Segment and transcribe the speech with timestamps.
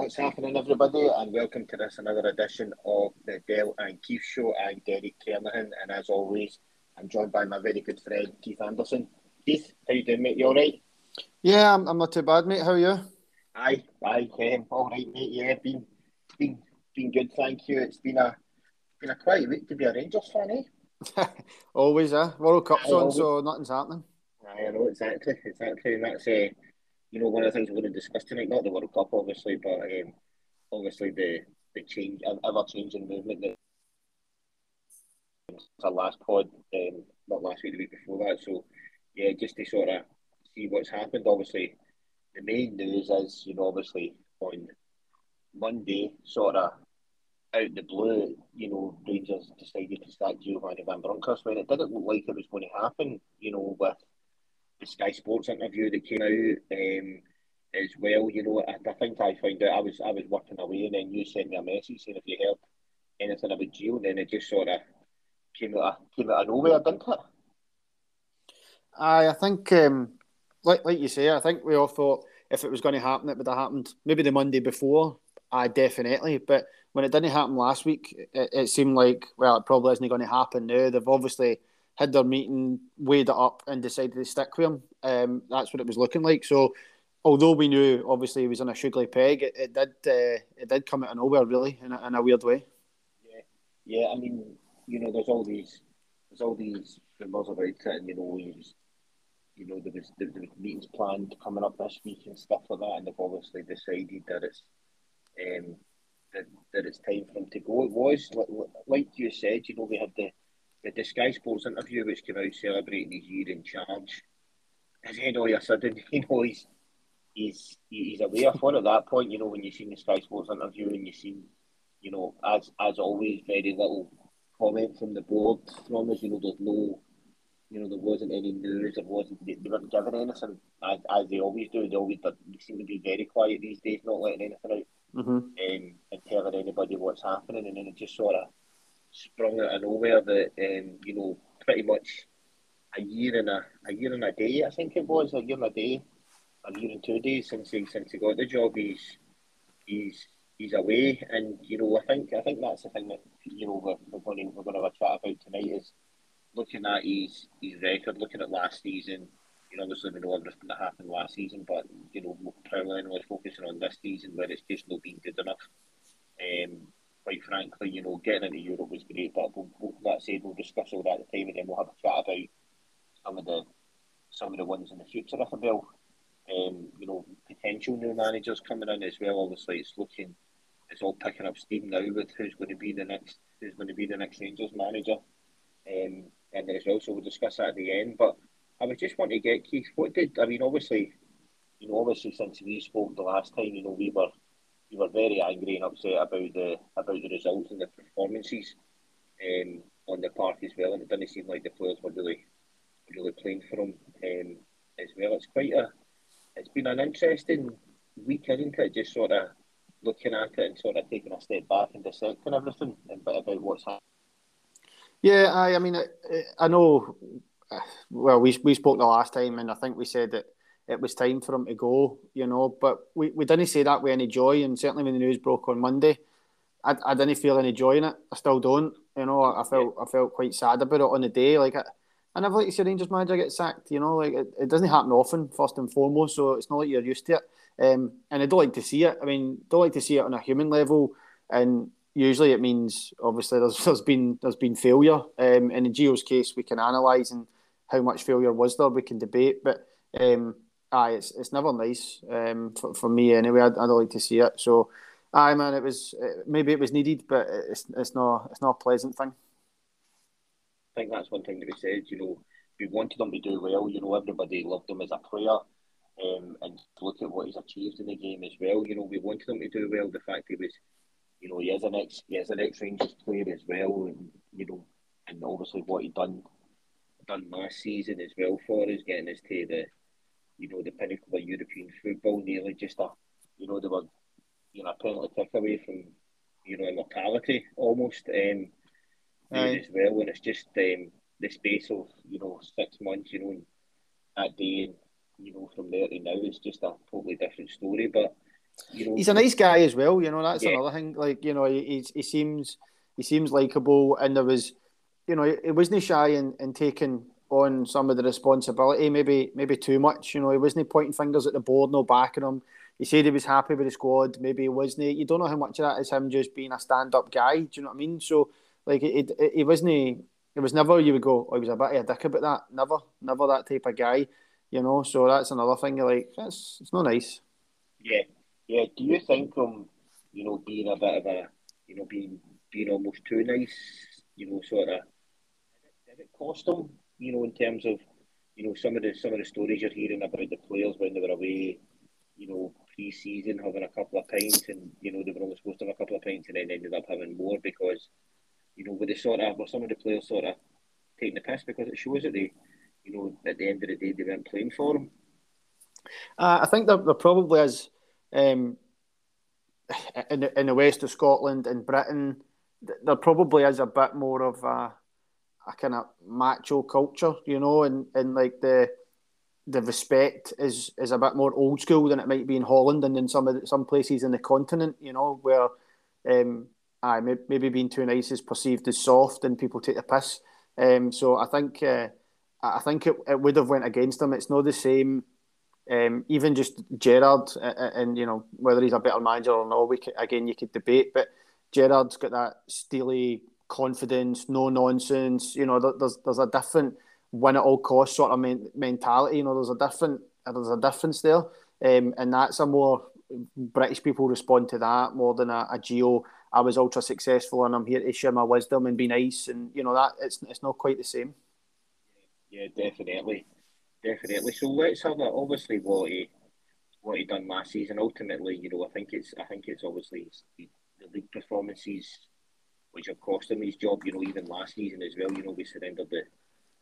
[0.00, 4.54] What's happening, everybody, and welcome to this another edition of the Dale and Keith Show.
[4.56, 6.58] I'm Derek Kernahan, and as always,
[6.96, 9.08] I'm joined by my very good friend Keith Anderson.
[9.44, 10.38] Keith, how you doing, mate?
[10.38, 10.80] You all right?
[11.42, 12.62] Yeah, I'm, I'm not too bad, mate.
[12.62, 12.98] How are you?
[13.54, 15.32] Aye, aye, um, all right, mate.
[15.32, 15.84] Yeah, been
[16.38, 16.58] been
[16.96, 17.82] been good, thank you.
[17.82, 18.34] It's been a
[19.02, 20.64] been a quiet week to be a Rangers fan,
[21.18, 21.24] eh?
[21.74, 22.30] always, eh?
[22.38, 23.16] World Cup's aye, on, always.
[23.16, 24.02] so nothing's happening.
[24.48, 26.48] Aye, I know exactly, exactly, and that's uh,
[27.10, 29.08] you know, one of the things we're going to discuss tonight, not the World Cup,
[29.12, 30.12] obviously, but um,
[30.72, 31.40] obviously the
[31.74, 33.54] the change, ever changing movement that
[35.84, 38.38] our last pod, um, not last week, the week before that.
[38.42, 38.64] So,
[39.14, 40.02] yeah, just to sort of
[40.54, 41.24] see what's happened.
[41.26, 41.76] Obviously,
[42.34, 44.68] the main news is, you know, obviously on
[45.54, 46.72] Monday, sort of
[47.54, 51.92] out the blue, you know, Rangers decided to start Giovanni Van Bronckhorst when it didn't
[51.92, 53.96] look like it was going to happen, you know, with
[54.80, 57.22] the Sky Sports interview that came out um,
[57.74, 58.30] as well.
[58.30, 61.14] You know, I, think I found out I was I was working away, and then
[61.14, 62.58] you sent me a message saying if you heard
[63.20, 64.80] anything about Gio, and then it just sort of
[65.58, 67.18] came out of, came out of nowhere, didn't it?
[68.98, 70.12] I I think um,
[70.64, 73.28] like like you say, I think we all thought if it was going to happen,
[73.28, 75.18] it would have happened maybe the Monday before.
[75.52, 79.66] I definitely, but when it didn't happen last week, it, it seemed like well, it
[79.66, 80.90] probably isn't going to happen now.
[80.90, 81.60] They've obviously
[82.00, 84.82] had their meeting, weighed it up, and decided to stick with him.
[85.02, 86.44] Um, that's what it was looking like.
[86.44, 86.72] So,
[87.24, 90.68] although we knew obviously he was on a sugary peg, it, it did uh, it
[90.68, 92.64] did come out of nowhere really in a, in a weird way.
[93.22, 93.42] Yeah,
[93.84, 94.06] yeah.
[94.08, 94.56] I mean,
[94.86, 95.82] you know, there's all these
[96.30, 98.74] there's all these rumours about it, and you know, he's
[99.60, 102.80] you know, there was, there was meetings planned coming up this week and stuff like
[102.80, 104.62] that, and they've obviously decided that it's
[105.38, 105.76] um,
[106.32, 107.84] that, that it's time for him to go.
[107.84, 108.48] It was like,
[108.86, 110.30] like you said, you know, we had the
[110.82, 114.22] the Sky Sports interview, which came out celebrating his year in charge,
[115.04, 116.66] and then all of a sudden, you know, he's
[117.34, 119.30] he's he's away off one at that point.
[119.30, 121.44] You know, when you've seen the Sky Sports interview and you've seen,
[122.00, 124.10] you know, as as always, very little
[124.58, 126.22] comment from the board from us.
[126.22, 127.00] You know, there's no,
[127.70, 128.94] you know, there wasn't any news.
[128.94, 131.88] There wasn't they, they weren't giving anything as, as they always do.
[131.88, 135.30] They always they seem to be very quiet these days, not letting anything out mm-hmm.
[135.30, 138.48] um, and telling anybody what's happening, and then it just sort of
[139.10, 142.26] sprung out of nowhere that um, you know pretty much
[142.96, 145.56] a year and a a year and a day I think it was a year
[145.56, 146.02] and a day,
[146.64, 148.72] a year and two days since he since he got the job.
[148.76, 149.18] He's
[149.86, 150.26] he's
[150.58, 153.80] he's away, and you know I think I think that's the thing that you know
[153.82, 155.92] we're, we're going to we're going to have a chat about tonight is
[156.54, 159.28] looking at his his record, looking at last season.
[159.70, 162.36] You know, obviously we know everything that happened last season, but you know,
[162.68, 165.62] primarily focusing on this season where it's just not been good enough.
[166.40, 166.88] Um,
[167.24, 170.54] quite frankly, you know, getting into Europe was great, but we'll, we'll, that said, we'll
[170.54, 172.48] discuss all that at the time, and then we'll have a chat about
[173.24, 173.62] some of the
[174.30, 175.86] some of the ones in the future, if I will.
[176.48, 179.40] Um, you know, potential new managers coming in as well.
[179.40, 180.34] Obviously, it's looking,
[180.88, 183.88] it's all picking up steam now with who's going to be the next, who's going
[183.88, 185.16] to be the next Rangers manager.
[185.88, 188.16] Um, and then as well, discuss that at the end.
[188.18, 188.36] But
[188.80, 190.62] I was just wanting to get Keith, what did I mean?
[190.62, 191.12] Obviously,
[191.78, 194.28] you know, obviously since we spoke the last time, you know, we were
[194.90, 198.74] we were very angry and upset about the about the results and the performances
[199.42, 200.94] um, on the park as well.
[200.94, 202.44] And it didn't seem like the players were really
[203.14, 204.56] really playing for them um,
[204.98, 205.34] as well.
[205.34, 205.88] It's quite a
[206.56, 207.70] it's been an interesting
[208.16, 208.94] week, isn't it?
[208.94, 209.48] Just sort of
[210.02, 213.36] looking at it and sort of taking a step back and dissecting everything and bit
[213.36, 214.00] about what's happening.
[215.22, 216.04] Yeah, I, I mean, I,
[216.58, 217.16] I know.
[218.10, 220.46] Well, we we spoke the last time, and I think we said that
[220.88, 222.76] it was time for him to go, you know.
[222.80, 225.68] But we, we didn't say that with any joy, and certainly when the news broke
[225.68, 226.18] on Monday,
[226.84, 228.16] I, I didn't feel any joy in it.
[228.32, 229.42] I still don't, you know.
[229.42, 231.58] I, I felt I felt quite sad about it on the day.
[231.58, 231.84] Like I,
[232.34, 234.16] I never like to see Rangers manager get sacked, you know.
[234.16, 236.36] Like it, it doesn't happen often, first and foremost.
[236.36, 237.42] So it's not like you're used to it.
[237.80, 239.18] Um, and I don't like to see it.
[239.22, 241.12] I mean, don't like to see it on a human level,
[241.50, 245.20] and usually it means obviously there's, there's been there's been failure.
[245.38, 247.46] Um, in Gio's case, we can analyse and
[247.88, 248.88] how much failure was there.
[248.88, 249.86] We can debate, but
[250.18, 250.54] um,
[250.92, 253.62] aye, it's it's never nice um, for, for me anyway.
[253.62, 254.60] I, don't like to see it.
[254.60, 254.90] So,
[255.32, 256.14] aye, man, it was
[256.46, 259.32] maybe it was needed, but it's it's not it's not a pleasant thing.
[260.96, 262.04] I think that's one thing that we said.
[262.06, 262.42] You know,
[262.78, 263.88] we wanted them to do well.
[263.88, 265.58] You know, everybody loved him as a player.
[266.22, 268.84] Um, and look at what he's achieved in the game as well.
[268.86, 270.10] You know, we wanted him to do well.
[270.10, 270.72] The fact he was,
[271.40, 274.28] you know, he is an ex, he is an ex Rangers player as well, and
[274.54, 274.84] you know,
[275.28, 276.42] and obviously what he done,
[277.26, 279.86] done last season as well for us, getting us to the
[280.60, 283.08] you know, the pinnacle of European football, nearly just a,
[283.58, 284.02] you know, they were,
[284.74, 286.04] you know, a penalty kick away from,
[286.66, 288.68] you know, immortality almost, um,
[289.52, 290.20] as well.
[290.20, 291.10] And it's just um,
[291.40, 293.56] the space of, you know, six months, you know,
[294.36, 294.94] that day, and,
[295.38, 298.06] you know, from there to now, it's just a totally different story.
[298.06, 298.36] But
[298.92, 300.22] You know, he's a nice guy as well.
[300.22, 300.70] You know, that's Yeah.
[300.70, 301.14] another thing.
[301.14, 302.76] Like you know, he he seems
[303.16, 304.72] he seems likable, and there was,
[305.26, 309.10] you know, he wasn't shy in, in taking on some of the responsibility.
[309.10, 310.34] Maybe maybe too much.
[310.34, 312.62] You know, he wasn't pointing fingers at the board, no backing him.
[312.98, 314.38] He said he was happy with the squad.
[314.40, 315.16] Maybe he wasn't.
[315.16, 317.60] You don't know how much of that is him just being a stand-up guy.
[317.60, 318.20] Do you know what I mean?
[318.20, 318.50] So,
[318.86, 319.90] like, it, it, he wasn't.
[319.90, 320.18] He
[320.54, 321.48] it was never you would go.
[321.50, 322.60] Oh, he was a bit of a dick about that.
[322.72, 324.26] Never, never that type of guy.
[324.70, 325.02] You know.
[325.02, 325.96] So that's another thing.
[325.96, 327.40] You're like, it's it's not nice.
[328.00, 328.22] Yeah,
[328.66, 328.84] yeah.
[328.96, 329.86] Do you think um,
[330.32, 331.48] you know, being a bit of a,
[331.86, 332.38] you know, being
[332.70, 333.74] being almost too nice,
[334.36, 335.00] you know, sort of,
[336.06, 338.00] did it cost them, you know, in terms of,
[338.56, 341.14] you know, some of the some of the stories you're hearing about the players when
[341.14, 341.78] they were away,
[342.36, 345.78] you know, pre-season having a couple of pints, and you know they were only supposed
[345.78, 348.08] to have a couple of pints, and then ended up having more because,
[348.74, 350.54] you know, with the sort of, were some of the players sort of
[351.20, 352.52] taking the piss because it shows that they,
[353.04, 355.10] you know, at the end of the day they weren't playing for them.
[356.38, 357.90] Uh, I think there, there probably is
[358.32, 358.78] um,
[360.30, 362.42] in the, in the west of Scotland and Britain.
[363.04, 364.94] There probably is a bit more of a,
[365.66, 368.88] a kind of macho culture, you know, and, and like the
[369.66, 373.04] the respect is is a bit more old school than it might be in Holland
[373.04, 375.68] and in some of the, some places in the continent, you know, where
[376.30, 376.66] um,
[377.02, 380.40] aye, maybe being too nice is perceived as soft and people take the piss.
[380.76, 382.08] Um, so I think uh,
[382.62, 384.32] I think it, it would have went against them.
[384.32, 385.24] It's not the same.
[385.90, 389.88] Um, even just Gerrard, uh, and you know whether he's a better manager or not,
[389.88, 391.12] we could, again you could debate.
[391.12, 391.28] But
[391.72, 395.56] Gerrard's got that steely confidence, no nonsense.
[395.56, 396.94] You know, there's there's a different
[397.32, 399.38] win at all costs sort of men- mentality.
[399.38, 401.38] You know, there's a different there's a difference there,
[401.84, 403.06] um, and that's a more
[403.56, 406.22] British people respond to that more than a, a Gio.
[406.52, 409.70] I was ultra successful and I'm here to share my wisdom and be nice, and
[409.74, 411.34] you know that it's it's not quite the same.
[412.50, 413.46] Yeah, definitely,
[414.04, 414.52] definitely.
[414.52, 416.28] So let's have a, obviously what he
[417.02, 417.98] what he done last season.
[418.00, 420.26] Ultimately, you know, I think it's I think it's obviously
[420.58, 420.68] the
[421.14, 422.18] league performances
[422.92, 424.00] which have cost him his job.
[424.04, 425.32] You know, even last season as well.
[425.32, 426.22] You know, we surrendered the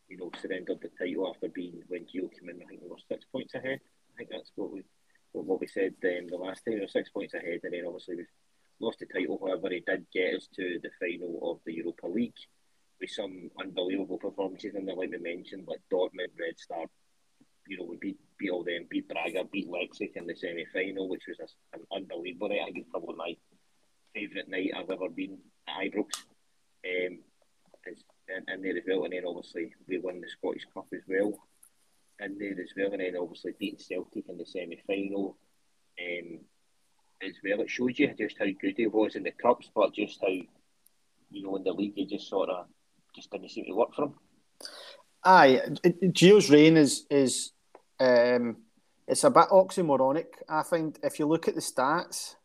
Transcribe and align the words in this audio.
you 0.09 0.17
know 0.17 0.31
surrendered 0.41 0.81
the 0.81 0.91
title 0.99 1.29
after 1.29 1.49
being 1.49 1.83
when 1.89 2.05
Gio 2.05 2.31
came 2.33 2.49
in. 2.49 2.63
I 2.63 2.67
think 2.67 2.83
we 2.83 2.89
were 2.89 2.97
six 3.09 3.25
points 3.31 3.55
ahead. 3.55 3.81
I 4.13 4.17
think 4.17 4.31
that's 4.31 4.53
what 4.57 4.73
we 4.73 4.83
what 5.33 5.61
we 5.61 5.67
said 5.67 5.95
um, 6.05 6.27
the 6.29 6.37
last 6.37 6.65
time. 6.65 6.75
We 6.75 6.81
were 6.81 6.89
six 6.89 7.11
points 7.11 7.35
ahead, 7.35 7.61
and 7.63 7.73
then 7.73 7.85
obviously 7.87 8.17
we've 8.17 8.35
lost 8.81 8.99
the 8.99 9.07
title. 9.07 9.39
However, 9.41 9.69
he 9.71 9.83
did 9.87 10.07
get 10.13 10.35
us 10.35 10.49
to 10.57 10.81
the 10.83 10.91
final 10.99 11.51
of 11.51 11.61
the 11.65 11.75
Europa 11.75 12.07
League 12.07 12.33
with 13.01 13.11
some 13.11 13.51
unbelievable 13.61 14.19
performances 14.19 14.75
in 14.75 14.85
there, 14.85 14.97
like 14.97 15.11
we 15.11 15.19
mentioned, 15.19 15.65
like 15.69 15.81
Dortmund, 15.93 16.35
Red 16.39 16.59
Star. 16.59 16.85
You 17.69 17.79
know, 17.79 17.85
we 17.85 17.97
beat 17.99 18.19
beat 18.39 18.51
all 18.51 18.65
them, 18.65 18.87
beat 18.89 19.09
Braga, 19.09 19.45
beat 19.53 19.69
Leipzig 19.69 20.13
in 20.15 20.27
the 20.27 20.35
semi 20.35 20.65
final, 20.73 21.09
which 21.09 21.25
was 21.29 21.39
a, 21.41 21.77
an 21.77 21.85
unbelievable. 21.93 22.51
I 22.51 22.71
think 22.73 22.89
probably 22.91 23.15
my 23.17 23.37
favourite 24.19 24.49
night 24.49 24.71
I've 24.77 24.91
ever 24.91 25.09
been 25.09 25.39
at 25.69 25.93
Ibrox. 25.93 26.23
Um, 26.85 27.19
in, 27.87 28.55
in 28.55 28.63
there 28.63 28.77
as 28.77 28.85
well, 28.87 29.05
and 29.05 29.13
then 29.13 29.25
obviously 29.27 29.75
we 29.89 29.99
won 29.99 30.21
the 30.21 30.29
Scottish 30.29 30.67
Cup 30.75 30.87
as 30.93 31.03
well 31.09 31.39
in 32.21 32.39
there 32.39 32.61
as 32.61 32.73
well, 32.77 32.93
and 32.93 33.01
then 33.01 33.17
obviously 33.17 33.53
beating 33.59 33.79
Celtic 33.79 34.29
in 34.29 34.39
the 34.39 34.47
semi 34.47 34.81
final. 34.87 35.37
Um, 36.01 36.41
as 37.21 37.35
well, 37.43 37.61
it 37.61 37.71
shows 37.71 37.99
you 37.99 38.15
just 38.17 38.39
how 38.39 38.47
good 38.61 38.75
he 38.77 38.87
was 38.87 39.17
in 39.17 39.25
the 39.25 39.33
cups, 39.33 39.71
but 39.75 39.95
just 39.95 40.21
how 40.21 40.29
you 40.29 41.43
know 41.43 41.57
in 41.57 41.65
the 41.65 41.73
league 41.73 41.95
he 41.97 42.07
just 42.07 42.29
sort 42.29 42.49
of 42.49 42.67
just 43.15 43.31
didn't 43.31 43.51
seem 43.51 43.65
to 43.65 43.75
work 43.75 43.95
for 43.95 44.05
him. 44.05 44.15
Aye, 45.25 45.63
Gio's 45.85 46.51
reign 46.51 46.77
is 46.77 47.07
is 47.11 47.53
um, 47.99 48.59
it's 49.09 49.25
a 49.25 49.31
bit 49.31 49.49
oxymoronic. 49.49 50.27
I 50.49 50.63
think 50.63 51.01
if 51.03 51.19
you 51.19 51.27
look 51.27 51.49
at 51.49 51.55
the 51.55 51.61
stats, 51.61 52.37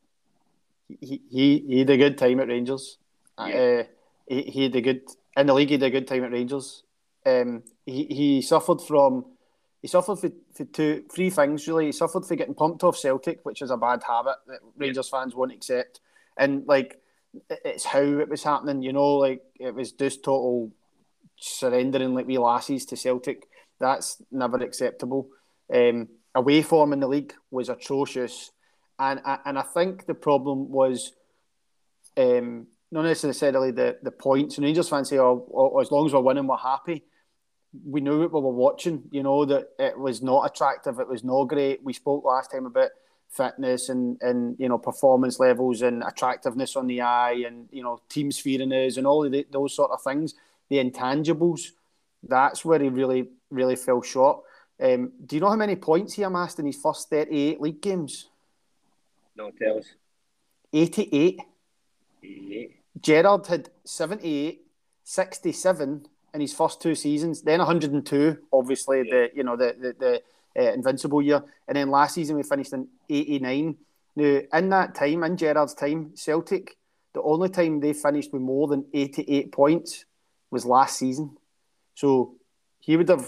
he 0.88 1.22
he, 1.30 1.66
he 1.68 1.80
had 1.80 1.90
a 1.90 1.98
good 1.98 2.18
time 2.18 2.40
at 2.40 2.48
Rangers. 2.48 2.98
Yeah. 3.40 3.46
Uh, 3.46 3.84
he, 4.28 4.42
he 4.44 4.64
had 4.64 4.76
a 4.76 4.82
good 4.82 5.02
in 5.38 5.48
the 5.48 5.54
league. 5.54 5.70
He 5.70 5.76
had 5.76 5.84
a 5.84 5.90
good 5.90 6.08
time 6.08 6.24
at 6.24 6.32
Rangers. 6.32 6.84
Um, 7.26 7.64
he 7.86 8.06
he 8.06 8.42
suffered 8.42 8.82
from 8.82 9.26
he 9.82 9.88
suffered 9.88 10.18
for, 10.18 10.30
for 10.54 10.66
two 10.66 11.04
three 11.12 11.30
things 11.30 11.68
really. 11.68 11.88
He 11.88 11.92
suffered 11.92 12.26
for 12.26 12.36
getting 12.36 12.54
pumped 12.54 12.84
off 12.84 12.98
Celtic, 12.98 13.40
which 13.44 13.62
is 13.62 13.72
a 13.72 13.78
bad 13.78 14.04
habit 14.08 14.36
that 14.48 14.60
Rangers 14.78 15.10
fans 15.10 15.36
won't 15.36 15.54
accept, 15.54 16.00
and 16.38 16.66
like 16.68 17.02
it's 17.50 17.86
how 17.86 18.02
it 18.02 18.30
was 18.30 18.44
happening. 18.44 18.82
You 18.82 18.94
know, 18.94 19.16
like 19.16 19.42
it 19.60 19.74
was 19.74 19.92
just 19.92 20.24
total 20.24 20.72
surrendering 21.38 22.14
like 22.14 22.28
we 22.28 22.38
lasses 22.38 22.86
to 22.88 22.98
Celtic. 22.98 23.48
That's 23.80 24.22
never 24.32 24.58
acceptable. 24.58 25.30
Um, 25.74 26.08
away 26.36 26.62
form 26.62 26.94
in 26.94 27.00
the 27.00 27.08
league 27.08 27.34
was 27.52 27.70
atrocious, 27.70 28.52
and 29.00 29.22
and 29.46 29.58
I 29.58 29.62
think 29.62 30.06
the 30.06 30.14
problem 30.14 30.70
was 30.70 31.14
um, 32.18 32.68
not 32.92 33.04
necessarily 33.04 33.72
the 33.72 33.98
the 34.02 34.12
points. 34.12 34.58
And 34.58 34.66
Rangers 34.66 34.90
fans 34.90 35.10
say, 35.10 35.20
"Oh, 35.20 35.48
oh, 35.54 35.80
as 35.80 35.92
long 35.92 36.06
as 36.06 36.14
we're 36.14 36.20
winning, 36.20 36.48
we're 36.48 36.58
happy." 36.58 37.04
We 37.86 38.02
knew 38.02 38.22
what 38.22 38.34
we 38.34 38.42
were 38.42 38.52
watching. 38.52 39.04
You 39.12 39.24
know 39.24 39.46
that 39.46 39.70
it 39.80 39.98
was 39.98 40.22
not 40.22 40.46
attractive. 40.46 41.00
It 41.00 41.08
was 41.08 41.24
not 41.24 41.46
great. 41.46 41.84
We 41.84 41.94
spoke 41.94 42.24
last 42.24 42.52
time 42.52 42.66
about 42.66 42.92
fitness 43.34 43.90
and, 43.90 44.18
and 44.22 44.56
you 44.60 44.70
know 44.70 44.78
performance 44.78 45.40
levels 45.40 45.82
and 45.82 46.04
attractiveness 46.04 46.76
on 46.76 46.88
the 46.88 47.02
eye 47.02 47.44
and 47.48 47.68
you 47.72 47.82
know 47.82 48.00
teams 48.08 48.38
fearing 48.38 48.72
us 48.72 48.98
and 48.98 49.08
all 49.08 49.26
of 49.26 49.32
the, 49.32 49.46
those 49.52 49.76
sort 49.76 49.90
of 49.92 50.02
things 50.04 50.36
the 50.70 50.78
intangibles 50.78 51.70
that's 52.28 52.64
where 52.64 52.80
he 52.80 52.90
really 52.90 53.28
really 53.50 53.76
fell 53.76 54.02
short 54.02 54.44
um, 54.82 55.12
do 55.26 55.36
you 55.36 55.40
know 55.40 55.50
how 55.50 55.56
many 55.56 55.76
points 55.76 56.14
he 56.14 56.22
amassed 56.22 56.60
in 56.60 56.66
his 56.68 56.80
first 56.80 57.10
38 57.10 57.60
league 57.60 57.82
games 57.82 58.30
no 59.36 59.52
tell 59.52 59.78
us 59.80 59.86
88 60.72 61.42
88 62.24 62.80
Gerrard 63.02 63.48
had 63.48 63.70
78 63.86 64.62
67 65.04 66.08
in 66.34 66.42
his 66.42 66.54
first 66.54 66.82
two 66.82 66.96
seasons 66.96 67.42
then 67.42 67.60
102 67.60 68.38
obviously 68.52 69.00
yeah. 69.00 69.04
the 69.12 69.30
you 69.36 69.44
know 69.44 69.56
the 69.56 69.76
the, 69.80 69.96
the 70.00 70.22
uh, 70.58 70.74
invincible 70.74 71.22
year. 71.22 71.44
And 71.68 71.76
then 71.76 71.90
last 71.90 72.16
season 72.16 72.36
we 72.36 72.44
finished 72.44 72.74
in 72.74 72.88
89. 73.10 73.76
Now, 74.16 74.42
in 74.54 74.70
that 74.70 74.96
time, 74.96 75.24
in 75.24 75.38
Gerrard's 75.38 75.74
time, 75.74 76.12
Celtic, 76.16 76.78
the 77.14 77.22
only 77.22 77.50
time 77.50 77.80
they 77.80 77.94
finished 77.94 78.32
with 78.32 78.42
more 78.42 78.68
than 78.68 78.86
88 78.94 79.52
points 79.52 80.06
was 80.52 80.66
last 80.66 80.98
season. 80.98 81.38
So 81.96 82.36
he 82.80 82.98
would 82.98 83.10
have, 83.10 83.28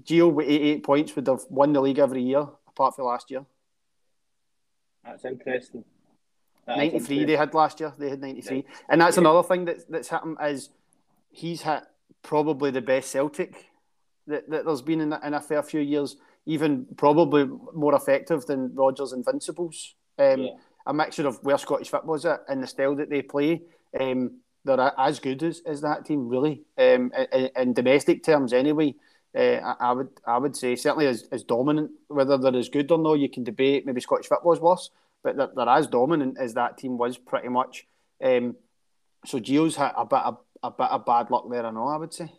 Gio 0.00 0.32
with 0.32 0.48
88 0.48 0.82
points 0.82 1.16
would 1.16 1.26
have 1.26 1.40
won 1.48 1.72
the 1.72 1.80
league 1.80 1.98
every 1.98 2.22
year, 2.22 2.46
apart 2.68 2.96
from 2.96 3.06
last 3.06 3.30
year. 3.30 3.44
That's 5.06 5.24
interesting. 5.24 5.84
That 6.66 6.78
93 6.78 6.96
interesting. 6.96 7.26
they 7.26 7.36
had 7.36 7.54
last 7.54 7.80
year. 7.80 7.92
They 7.96 8.10
had 8.10 8.20
93. 8.20 8.56
Yeah. 8.56 8.62
And 8.88 9.00
that's 9.00 9.16
yeah. 9.16 9.20
another 9.20 9.42
thing 9.42 9.64
that, 9.66 9.88
that's 9.88 10.08
happened 10.08 10.38
is 10.42 10.70
he's 11.30 11.62
hit 11.62 11.84
probably 12.22 12.70
the 12.70 12.80
best 12.80 13.10
Celtic 13.10 13.66
that, 14.26 14.50
that 14.50 14.64
there's 14.64 14.82
been 14.82 15.00
in, 15.00 15.12
in 15.12 15.34
a 15.34 15.40
fair 15.40 15.62
few 15.62 15.80
years 15.80 16.16
even 16.46 16.86
probably 16.96 17.44
more 17.74 17.94
effective 17.94 18.46
than 18.46 18.74
Rodgers 18.74 19.12
Invincibles. 19.12 19.94
Um, 20.18 20.42
yeah. 20.42 20.50
A 20.86 20.94
mixture 20.94 21.26
of 21.26 21.42
where 21.42 21.58
Scottish 21.58 21.90
football 21.90 22.14
is 22.14 22.24
at 22.24 22.44
and 22.48 22.62
the 22.62 22.68
style 22.68 22.94
that 22.96 23.10
they 23.10 23.22
play. 23.22 23.62
Um, 23.98 24.38
they're 24.64 24.92
as 24.96 25.18
good 25.18 25.42
as, 25.42 25.60
as 25.66 25.80
that 25.80 26.04
team, 26.06 26.28
really. 26.28 26.62
Um, 26.78 27.12
in, 27.32 27.50
in 27.56 27.72
domestic 27.72 28.22
terms, 28.22 28.52
anyway, 28.52 28.94
uh, 29.36 29.74
I, 29.78 29.92
would 29.92 30.08
I 30.26 30.38
would 30.38 30.56
say 30.56 30.76
certainly 30.76 31.06
as, 31.06 31.28
as 31.30 31.44
dominant. 31.44 31.90
Whether 32.08 32.38
they're 32.38 32.56
as 32.56 32.68
good 32.68 32.90
or 32.90 32.98
no, 32.98 33.14
you 33.14 33.28
can 33.28 33.44
debate. 33.44 33.84
Maybe 33.84 34.00
Scottish 34.00 34.28
football 34.28 34.52
is 34.52 34.60
worse, 34.60 34.90
but 35.22 35.36
they're, 35.36 35.50
they're 35.54 35.68
as 35.68 35.86
dominant 35.86 36.38
as 36.40 36.54
that 36.54 36.78
team 36.78 36.96
was 36.96 37.18
pretty 37.18 37.48
much. 37.48 37.86
Um, 38.22 38.56
so 39.26 39.38
Gio's 39.38 39.76
had 39.76 39.92
a 39.96 40.06
bit 40.06 40.20
of 40.20 40.38
a 40.62 40.70
bit 40.70 40.90
of 40.90 41.04
bad 41.04 41.30
luck 41.30 41.46
there, 41.50 41.66
I 41.66 41.70
know. 41.70 41.88
I 41.88 41.96
would 41.96 42.14
say. 42.14 42.32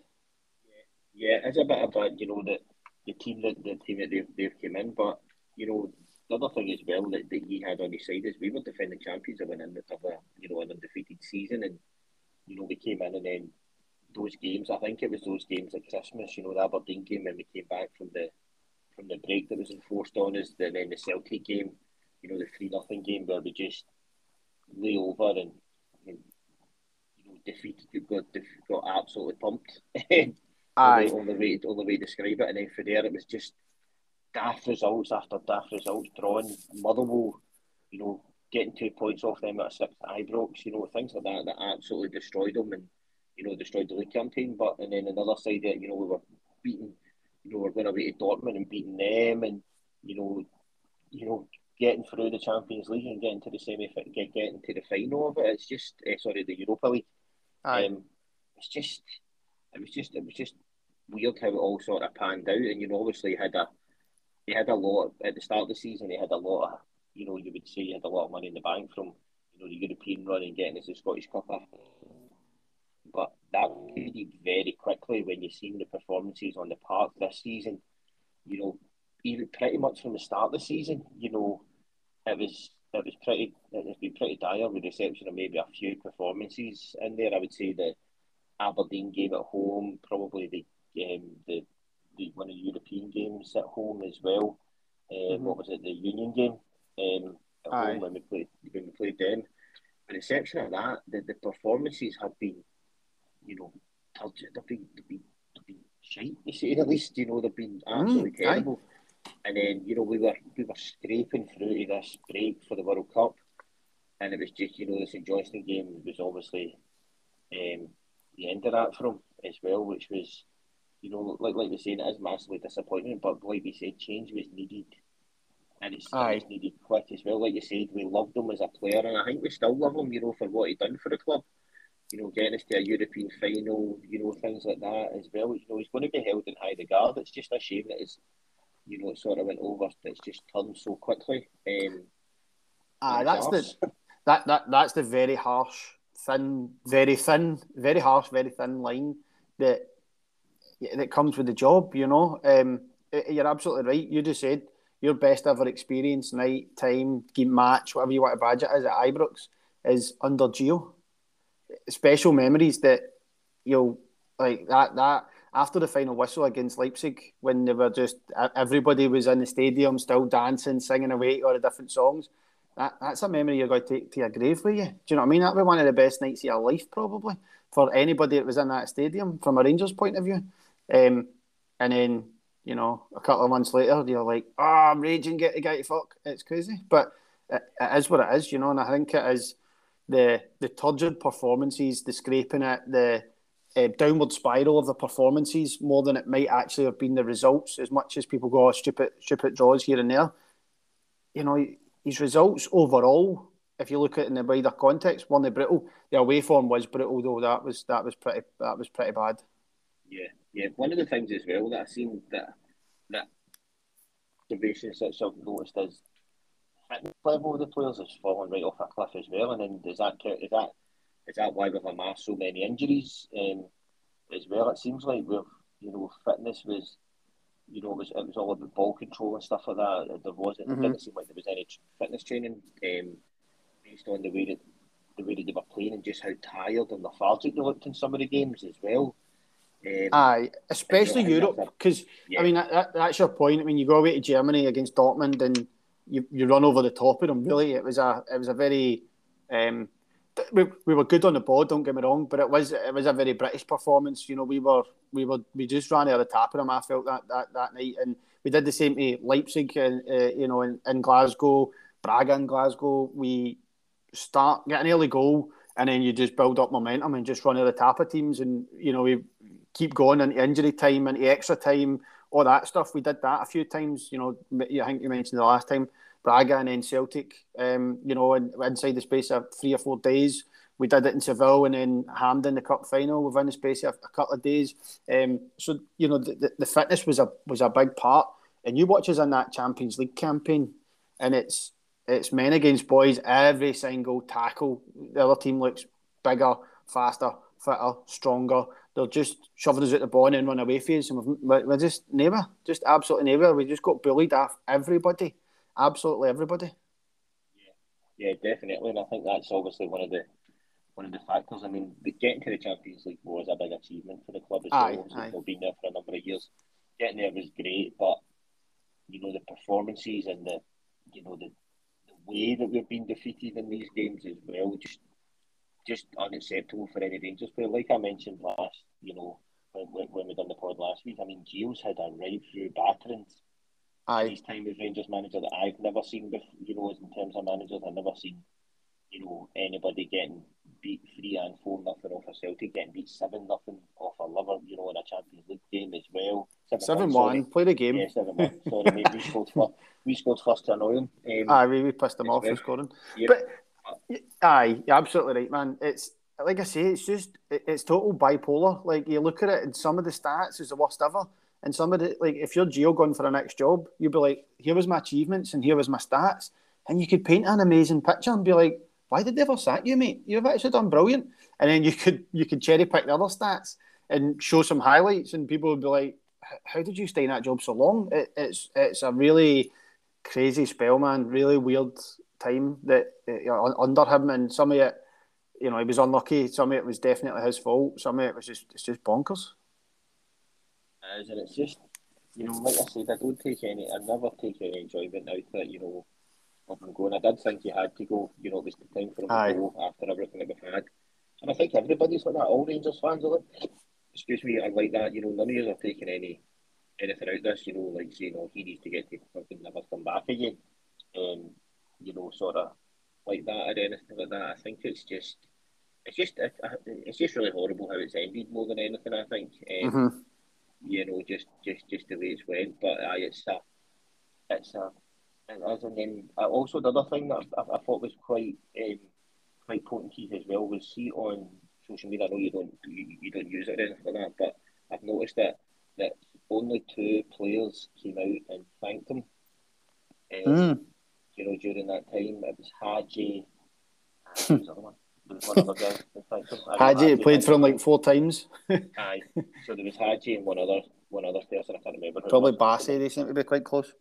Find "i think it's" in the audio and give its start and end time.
414.42-415.04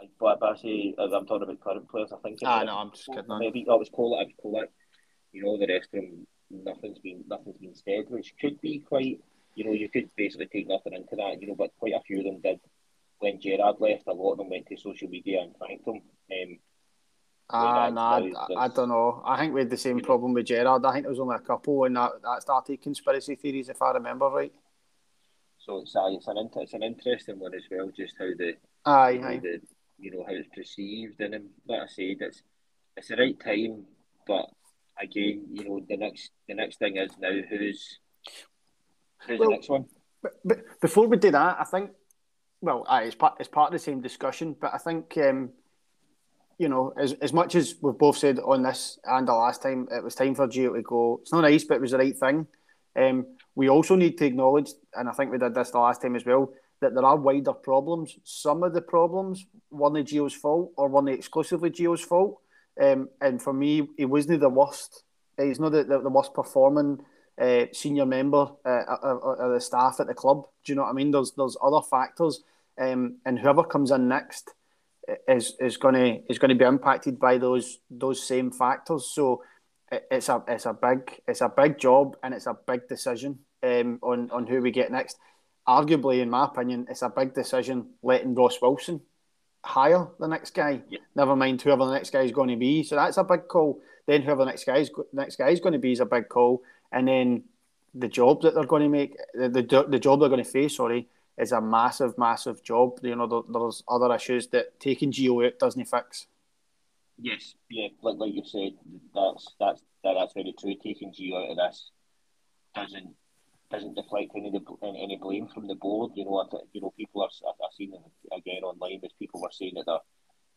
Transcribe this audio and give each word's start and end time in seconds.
Aye, 0.00 0.08
But 0.18 0.40
Bassey, 0.40 0.94
uh, 0.98 1.04
I'm 1.04 1.26
talking 1.26 1.42
about 1.42 1.60
current 1.60 1.88
players. 1.88 2.12
I 2.12 2.16
think. 2.22 2.38
Ah, 2.44 2.62
no, 2.62 2.78
I'm 2.78 2.90
just 2.90 3.06
kidding. 3.06 3.38
Maybe 3.38 3.66
oh, 3.68 3.74
it 3.74 3.78
was 3.78 3.90
Colak. 3.90 4.22
It 4.22 4.34
was 4.42 4.62
Colak. 4.62 4.68
You 5.32 5.44
know, 5.44 5.58
the 5.58 5.72
rest 5.72 5.88
of 5.94 6.00
them, 6.02 6.26
nothing's 6.50 6.98
been 6.98 7.24
nothing's 7.28 7.58
been 7.58 7.74
said, 7.74 8.04
which 8.08 8.34
could 8.40 8.60
be 8.60 8.80
quite. 8.80 9.20
You 9.54 9.64
know, 9.64 9.72
you 9.72 9.88
could 9.88 10.10
basically 10.16 10.46
take 10.46 10.68
nothing 10.68 10.94
into 10.94 11.16
that. 11.16 11.40
You 11.40 11.48
know, 11.48 11.54
but 11.56 11.70
quite 11.78 11.94
a 11.94 12.00
few 12.00 12.18
of 12.18 12.24
them 12.24 12.40
did. 12.40 12.60
When 13.18 13.40
Gerrard 13.40 13.76
left, 13.78 14.08
a 14.08 14.12
lot 14.12 14.32
of 14.32 14.38
them 14.38 14.50
went 14.50 14.66
to 14.66 14.76
social 14.76 15.08
media 15.08 15.42
and 15.42 15.54
thanked 15.56 15.86
him. 15.86 16.02
Um, 16.32 16.58
Ah, 17.50 17.90
nah, 17.90 18.16
I, 18.18 18.64
I 18.64 18.68
don't 18.68 18.88
know. 18.88 19.22
I 19.24 19.38
think 19.38 19.52
we 19.52 19.60
had 19.60 19.70
the 19.70 19.76
same 19.76 20.00
problem 20.00 20.32
with 20.32 20.46
Gerrard. 20.46 20.84
I 20.84 20.92
think 20.92 21.04
there 21.04 21.10
was 21.10 21.20
only 21.20 21.36
a 21.36 21.40
couple, 21.40 21.84
and 21.84 21.96
that, 21.96 22.12
that 22.22 22.42
started 22.42 22.80
conspiracy 22.80 23.34
theories, 23.34 23.68
if 23.68 23.82
I 23.82 23.92
remember 23.92 24.26
right. 24.26 24.52
so 25.58 25.78
it's 25.82 25.94
aye, 25.94 26.10
it's 26.16 26.26
an 26.28 26.50
it's 26.56 26.72
an 26.72 26.82
interesting 26.82 27.38
one 27.38 27.54
as 27.54 27.64
well. 27.70 27.90
Just 27.96 28.14
how 28.18 28.26
the 28.36 28.56
Aye, 28.84 29.18
know, 29.20 29.26
aye. 29.28 29.40
the 29.42 29.60
you 29.98 30.10
know 30.10 30.24
how 30.26 30.32
it's 30.32 30.48
perceived 30.54 31.20
and 31.20 31.48
like 31.68 31.82
I 31.82 31.86
said 31.86 32.16
it's 32.20 32.42
it's 32.96 33.08
the 33.08 33.16
right 33.16 33.38
time 33.38 33.84
but 34.26 34.46
again 35.00 35.46
you 35.52 35.64
know 35.68 35.80
the 35.88 35.96
next 35.96 36.32
the 36.48 36.54
next 36.54 36.78
thing 36.78 36.96
is 36.96 37.12
now 37.20 37.30
who's 37.48 37.98
who's 39.26 39.38
Well- 39.38 39.50
the 39.50 39.54
next 39.56 39.68
one 39.68 39.84
But, 40.22 40.32
but 40.44 40.58
before 40.80 41.06
we 41.08 41.16
do 41.16 41.30
that, 41.32 41.56
I 41.60 41.64
think, 41.64 41.90
well, 42.60 42.84
aye, 42.88 43.02
it's 43.04 43.14
part 43.16 43.34
it's 43.40 43.48
part 43.48 43.68
of 43.68 43.72
the 43.72 43.78
same 43.78 44.00
discussion. 44.00 44.54
But 44.60 44.72
I 44.72 44.78
think, 44.78 45.16
um, 45.18 45.50
you 46.62 46.68
know, 46.68 46.94
as 46.96 47.12
as 47.14 47.32
much 47.32 47.56
as 47.56 47.74
we've 47.82 47.98
both 47.98 48.16
said 48.16 48.38
on 48.38 48.62
this 48.62 48.98
and 49.04 49.26
the 49.26 49.32
last 49.32 49.62
time, 49.62 49.88
it 49.90 50.02
was 50.02 50.14
time 50.14 50.36
for 50.36 50.46
Gio 50.46 50.74
to 50.74 50.82
go. 50.82 51.18
It's 51.20 51.32
not 51.32 51.40
nice, 51.40 51.64
but 51.64 51.74
it 51.74 51.80
was 51.80 51.90
the 51.90 51.98
right 51.98 52.16
thing. 52.16 52.46
Um, 52.94 53.26
we 53.56 53.68
also 53.68 53.96
need 53.96 54.16
to 54.18 54.26
acknowledge, 54.26 54.70
and 54.94 55.08
I 55.08 55.12
think 55.12 55.32
we 55.32 55.38
did 55.38 55.54
this 55.54 55.72
the 55.72 55.80
last 55.80 56.02
time 56.02 56.14
as 56.14 56.24
well, 56.24 56.52
that 56.80 56.94
there 56.94 57.04
are 57.04 57.16
wider 57.16 57.52
problems. 57.52 58.16
Some 58.22 58.62
of 58.62 58.74
the 58.74 58.80
problems 58.80 59.44
weren't 59.72 60.06
Gio's 60.06 60.34
fault 60.34 60.72
or 60.76 60.88
weren't 60.88 61.08
exclusively 61.08 61.70
Gio's 61.70 62.04
fault. 62.04 62.40
Um, 62.80 63.08
and 63.20 63.42
for 63.42 63.52
me, 63.52 63.88
he 63.96 64.04
wasn't 64.04 64.40
the 64.40 64.48
worst. 64.48 65.02
He's 65.36 65.58
not 65.58 65.72
the, 65.72 65.82
the, 65.82 66.00
the 66.00 66.10
worst 66.10 66.32
performing 66.32 67.04
uh, 67.40 67.64
senior 67.72 68.06
member 68.06 68.46
uh, 68.64 68.84
of 69.02 69.52
the 69.52 69.60
staff 69.60 69.96
at 69.98 70.06
the 70.06 70.14
club. 70.14 70.46
Do 70.64 70.72
you 70.72 70.76
know 70.76 70.82
what 70.82 70.90
I 70.90 70.92
mean? 70.92 71.10
There's 71.10 71.32
there's 71.32 71.56
other 71.60 71.82
factors, 71.82 72.44
um, 72.78 73.16
and 73.26 73.38
whoever 73.38 73.64
comes 73.64 73.90
in 73.90 74.06
next 74.08 74.54
is 75.28 75.54
is 75.60 75.76
going 75.76 75.94
to 75.94 76.22
is 76.30 76.38
going 76.38 76.50
to 76.50 76.54
be 76.54 76.64
impacted 76.64 77.18
by 77.18 77.38
those 77.38 77.78
those 77.90 78.22
same 78.26 78.50
factors. 78.50 79.10
So 79.12 79.42
it- 79.90 80.06
it's 80.10 80.28
a 80.28 80.42
it's 80.48 80.66
a 80.66 80.72
big 80.72 81.20
it's 81.26 81.40
a 81.40 81.48
big 81.48 81.78
job 81.78 82.16
and 82.22 82.34
it's 82.34 82.46
a 82.46 82.56
big 82.66 82.88
decision 82.88 83.40
um, 83.62 83.98
on 84.02 84.30
on 84.30 84.46
who 84.46 84.60
we 84.60 84.70
get 84.70 84.90
next. 84.90 85.18
Arguably, 85.68 86.20
in 86.20 86.30
my 86.30 86.44
opinion, 86.46 86.86
it's 86.90 87.02
a 87.02 87.08
big 87.08 87.34
decision 87.34 87.90
letting 88.02 88.34
Ross 88.34 88.60
Wilson 88.60 89.00
hire 89.64 90.08
the 90.18 90.26
next 90.26 90.54
guy. 90.54 90.82
Yeah. 90.88 90.98
Never 91.14 91.36
mind 91.36 91.62
whoever 91.62 91.84
the 91.86 91.92
next 91.92 92.10
guy 92.10 92.22
is 92.22 92.32
going 92.32 92.48
to 92.48 92.56
be. 92.56 92.82
So 92.82 92.96
that's 92.96 93.16
a 93.16 93.24
big 93.24 93.46
call. 93.48 93.80
Then 94.06 94.22
whoever 94.22 94.40
the 94.44 94.50
next 94.50 94.64
guy 94.64 94.78
is 94.78 94.90
next 95.12 95.36
guy 95.36 95.50
is 95.50 95.60
going 95.60 95.74
to 95.74 95.78
be 95.78 95.92
is 95.92 96.00
a 96.00 96.04
big 96.06 96.28
call. 96.28 96.62
And 96.90 97.06
then 97.06 97.44
the 97.94 98.08
job 98.08 98.42
that 98.42 98.54
they're 98.54 98.64
going 98.64 98.82
to 98.82 98.88
make, 98.88 99.16
the 99.34 99.48
the, 99.48 99.86
the 99.88 99.98
job 99.98 100.20
they're 100.20 100.28
going 100.28 100.42
to 100.42 100.50
face, 100.50 100.76
sorry, 100.76 101.08
is 101.42 101.52
a 101.52 101.60
massive, 101.60 102.16
massive 102.16 102.62
job. 102.62 102.98
You 103.02 103.16
know, 103.16 103.26
there, 103.26 103.42
there's 103.52 103.82
other 103.88 104.14
issues 104.14 104.46
that 104.48 104.78
taking 104.80 105.12
Gio 105.12 105.46
out 105.46 105.58
doesn't 105.58 105.84
fix. 105.86 106.26
yes 107.18 107.54
yeah 107.70 107.88
like 108.02 108.16
like 108.22 108.32
you 108.34 108.42
said 108.44 108.72
that's 109.14 109.44
that's 109.60 109.82
that, 110.02 110.14
that's 110.18 110.32
very 110.34 110.54
true 110.58 110.74
taking 110.82 111.12
Gio 111.12 111.36
out 111.44 111.50
of 111.52 111.56
this 111.58 111.90
doesn't 112.74 113.10
doesn't 113.70 113.94
deflect 113.94 114.32
any 114.36 114.48
of 114.48 114.54
the, 114.54 114.64
any, 115.04 115.18
blame 115.20 115.46
from 115.54 115.66
the 115.68 115.74
board 115.74 116.12
you 116.14 116.24
know 116.24 116.38
I 116.42 116.44
th- 116.50 116.64
you 116.72 116.80
know 116.80 116.92
people 116.96 117.22
are 117.22 117.28
I've 117.48 117.74
seen 117.76 117.92
it 117.94 118.00
again 118.38 118.62
online 118.64 119.00
as 119.04 119.12
people 119.18 119.40
were 119.42 119.50
saying 119.52 119.74
that 119.76 120.00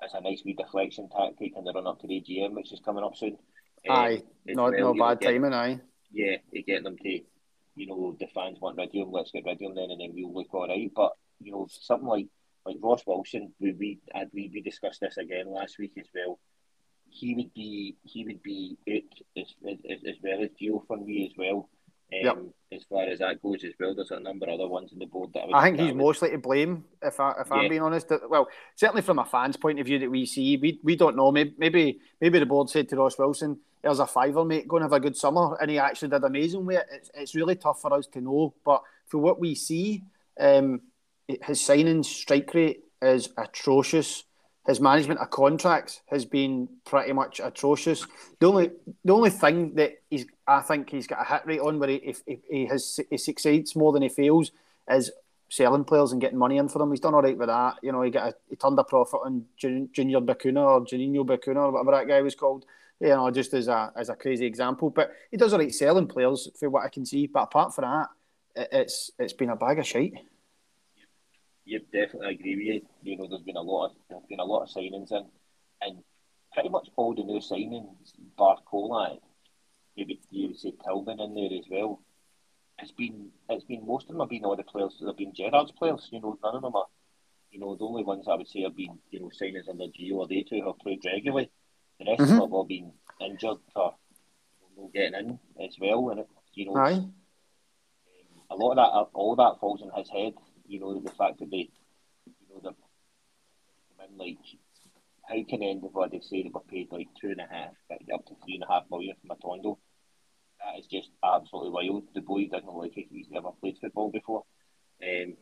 it's 0.02 0.14
a 0.14 0.22
nice 0.22 0.42
wee 0.46 0.54
deflection 0.54 1.08
tactic 1.10 1.54
and 1.56 1.66
they 1.68 1.72
run 1.76 1.88
up 1.88 2.00
to 2.02 2.08
the 2.08 2.16
AGM 2.22 2.54
which 2.56 2.72
is 2.74 2.82
coming 2.84 3.04
up 3.04 3.16
soon 3.16 3.38
Um, 3.90 3.96
aye, 3.96 4.24
as 4.50 4.56
no, 4.56 4.64
well, 4.64 4.72
no 4.72 4.78
you 4.78 4.84
know, 5.00 5.06
bad 5.06 5.20
get- 5.20 5.32
timing, 5.32 5.54
aye. 5.54 5.80
yeah, 6.12 6.38
to 6.54 6.62
get 6.64 6.84
them 6.84 6.98
to, 6.98 7.20
you 7.76 7.88
know, 7.88 8.16
the 8.20 8.28
fans 8.34 8.60
want 8.60 8.78
rid 8.78 8.90
of 8.90 8.94
him, 8.94 9.12
let's 9.12 9.32
get 9.32 9.46
rid 9.46 9.56
of 9.56 9.62
him 9.62 9.76
then, 9.76 9.92
and 9.92 10.00
then 10.00 10.12
we'll 10.14 10.34
look 10.34 10.54
all 10.54 10.68
right. 10.68 10.92
But 10.96 11.12
you 11.40 11.52
know, 11.52 11.68
something 11.70 12.08
like 12.08 12.28
like 12.66 12.78
Ross 12.82 13.04
Wilson, 13.06 13.54
we 13.60 13.74
we 13.74 14.00
had 14.14 14.30
we, 14.34 14.50
we 14.54 14.62
discussed 14.62 15.02
this 15.02 15.18
again 15.18 15.48
last 15.48 15.78
week 15.78 15.94
as 16.00 16.08
well. 16.16 16.40
he 17.10 17.36
would 17.36 17.54
be 17.54 17.96
he 18.04 18.26
would 18.26 18.44
be 18.44 18.78
it 18.86 19.06
as, 19.38 19.54
as, 19.68 20.00
as 20.08 20.16
well 20.22 20.44
as 20.44 20.50
Gio 20.62 20.86
for 20.88 20.98
me 20.98 21.26
as 21.26 21.38
well. 21.38 21.70
Um, 22.14 22.20
yep. 22.22 22.38
As 22.72 22.84
far 22.84 23.04
as 23.06 23.20
that 23.20 23.42
goes 23.42 23.64
as 23.64 23.74
well, 23.80 23.96
there's 23.96 24.12
a 24.12 24.20
number 24.20 24.46
of 24.46 24.60
other 24.60 24.68
ones 24.68 24.92
on 24.94 25.00
the 25.00 25.06
board 25.06 25.32
that 25.34 25.46
I, 25.54 25.60
I 25.60 25.64
think 25.64 25.80
he's 25.80 25.88
would... 25.88 25.98
mostly 25.98 26.30
to 26.32 26.38
blame. 26.38 26.86
If 27.02 27.20
I 27.20 27.32
if 27.40 27.48
yeah. 27.50 27.56
I'm 27.56 27.70
being 27.70 27.82
honest, 27.82 28.12
well, 28.30 28.48
certainly 28.76 29.02
from 29.02 29.20
a 29.20 29.26
fan's 29.26 29.58
point 29.58 29.80
of 29.80 29.86
view 29.86 30.00
that 30.00 30.12
we 30.12 30.26
see, 30.26 30.58
we, 30.58 30.80
we 30.84 30.96
don't 30.96 31.16
know. 31.16 31.32
Maybe 31.32 31.56
maybe 31.58 32.00
maybe 32.22 32.40
the 32.40 32.46
board 32.46 32.70
said 32.70 32.90
to 32.90 32.98
Ross 32.98 33.18
Wilson, 33.18 33.60
"There's 33.86 34.00
a 34.00 34.06
fiver, 34.06 34.44
mate. 34.44 34.68
Go 34.68 34.76
and 34.76 34.84
have 34.84 34.92
a 34.92 35.00
good 35.00 35.16
summer," 35.16 35.56
and 35.62 35.72
he 35.72 35.80
actually 35.80 36.10
did 36.10 36.26
amazing 36.26 36.66
with 36.66 36.80
it. 36.80 36.88
It's, 36.92 37.12
it's 37.14 37.36
really 37.36 37.56
tough 37.56 37.82
for 37.82 37.94
us 37.94 38.08
to 38.08 38.20
know, 38.20 38.54
but 38.66 38.84
for 39.08 39.20
what 39.20 39.40
we 39.40 39.56
see, 39.56 40.04
um, 40.38 40.82
his 41.28 41.62
signing 41.62 42.04
strike 42.04 42.54
rate 42.54 42.84
is 43.02 43.30
atrocious 43.38 44.26
his 44.68 44.82
management 44.82 45.20
of 45.20 45.30
contracts 45.30 46.02
has 46.08 46.26
been 46.26 46.68
pretty 46.86 47.14
much 47.14 47.40
atrocious. 47.40 48.06
The 48.40 48.48
only 48.48 48.72
the 49.04 49.14
only 49.14 49.30
thing 49.30 49.76
that 49.76 49.94
he's 50.10 50.26
I 50.48 50.62
think 50.62 50.90
he's 50.90 51.08
got 51.08 51.22
a 51.22 51.34
hit 51.34 51.46
rate 51.46 51.60
on 51.60 51.80
where 51.80 51.90
he 51.90 51.96
if, 51.98 52.24
if 52.26 52.40
he 52.50 52.66
has 52.66 53.00
he 53.10 53.18
succeeds 53.18 53.76
more 53.76 53.92
than 53.92 54.02
he 54.02 54.10
fails 54.10 54.52
is 54.90 55.12
selling 55.50 55.84
players 55.84 56.12
and 56.12 56.20
getting 56.20 56.40
money 56.40 56.58
in 56.58 56.68
for 56.68 56.80
them. 56.80 56.90
He's 56.90 57.00
done 57.00 57.14
all 57.14 57.22
right 57.22 57.38
with 57.38 57.48
that. 57.48 57.76
You 57.84 57.92
know, 57.92 58.02
he 58.02 58.10
got 58.10 58.30
a, 58.30 58.36
he 58.50 58.56
turned 58.56 58.80
a 58.80 58.84
profit 58.84 59.20
on 59.24 59.46
Junior 59.58 60.20
Bacuna 60.20 60.66
or 60.66 60.82
Juninho 60.82 61.24
Bacuna 61.24 61.58
or 61.58 61.72
whatever 61.72 61.92
that 61.92 62.08
guy 62.08 62.22
was 62.22 62.34
called. 62.34 62.66
You 63.00 63.10
know, 63.10 63.30
just 63.32 63.54
as 63.54 63.68
a 63.68 63.92
as 63.96 64.10
a 64.10 64.16
crazy 64.16 64.46
example. 64.46 64.90
But 64.90 65.12
he 65.32 65.38
does 65.38 65.54
all 65.54 65.60
right 65.60 65.74
selling 65.74 66.08
players 66.08 66.50
for 66.58 66.70
what 66.70 66.86
I 66.86 66.90
can 66.90 67.06
see. 67.06 67.28
But 67.28 67.44
apart 67.44 67.76
from 67.76 67.84
that, 67.84 68.08
it, 68.56 68.70
it's 68.72 69.12
it's 69.20 69.34
been 69.34 69.50
a 69.50 69.56
bag 69.56 69.80
of 69.80 69.86
shite 69.86 70.14
you 71.66 71.80
definitely 71.92 72.36
agree 72.36 72.56
with 72.56 72.66
you. 72.66 72.82
You 73.12 73.18
know, 73.18 73.28
there's 73.28 73.42
been 73.42 73.58
a 73.58 73.62
lot 73.62 73.88
of 73.88 73.92
there's 74.10 74.26
been 74.30 74.40
a 74.40 74.46
lot 74.46 74.64
of 74.64 74.70
signings 74.70 75.12
in, 75.12 75.26
and 75.82 76.04
pretty 76.54 76.70
much 76.70 76.90
all 76.96 77.14
the 77.14 77.24
new 77.24 77.40
signings, 77.40 78.14
bar 78.38 78.58
Colak, 78.72 79.20
maybe 79.98 80.20
you 80.30 80.48
would 80.48 80.60
say 80.60 80.74
Tillman 80.86 81.20
in 81.20 81.34
there 81.34 81.60
as 81.60 81.66
well. 81.70 82.02
It's 82.80 82.92
been 82.92 83.30
it's 83.50 83.66
been 83.66 83.86
most 83.86 84.04
of 84.04 84.10
them 84.10 84.20
have 84.20 84.30
been 84.30 84.46
all 84.46 84.56
the 84.56 84.64
players 84.64 84.96
that 85.00 85.08
have 85.08 85.18
been 85.18 85.34
Gerrard's 85.34 85.72
players. 85.72 86.08
You 86.12 86.22
know, 86.22 86.38
none 86.44 86.56
of 86.56 86.62
them 86.62 86.76
are. 86.76 86.86
You 87.52 87.62
know, 87.62 87.76
the 87.76 87.86
only 87.86 88.04
ones 88.04 88.28
I 88.28 88.36
would 88.36 88.48
say 88.48 88.62
have 88.62 88.76
been 88.76 89.00
you 89.10 89.20
know 89.20 89.32
signings 89.42 89.70
under 89.70 89.86
Gio 89.86 90.16
or 90.16 90.28
they 90.28 90.46
two 90.48 90.62
have 90.66 90.78
played 90.80 91.02
regularly. 91.06 91.50
The 92.00 92.06
rest 92.06 92.22
mm-hmm. 92.22 92.24
of 92.24 92.28
them 92.30 92.40
have 92.42 92.54
all 92.54 92.66
been 92.66 92.92
injured 93.22 93.58
or 93.76 93.96
getting 94.94 95.14
in 95.14 95.40
as 95.64 95.76
well. 95.80 96.10
And 96.10 96.20
it, 96.22 96.30
you 96.54 96.66
know, 96.66 96.76
um, 96.76 97.14
a 98.50 98.56
lot 98.56 98.72
of 98.72 98.78
that 98.78 99.18
all 99.18 99.36
that 99.36 99.60
falls 99.60 99.82
on 99.82 99.98
his 99.98 100.10
head 100.10 100.34
you 100.68 100.80
know, 100.80 101.00
the 101.00 101.12
fact 101.12 101.40
that 101.40 101.52
they, 101.52 101.70
you 102.26 102.34
know, 102.50 102.60
they're 102.62 102.72
come 102.72 104.08
in 104.10 104.18
like, 104.18 104.38
how 105.28 105.36
can 105.50 105.64
anybody 105.64 106.22
say 106.22 106.44
they 106.44 106.52
were 106.54 106.62
paid 106.62 106.88
like 106.92 107.08
two 107.20 107.30
and 107.30 107.42
a 107.42 107.48
half, 107.50 107.74
up 108.14 108.26
to 108.26 108.36
three 108.44 108.56
and 108.56 108.64
a 108.64 108.72
half 108.72 108.84
million 108.90 109.16
from 109.22 109.36
Matondo? 109.38 109.78
That 110.60 110.80
is 110.80 110.88
just 110.88 111.10
absolutely 111.24 111.72
wild. 111.72 112.04
The 112.14 112.22
boy 112.22 112.48
doesn't 112.48 112.66
look 112.66 112.96
like 112.96 113.08
he's 113.10 113.30
never 113.30 113.50
played 113.60 113.78
football 113.80 114.12
before. 114.12 114.44
Um, 115.04 115.36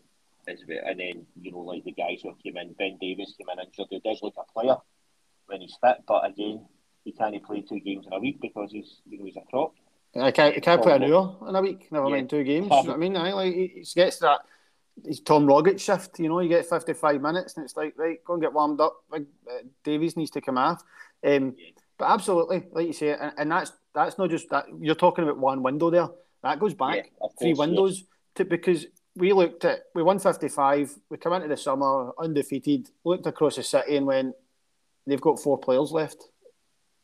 and 0.46 1.00
then, 1.00 1.26
you 1.40 1.52
know, 1.52 1.60
like 1.60 1.86
the 1.86 1.94
guys 1.94 2.20
who 2.22 2.36
came 2.44 2.58
in, 2.58 2.74
Ben 2.74 2.98
Davies 3.00 3.36
came 3.38 3.48
in 3.54 3.66
injured. 3.66 3.88
He 3.90 4.00
does 4.00 4.20
look 4.22 4.36
a 4.38 4.52
player 4.52 4.76
when 5.48 5.62
he's 5.62 5.76
fit, 5.82 5.98
but 6.08 6.26
again, 6.26 6.66
he 7.04 7.12
can't 7.12 7.44
play 7.44 7.62
two 7.62 7.80
games 7.80 8.06
in 8.08 8.14
a 8.14 8.20
week 8.20 8.40
because 8.42 8.72
he's, 8.72 9.02
you 9.06 9.20
know, 9.20 9.26
he's 9.26 9.36
a 9.36 9.42
prop. 9.50 9.74
I 10.16 10.32
can't, 10.32 10.56
I 10.56 10.60
can't 10.60 10.82
play 10.82 10.96
an 10.96 11.04
hour 11.04 11.38
in 11.48 11.56
a 11.56 11.62
week, 11.62 11.92
never 11.92 12.06
yeah. 12.08 12.16
mind 12.16 12.30
two 12.30 12.44
games. 12.44 12.66
You 12.66 12.70
know 12.70 12.84
what 12.84 12.94
I 12.94 12.98
mean, 12.98 13.18
I 13.18 13.34
like 13.34 13.54
he 13.54 13.86
gets 13.96 14.20
that 14.20 14.42
he's 15.04 15.20
Tom 15.20 15.46
Rogic 15.46 15.80
shift. 15.80 16.20
You 16.20 16.30
know, 16.30 16.40
you 16.40 16.50
get 16.50 16.66
55 16.66 17.22
minutes 17.22 17.56
and 17.56 17.64
it's 17.64 17.76
like, 17.76 17.94
right, 17.98 18.24
go 18.24 18.34
and 18.34 18.42
get 18.42 18.54
warmed 18.54 18.82
up. 18.82 19.04
Like, 19.10 19.26
uh, 19.50 19.64
Davies 19.84 20.18
needs 20.18 20.32
to 20.32 20.42
come 20.42 20.58
off. 20.58 20.84
Um, 21.26 21.56
but 21.98 22.10
absolutely, 22.10 22.64
like 22.72 22.88
you 22.88 22.94
say, 22.94 23.16
and, 23.20 23.32
and, 23.38 23.52
that's 23.52 23.72
that's 23.94 24.18
not 24.18 24.30
just 24.30 24.50
that. 24.50 24.66
You're 24.80 24.96
talking 24.96 25.24
about 25.24 25.38
one 25.38 25.64
window 25.64 25.90
there. 25.90 26.10
That 26.42 26.60
goes 26.60 26.74
back 26.74 26.96
yeah, 26.96 27.04
course, 27.20 27.34
three 27.40 27.54
windows 27.54 28.00
yes. 28.00 28.08
to 28.36 28.46
because 28.46 28.88
we 29.16 29.32
looked 29.32 29.64
at 29.64 29.84
we 29.96 30.04
won 30.04 30.20
55. 30.20 30.94
We 31.10 31.18
come 31.18 31.34
into 31.34 31.48
the 31.48 31.56
summer 31.56 32.12
undefeated. 32.20 32.90
Looked 33.06 33.28
across 33.28 33.56
the 33.56 33.64
city 33.64 33.96
and 33.96 34.06
went, 34.06 34.36
they've 35.06 35.22
got 35.22 35.40
four 35.40 35.58
players 35.58 35.92
left, 35.92 36.24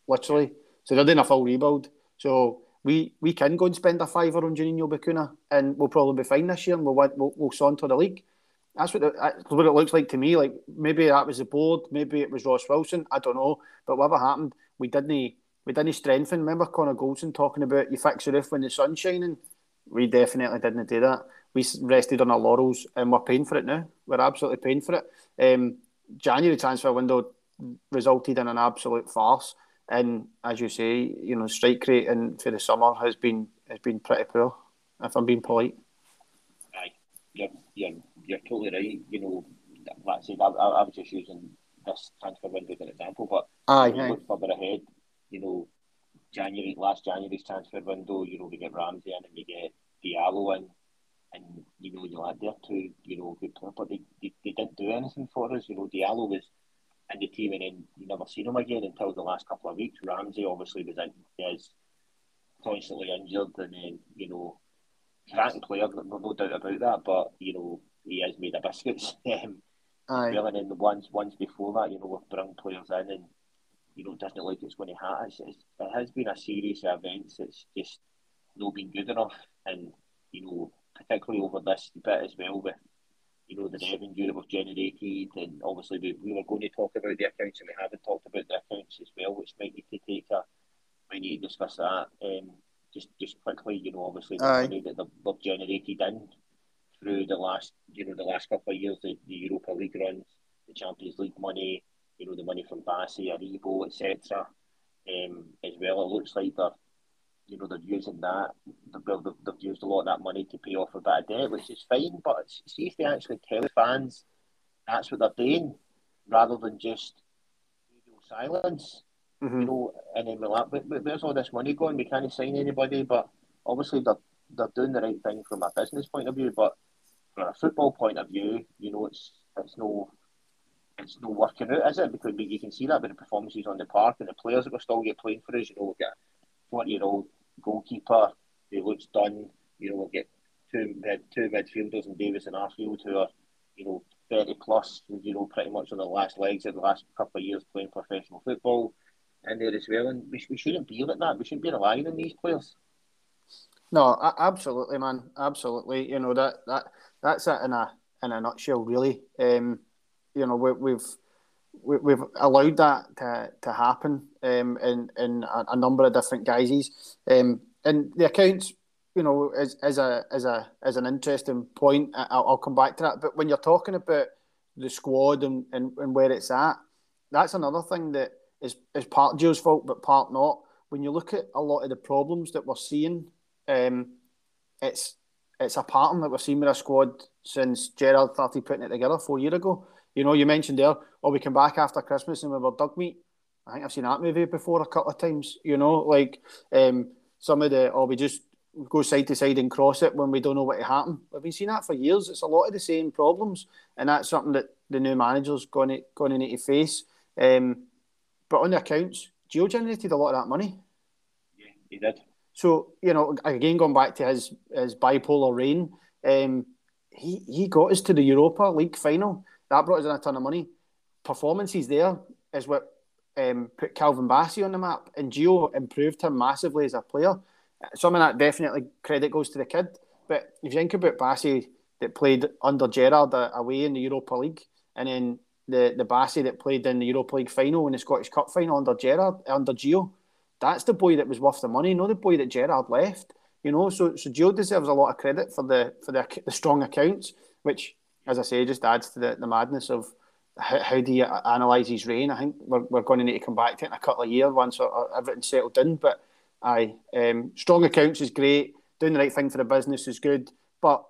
literally. 0.07 0.51
So 0.83 0.95
they're 0.95 1.05
doing 1.05 1.19
a 1.19 1.23
full 1.23 1.43
rebuild. 1.43 1.89
So 2.17 2.61
we 2.83 3.13
we 3.21 3.33
can 3.33 3.57
go 3.57 3.65
and 3.65 3.75
spend 3.75 4.01
a 4.01 4.07
fiver 4.07 4.45
on 4.45 4.55
Juninho 4.55 4.89
Bacuna 4.89 5.31
and 5.51 5.77
we'll 5.77 5.89
probably 5.89 6.23
be 6.23 6.27
fine 6.27 6.47
this 6.47 6.65
year 6.67 6.75
and 6.75 6.85
we'll, 6.85 6.95
we'll, 6.95 7.33
we'll 7.35 7.51
saunter 7.51 7.87
the 7.87 7.95
league. 7.95 8.23
That's 8.75 8.93
what, 8.93 9.01
the, 9.01 9.11
that's 9.19 9.49
what 9.49 9.65
it 9.65 9.71
looks 9.71 9.93
like 9.93 10.09
to 10.09 10.17
me. 10.17 10.37
Like 10.37 10.53
maybe 10.67 11.07
that 11.07 11.27
was 11.27 11.39
the 11.39 11.45
board, 11.45 11.81
maybe 11.91 12.21
it 12.21 12.31
was 12.31 12.45
Ross 12.45 12.63
Wilson. 12.69 13.05
I 13.11 13.19
don't 13.19 13.35
know. 13.35 13.61
But 13.85 13.97
whatever 13.97 14.17
happened, 14.17 14.53
we 14.77 14.87
didn't 14.87 15.33
we 15.65 15.73
didn't 15.73 15.93
strengthen. 15.93 16.39
Remember 16.39 16.65
Connor 16.65 16.95
Goldson 16.95 17.33
talking 17.33 17.63
about 17.63 17.91
you 17.91 17.97
fix 17.97 18.25
the 18.25 18.31
roof 18.31 18.51
when 18.51 18.61
the 18.61 18.69
sun's 18.69 18.99
shining. 18.99 19.37
We 19.89 20.07
definitely 20.07 20.59
didn't 20.59 20.87
do 20.87 21.01
that. 21.01 21.25
We 21.53 21.65
rested 21.81 22.21
on 22.21 22.31
our 22.31 22.39
laurels 22.39 22.87
and 22.95 23.11
we're 23.11 23.19
paying 23.19 23.45
for 23.45 23.57
it 23.57 23.65
now. 23.65 23.87
We're 24.05 24.21
absolutely 24.21 24.57
paying 24.57 24.81
for 24.81 24.95
it. 24.95 25.53
Um, 25.53 25.77
January 26.17 26.57
transfer 26.57 26.93
window 26.93 27.31
resulted 27.91 28.37
in 28.37 28.47
an 28.47 28.57
absolute 28.57 29.09
farce. 29.09 29.55
And 29.89 30.27
as 30.43 30.59
you 30.59 30.69
say, 30.69 31.01
you 31.01 31.35
know, 31.35 31.47
strike 31.47 31.87
rate 31.87 32.07
in 32.07 32.37
for 32.37 32.51
the 32.51 32.59
summer 32.59 32.93
has 32.95 33.15
been 33.15 33.47
has 33.67 33.79
been 33.79 33.99
pretty 33.99 34.25
poor. 34.25 34.55
If 35.03 35.15
I'm 35.15 35.25
being 35.25 35.41
polite. 35.41 35.75
Aye, 36.75 36.91
you're 37.33 37.49
you're, 37.73 37.91
you're 38.25 38.39
totally 38.39 38.71
right. 38.71 38.99
You 39.09 39.21
know, 39.21 39.45
like 40.05 40.19
I 40.19 40.21
said, 40.21 40.37
I, 40.41 40.45
I, 40.45 40.83
was 40.83 40.93
just 40.93 41.11
using 41.11 41.49
this 41.85 42.11
transfer 42.21 42.49
window 42.49 42.73
as 42.73 42.81
an 42.81 42.89
example, 42.89 43.27
but 43.29 43.47
aye, 43.67 43.93
aye. 43.97 44.09
look 44.09 44.27
further 44.27 44.51
ahead. 44.51 44.81
You 45.31 45.41
know, 45.41 45.67
January 46.33 46.75
last 46.77 47.05
January's 47.05 47.43
transfer 47.43 47.79
window. 47.79 48.23
You 48.23 48.39
know, 48.39 48.49
we 48.51 48.57
get 48.57 48.73
Ramsey 48.73 49.11
in 49.11 49.23
and 49.23 49.33
we 49.33 49.45
get 49.45 49.71
Diallo 50.03 50.57
in, 50.57 50.67
and 51.33 51.43
you 51.79 51.93
know, 51.93 52.05
you're 52.05 52.19
like 52.19 52.39
they're 52.39 52.51
two, 52.67 52.91
you 53.03 53.17
know, 53.17 53.37
good 53.39 53.55
players, 53.55 53.73
but 53.75 53.89
they, 53.89 54.01
they, 54.21 54.33
they 54.43 54.51
didn't 54.51 54.75
do 54.75 54.91
anything 54.91 55.27
for 55.33 55.55
us. 55.55 55.65
You 55.67 55.77
know, 55.77 55.89
Diallo 55.93 56.29
was 56.29 56.43
in 57.13 57.19
the 57.19 57.27
team, 57.27 57.53
and 57.53 57.61
then 57.61 57.83
you 57.97 58.07
never 58.07 58.25
seen 58.27 58.47
him 58.47 58.55
again 58.55 58.83
until 58.83 59.13
the 59.13 59.21
last 59.21 59.47
couple 59.47 59.69
of 59.69 59.77
weeks. 59.77 59.99
Ramsey 60.03 60.45
obviously 60.45 60.83
was 60.83 60.97
in, 60.97 61.45
is 61.53 61.71
constantly 62.63 63.09
injured, 63.11 63.49
and 63.57 63.73
then 63.73 63.99
you 64.15 64.29
know, 64.29 64.59
cracking 65.33 65.61
player, 65.61 65.87
no 65.87 66.33
doubt 66.33 66.53
about 66.53 66.79
that. 66.79 67.01
But 67.05 67.31
you 67.39 67.53
know, 67.53 67.81
he 68.05 68.21
has 68.25 68.35
made 68.39 68.55
a 68.55 68.61
biscuits. 68.61 69.15
Um, 69.25 69.61
Aye. 70.11 70.29
And 70.29 70.55
then 70.55 70.67
the 70.67 70.75
ones 70.75 71.07
ones 71.11 71.35
before 71.35 71.71
that, 71.73 71.91
you 71.91 71.99
know, 71.99 72.07
we've 72.07 72.29
brought 72.29 72.57
players 72.57 72.89
in, 72.89 73.11
and 73.11 73.25
you 73.95 74.03
know, 74.03 74.15
doesn't 74.15 74.37
look 74.37 74.59
like 74.59 74.63
it's 74.63 74.73
going 74.73 74.89
to 74.89 74.95
happen. 74.95 75.27
It's, 75.27 75.39
it's, 75.39 75.65
it 75.79 75.89
has 75.93 76.09
been 76.09 76.27
a 76.27 76.35
series 76.37 76.83
of 76.83 76.99
events 77.03 77.37
that's 77.37 77.65
just 77.77 77.99
not 78.55 78.73
been 78.73 78.91
good 78.91 79.09
enough, 79.09 79.35
and 79.67 79.91
you 80.31 80.45
know, 80.45 80.71
particularly 80.95 81.43
over 81.45 81.59
this 81.63 81.91
bit 82.03 82.23
as 82.23 82.35
well 82.37 82.61
with 82.61 82.75
you 83.49 83.57
know, 83.57 83.67
the 83.67 83.79
revenue 83.91 84.27
that 84.27 84.35
was 84.35 84.45
generated, 84.45 85.29
and 85.35 85.61
obviously 85.65 85.97
we, 85.97 86.15
we 86.23 86.33
were 86.33 86.43
going 86.47 86.61
to 86.61 86.69
talk 86.69 86.91
about 86.95 87.17
the 87.17 87.25
accounts, 87.25 87.59
and 87.59 87.67
we 87.67 87.73
haven't 87.81 88.03
talked 88.03 88.27
about 88.27 88.47
the 88.47 88.61
accounts 88.61 88.99
as 89.01 89.09
well, 89.17 89.35
which 89.35 89.53
might 89.59 89.73
need 89.73 89.85
to 89.91 89.99
take 90.07 90.25
a, 90.31 90.41
we 91.11 91.19
need 91.19 91.41
to 91.41 91.47
discuss 91.47 91.77
that. 91.77 92.05
Um, 92.23 92.51
just 92.93 93.09
just 93.19 93.43
quickly, 93.43 93.75
you 93.75 93.91
know, 93.91 94.05
obviously 94.05 94.37
the 94.37 94.45
Aye. 94.45 94.61
money 94.61 94.81
that 94.85 94.97
they've, 94.97 95.41
generated 95.41 95.99
in 95.99 96.27
through 97.01 97.25
the 97.25 97.35
last, 97.35 97.73
you 97.91 98.05
know, 98.05 98.13
the 98.15 98.23
last 98.23 98.49
couple 98.49 98.71
of 98.71 98.79
years, 98.79 98.97
the, 99.01 99.17
the 99.27 99.33
Europa 99.33 99.71
League 99.71 99.95
runs, 99.95 100.25
the 100.67 100.73
Champions 100.73 101.17
League 101.17 101.39
money, 101.39 101.83
you 102.19 102.27
know, 102.27 102.35
the 102.35 102.43
money 102.43 102.63
from 102.67 102.81
Bassey, 102.81 103.31
Aribo, 103.33 103.87
etc. 103.87 104.45
Um, 105.07 105.45
as 105.63 105.73
well, 105.79 106.03
it 106.03 106.13
looks 106.13 106.35
like 106.35 106.55
they're 106.55 106.69
you 107.49 107.57
know, 107.57 107.67
they're 107.67 107.79
using 107.85 108.19
that. 108.21 108.49
They've, 108.93 109.33
they've, 109.45 109.55
used 109.59 109.83
a 109.83 109.85
lot 109.85 110.01
of 110.01 110.05
that 110.05 110.23
money 110.23 110.45
to 110.45 110.57
pay 110.57 110.75
off 110.75 110.95
a 110.95 111.01
bit 111.01 111.13
of 111.19 111.27
debt, 111.27 111.51
which 111.51 111.69
is 111.69 111.85
fine. 111.89 112.19
But 112.23 112.49
see 112.67 112.87
if 112.87 112.97
they 112.97 113.05
actually 113.05 113.39
tell 113.47 113.61
the 113.61 113.69
fans 113.69 114.25
that's 114.87 115.11
what 115.11 115.19
they're 115.19 115.45
doing, 115.45 115.75
rather 116.27 116.57
than 116.57 116.79
just 116.79 117.21
silence. 118.27 119.03
Mm-hmm. 119.43 119.61
You 119.61 119.67
know, 119.67 119.93
and 120.15 120.27
then 120.27 120.39
we're 120.39 120.47
like, 120.47 120.67
where's 120.69 121.23
all 121.23 121.33
this 121.33 121.53
money 121.53 121.73
going? 121.73 121.97
We 121.97 122.05
can't 122.05 122.31
sign 122.31 122.55
anybody, 122.55 123.03
but 123.03 123.29
obviously 123.65 124.01
they're 124.01 124.17
they're 124.55 124.71
doing 124.75 124.91
the 124.91 125.01
right 125.01 125.21
thing 125.23 125.43
from 125.47 125.63
a 125.63 125.71
business 125.75 126.07
point 126.07 126.27
of 126.27 126.35
view. 126.35 126.51
But 126.55 126.73
from 127.35 127.47
a 127.47 127.53
football 127.53 127.91
point 127.91 128.17
of 128.17 128.29
view, 128.29 128.65
you 128.79 128.91
know, 128.91 129.05
it's 129.05 129.31
it's 129.57 129.77
no 129.77 130.11
it's 130.97 131.17
no 131.21 131.29
working 131.29 131.71
out, 131.71 131.89
is 131.89 131.99
it? 131.99 132.11
Because 132.11 132.33
you 132.37 132.59
can 132.59 132.71
see 132.71 132.87
that 132.87 133.01
with 133.01 133.11
the 133.11 133.15
performances 133.15 133.65
on 133.67 133.77
the 133.77 133.85
park 133.85 134.17
and 134.19 134.27
the 134.27 134.33
players 134.33 134.65
that 134.65 134.73
were 134.73 134.79
still 134.79 135.01
get 135.01 135.17
playing 135.17 135.41
for 135.45 135.57
us. 135.57 135.69
You 135.69 135.75
know, 135.77 135.85
we've 135.85 136.05
got 136.05 136.17
forty 136.69 136.91
year 136.91 137.03
old 137.03 137.27
goalkeeper 137.61 138.31
who 138.71 138.83
looks 138.83 139.07
done. 139.13 139.49
You 139.79 139.91
know, 139.91 139.95
we'll 139.97 140.07
get 140.07 140.29
two 140.71 140.95
two 141.33 141.49
midfielders 141.49 142.05
in 142.05 142.15
Davis 142.15 142.47
and 142.47 142.55
Arfield 142.55 142.99
who 143.03 143.17
are, 143.17 143.29
you 143.75 143.85
know, 143.85 144.03
30 144.29 144.55
plus, 144.61 145.01
you 145.21 145.33
know, 145.33 145.49
pretty 145.51 145.69
much 145.69 145.91
on 145.91 145.97
the 145.97 146.05
last 146.05 146.37
legs 146.37 146.65
of 146.65 146.75
the 146.75 146.81
last 146.81 147.03
couple 147.17 147.39
of 147.39 147.43
years 147.43 147.63
playing 147.73 147.89
professional 147.89 148.41
football 148.45 148.93
in 149.49 149.59
there 149.59 149.75
as 149.75 149.87
well. 149.89 150.07
And 150.07 150.23
we, 150.31 150.45
we 150.49 150.57
shouldn't 150.57 150.87
be 150.87 151.03
like 151.03 151.19
that. 151.19 151.37
We 151.37 151.45
shouldn't 151.45 151.63
be 151.63 151.71
relying 151.71 152.07
on 152.07 152.15
these 152.15 152.33
players. 152.33 152.75
No, 153.91 154.17
absolutely, 154.37 154.99
man. 154.99 155.23
Absolutely. 155.37 156.11
You 156.11 156.19
know, 156.19 156.33
that, 156.33 156.57
that 156.67 156.83
that's 157.23 157.47
it 157.47 157.59
in 157.63 157.73
a 157.73 157.91
in 158.21 158.31
a 158.31 158.41
nutshell, 158.41 158.81
really. 158.81 159.21
Um, 159.39 159.79
you 160.35 160.45
know, 160.45 160.55
we, 160.55 160.71
we've 160.73 161.05
we, 161.83 162.11
have 162.11 162.23
allowed 162.35 162.77
that 162.77 163.05
to, 163.17 163.51
to 163.61 163.73
happen 163.73 164.27
um, 164.43 164.77
in 164.83 165.09
in 165.17 165.43
a, 165.43 165.65
a, 165.69 165.75
number 165.75 166.03
of 166.03 166.13
different 166.13 166.45
guises. 166.45 167.17
Um, 167.29 167.61
and 167.85 168.11
the 168.15 168.25
accounts, 168.25 168.73
you 169.15 169.23
know, 169.23 169.51
is, 169.57 169.75
is 169.83 169.97
a 169.97 170.23
is 170.31 170.45
a 170.45 170.69
is 170.85 170.97
an 170.97 171.05
interesting 171.05 171.65
point. 171.75 172.11
I'll, 172.15 172.45
I'll 172.47 172.57
come 172.57 172.75
back 172.75 172.97
to 172.97 173.03
that. 173.03 173.21
But 173.21 173.37
when 173.37 173.49
you're 173.49 173.57
talking 173.57 173.95
about 173.95 174.27
the 174.77 174.89
squad 174.89 175.43
and, 175.43 175.65
and, 175.73 175.91
and 175.97 176.15
where 176.15 176.31
it's 176.31 176.51
at, 176.51 176.75
that's 177.31 177.53
another 177.53 177.81
thing 177.81 178.11
that 178.13 178.31
is 178.61 178.75
is 178.95 179.05
part 179.05 179.39
Joe's 179.39 179.59
fault, 179.59 179.85
but 179.85 180.03
part 180.03 180.31
not. 180.31 180.59
When 180.89 181.03
you 181.03 181.11
look 181.11 181.33
at 181.33 181.45
a 181.53 181.61
lot 181.61 181.81
of 181.81 181.89
the 181.89 181.95
problems 181.95 182.51
that 182.53 182.65
we're 182.65 182.75
seeing, 182.75 183.27
um, 183.67 184.13
it's 184.81 185.15
it's 185.59 185.77
a 185.77 185.83
pattern 185.83 186.21
that 186.21 186.29
we've 186.29 186.41
seen 186.41 186.59
with 186.59 186.69
our 186.69 186.75
squad 186.75 187.11
since 187.43 187.89
Gerrard 187.89 188.33
started 188.33 188.65
putting 188.65 188.83
it 188.83 188.89
together 188.89 189.17
four 189.17 189.39
years 189.39 189.53
ago. 189.53 189.85
You 190.15 190.23
know, 190.23 190.33
you 190.33 190.45
mentioned 190.45 190.79
there, 190.79 190.95
oh, 191.23 191.31
we 191.31 191.39
come 191.39 191.53
back 191.53 191.77
after 191.77 192.01
Christmas 192.01 192.43
and 192.43 192.51
we 192.51 192.57
were 192.57 192.71
dug 192.77 192.97
meat. 192.97 193.17
I 193.67 193.73
think 193.73 193.85
I've 193.85 193.91
seen 193.91 194.03
that 194.03 194.21
movie 194.21 194.45
before 194.45 194.81
a 194.81 194.85
couple 194.85 195.11
of 195.11 195.17
times. 195.17 195.57
You 195.63 195.77
know, 195.77 195.99
like 195.99 196.41
um, 196.71 197.09
some 197.39 197.61
of 197.61 197.71
the, 197.71 197.89
or 197.89 198.07
we 198.07 198.15
just 198.15 198.41
go 198.87 199.01
side 199.01 199.27
to 199.27 199.35
side 199.35 199.57
and 199.57 199.71
cross 199.71 200.01
it 200.01 200.15
when 200.15 200.31
we 200.31 200.39
don't 200.39 200.55
know 200.55 200.63
what 200.63 200.77
to 200.77 200.83
happen. 200.83 201.19
We've 201.31 201.43
been 201.43 201.51
seeing 201.51 201.69
that 201.69 201.85
for 201.85 201.93
years. 201.93 202.29
It's 202.29 202.41
a 202.41 202.47
lot 202.47 202.65
of 202.65 202.73
the 202.73 202.79
same 202.79 203.11
problems, 203.11 203.67
and 203.97 204.09
that's 204.09 204.29
something 204.29 204.53
that 204.53 204.69
the 204.89 204.99
new 204.99 205.15
manager's 205.15 205.65
going 205.65 205.89
to 205.89 206.01
going 206.15 206.31
to 206.31 206.37
need 206.37 206.55
to 206.55 206.63
face. 206.63 207.03
Um, 207.39 207.83
but 208.49 208.61
on 208.61 208.71
the 208.71 208.77
accounts, 208.77 209.29
Gio 209.51 209.69
generated 209.69 210.11
a 210.11 210.17
lot 210.17 210.33
of 210.33 210.43
that 210.43 210.49
money. 210.49 210.79
Yeah, 211.57 211.71
he 211.89 211.97
did. 211.97 212.19
So 212.53 212.93
you 213.01 213.13
know, 213.13 213.35
again, 213.43 213.77
going 213.77 213.93
back 213.93 214.15
to 214.15 214.25
his 214.25 214.53
his 214.73 214.95
bipolar 214.95 215.55
reign, 215.55 215.91
um, 216.23 216.65
he 217.09 217.43
he 217.47 217.67
got 217.67 217.91
us 217.91 218.01
to 218.01 218.13
the 218.13 218.21
Europa 218.21 218.63
League 218.63 218.95
final. 218.95 219.45
That 219.69 219.85
brought 219.85 219.99
us 219.99 220.05
in 220.05 220.11
a 220.11 220.19
ton 220.19 220.35
of 220.35 220.43
money. 220.43 220.69
Performances 221.23 221.87
there 221.87 222.17
is 222.53 222.67
what 222.67 222.91
um, 223.37 223.69
put 223.77 223.95
Calvin 223.95 224.27
Bassey 224.27 224.63
on 224.63 224.71
the 224.71 224.77
map, 224.77 225.09
and 225.15 225.31
Gio 225.31 225.73
improved 225.75 226.21
him 226.21 226.37
massively 226.37 226.85
as 226.85 226.93
a 226.93 227.01
player. 227.01 227.35
Some 227.95 228.15
of 228.15 228.19
that 228.19 228.37
definitely 228.37 228.85
credit 229.03 229.31
goes 229.31 229.49
to 229.49 229.57
the 229.57 229.65
kid. 229.65 229.87
But 230.27 230.53
if 230.61 230.73
you 230.73 230.79
think 230.79 230.93
about 230.93 231.17
Bassey 231.17 231.67
that 232.01 232.15
played 232.15 232.47
under 232.61 232.87
Gerrard 232.87 233.31
away 233.33 233.85
in 233.85 233.93
the 233.93 233.99
Europa 233.99 234.35
League, 234.35 234.61
and 234.95 235.07
then 235.07 235.39
the 235.67 235.93
the 235.97 236.05
Bassey 236.05 236.43
that 236.43 236.59
played 236.59 236.85
in 236.85 236.99
the 236.99 237.05
Europa 237.05 237.35
League 237.35 237.49
final 237.49 237.85
and 237.85 237.93
the 237.93 237.99
Scottish 237.99 238.29
Cup 238.29 238.49
final 238.49 238.77
under 238.77 238.95
Gerrard 238.95 239.35
under 239.47 239.73
Gio, 239.73 240.11
that's 240.59 240.83
the 240.83 240.93
boy 240.93 241.15
that 241.15 241.27
was 241.27 241.39
worth 241.39 241.61
the 241.61 241.67
money, 241.67 241.93
not 241.93 242.07
the 242.07 242.15
boy 242.15 242.37
that 242.37 242.49
Gerrard 242.49 242.89
left. 242.89 243.33
You 243.63 243.71
know, 243.71 243.89
so 243.89 244.15
so 244.15 244.29
Gio 244.29 244.55
deserves 244.55 244.87
a 244.87 244.93
lot 244.93 245.09
of 245.09 245.17
credit 245.17 245.53
for 245.53 245.63
the 245.63 245.93
for 246.03 246.11
the, 246.11 246.27
the 246.45 246.51
strong 246.51 246.83
accounts, 246.83 247.33
which, 247.63 247.95
as 248.29 248.37
I 248.37 248.43
say, 248.43 248.63
just 248.65 248.85
adds 248.85 249.09
to 249.11 249.19
the, 249.19 249.37
the 249.39 249.47
madness 249.47 249.89
of 249.89 250.05
how, 250.57 250.79
how 250.79 251.01
do 251.01 251.11
you 251.11 251.25
analyse 251.45 251.87
his 251.87 252.05
reign. 252.05 252.29
I 252.31 252.39
think 252.39 252.55
we're, 252.59 252.83
we're 252.89 253.01
going 253.01 253.19
to 253.19 253.25
need 253.25 253.39
to 253.39 253.45
come 253.45 253.55
back 253.55 253.77
to 253.77 253.85
it 253.85 253.87
in 253.87 253.93
a 253.93 253.99
couple 253.99 254.23
of 254.23 254.29
years 254.29 254.53
once 254.53 254.79
everything's 255.17 255.47
settled 255.47 255.77
in. 255.77 255.95
But 255.95 256.21
aye, 256.61 256.95
um, 257.15 257.51
strong 257.55 257.83
accounts 257.83 258.21
is 258.21 258.29
great. 258.29 258.75
Doing 258.99 259.13
the 259.13 259.19
right 259.19 259.33
thing 259.33 259.49
for 259.49 259.57
the 259.57 259.63
business 259.63 260.07
is 260.07 260.19
good, 260.19 260.51
but 260.81 261.05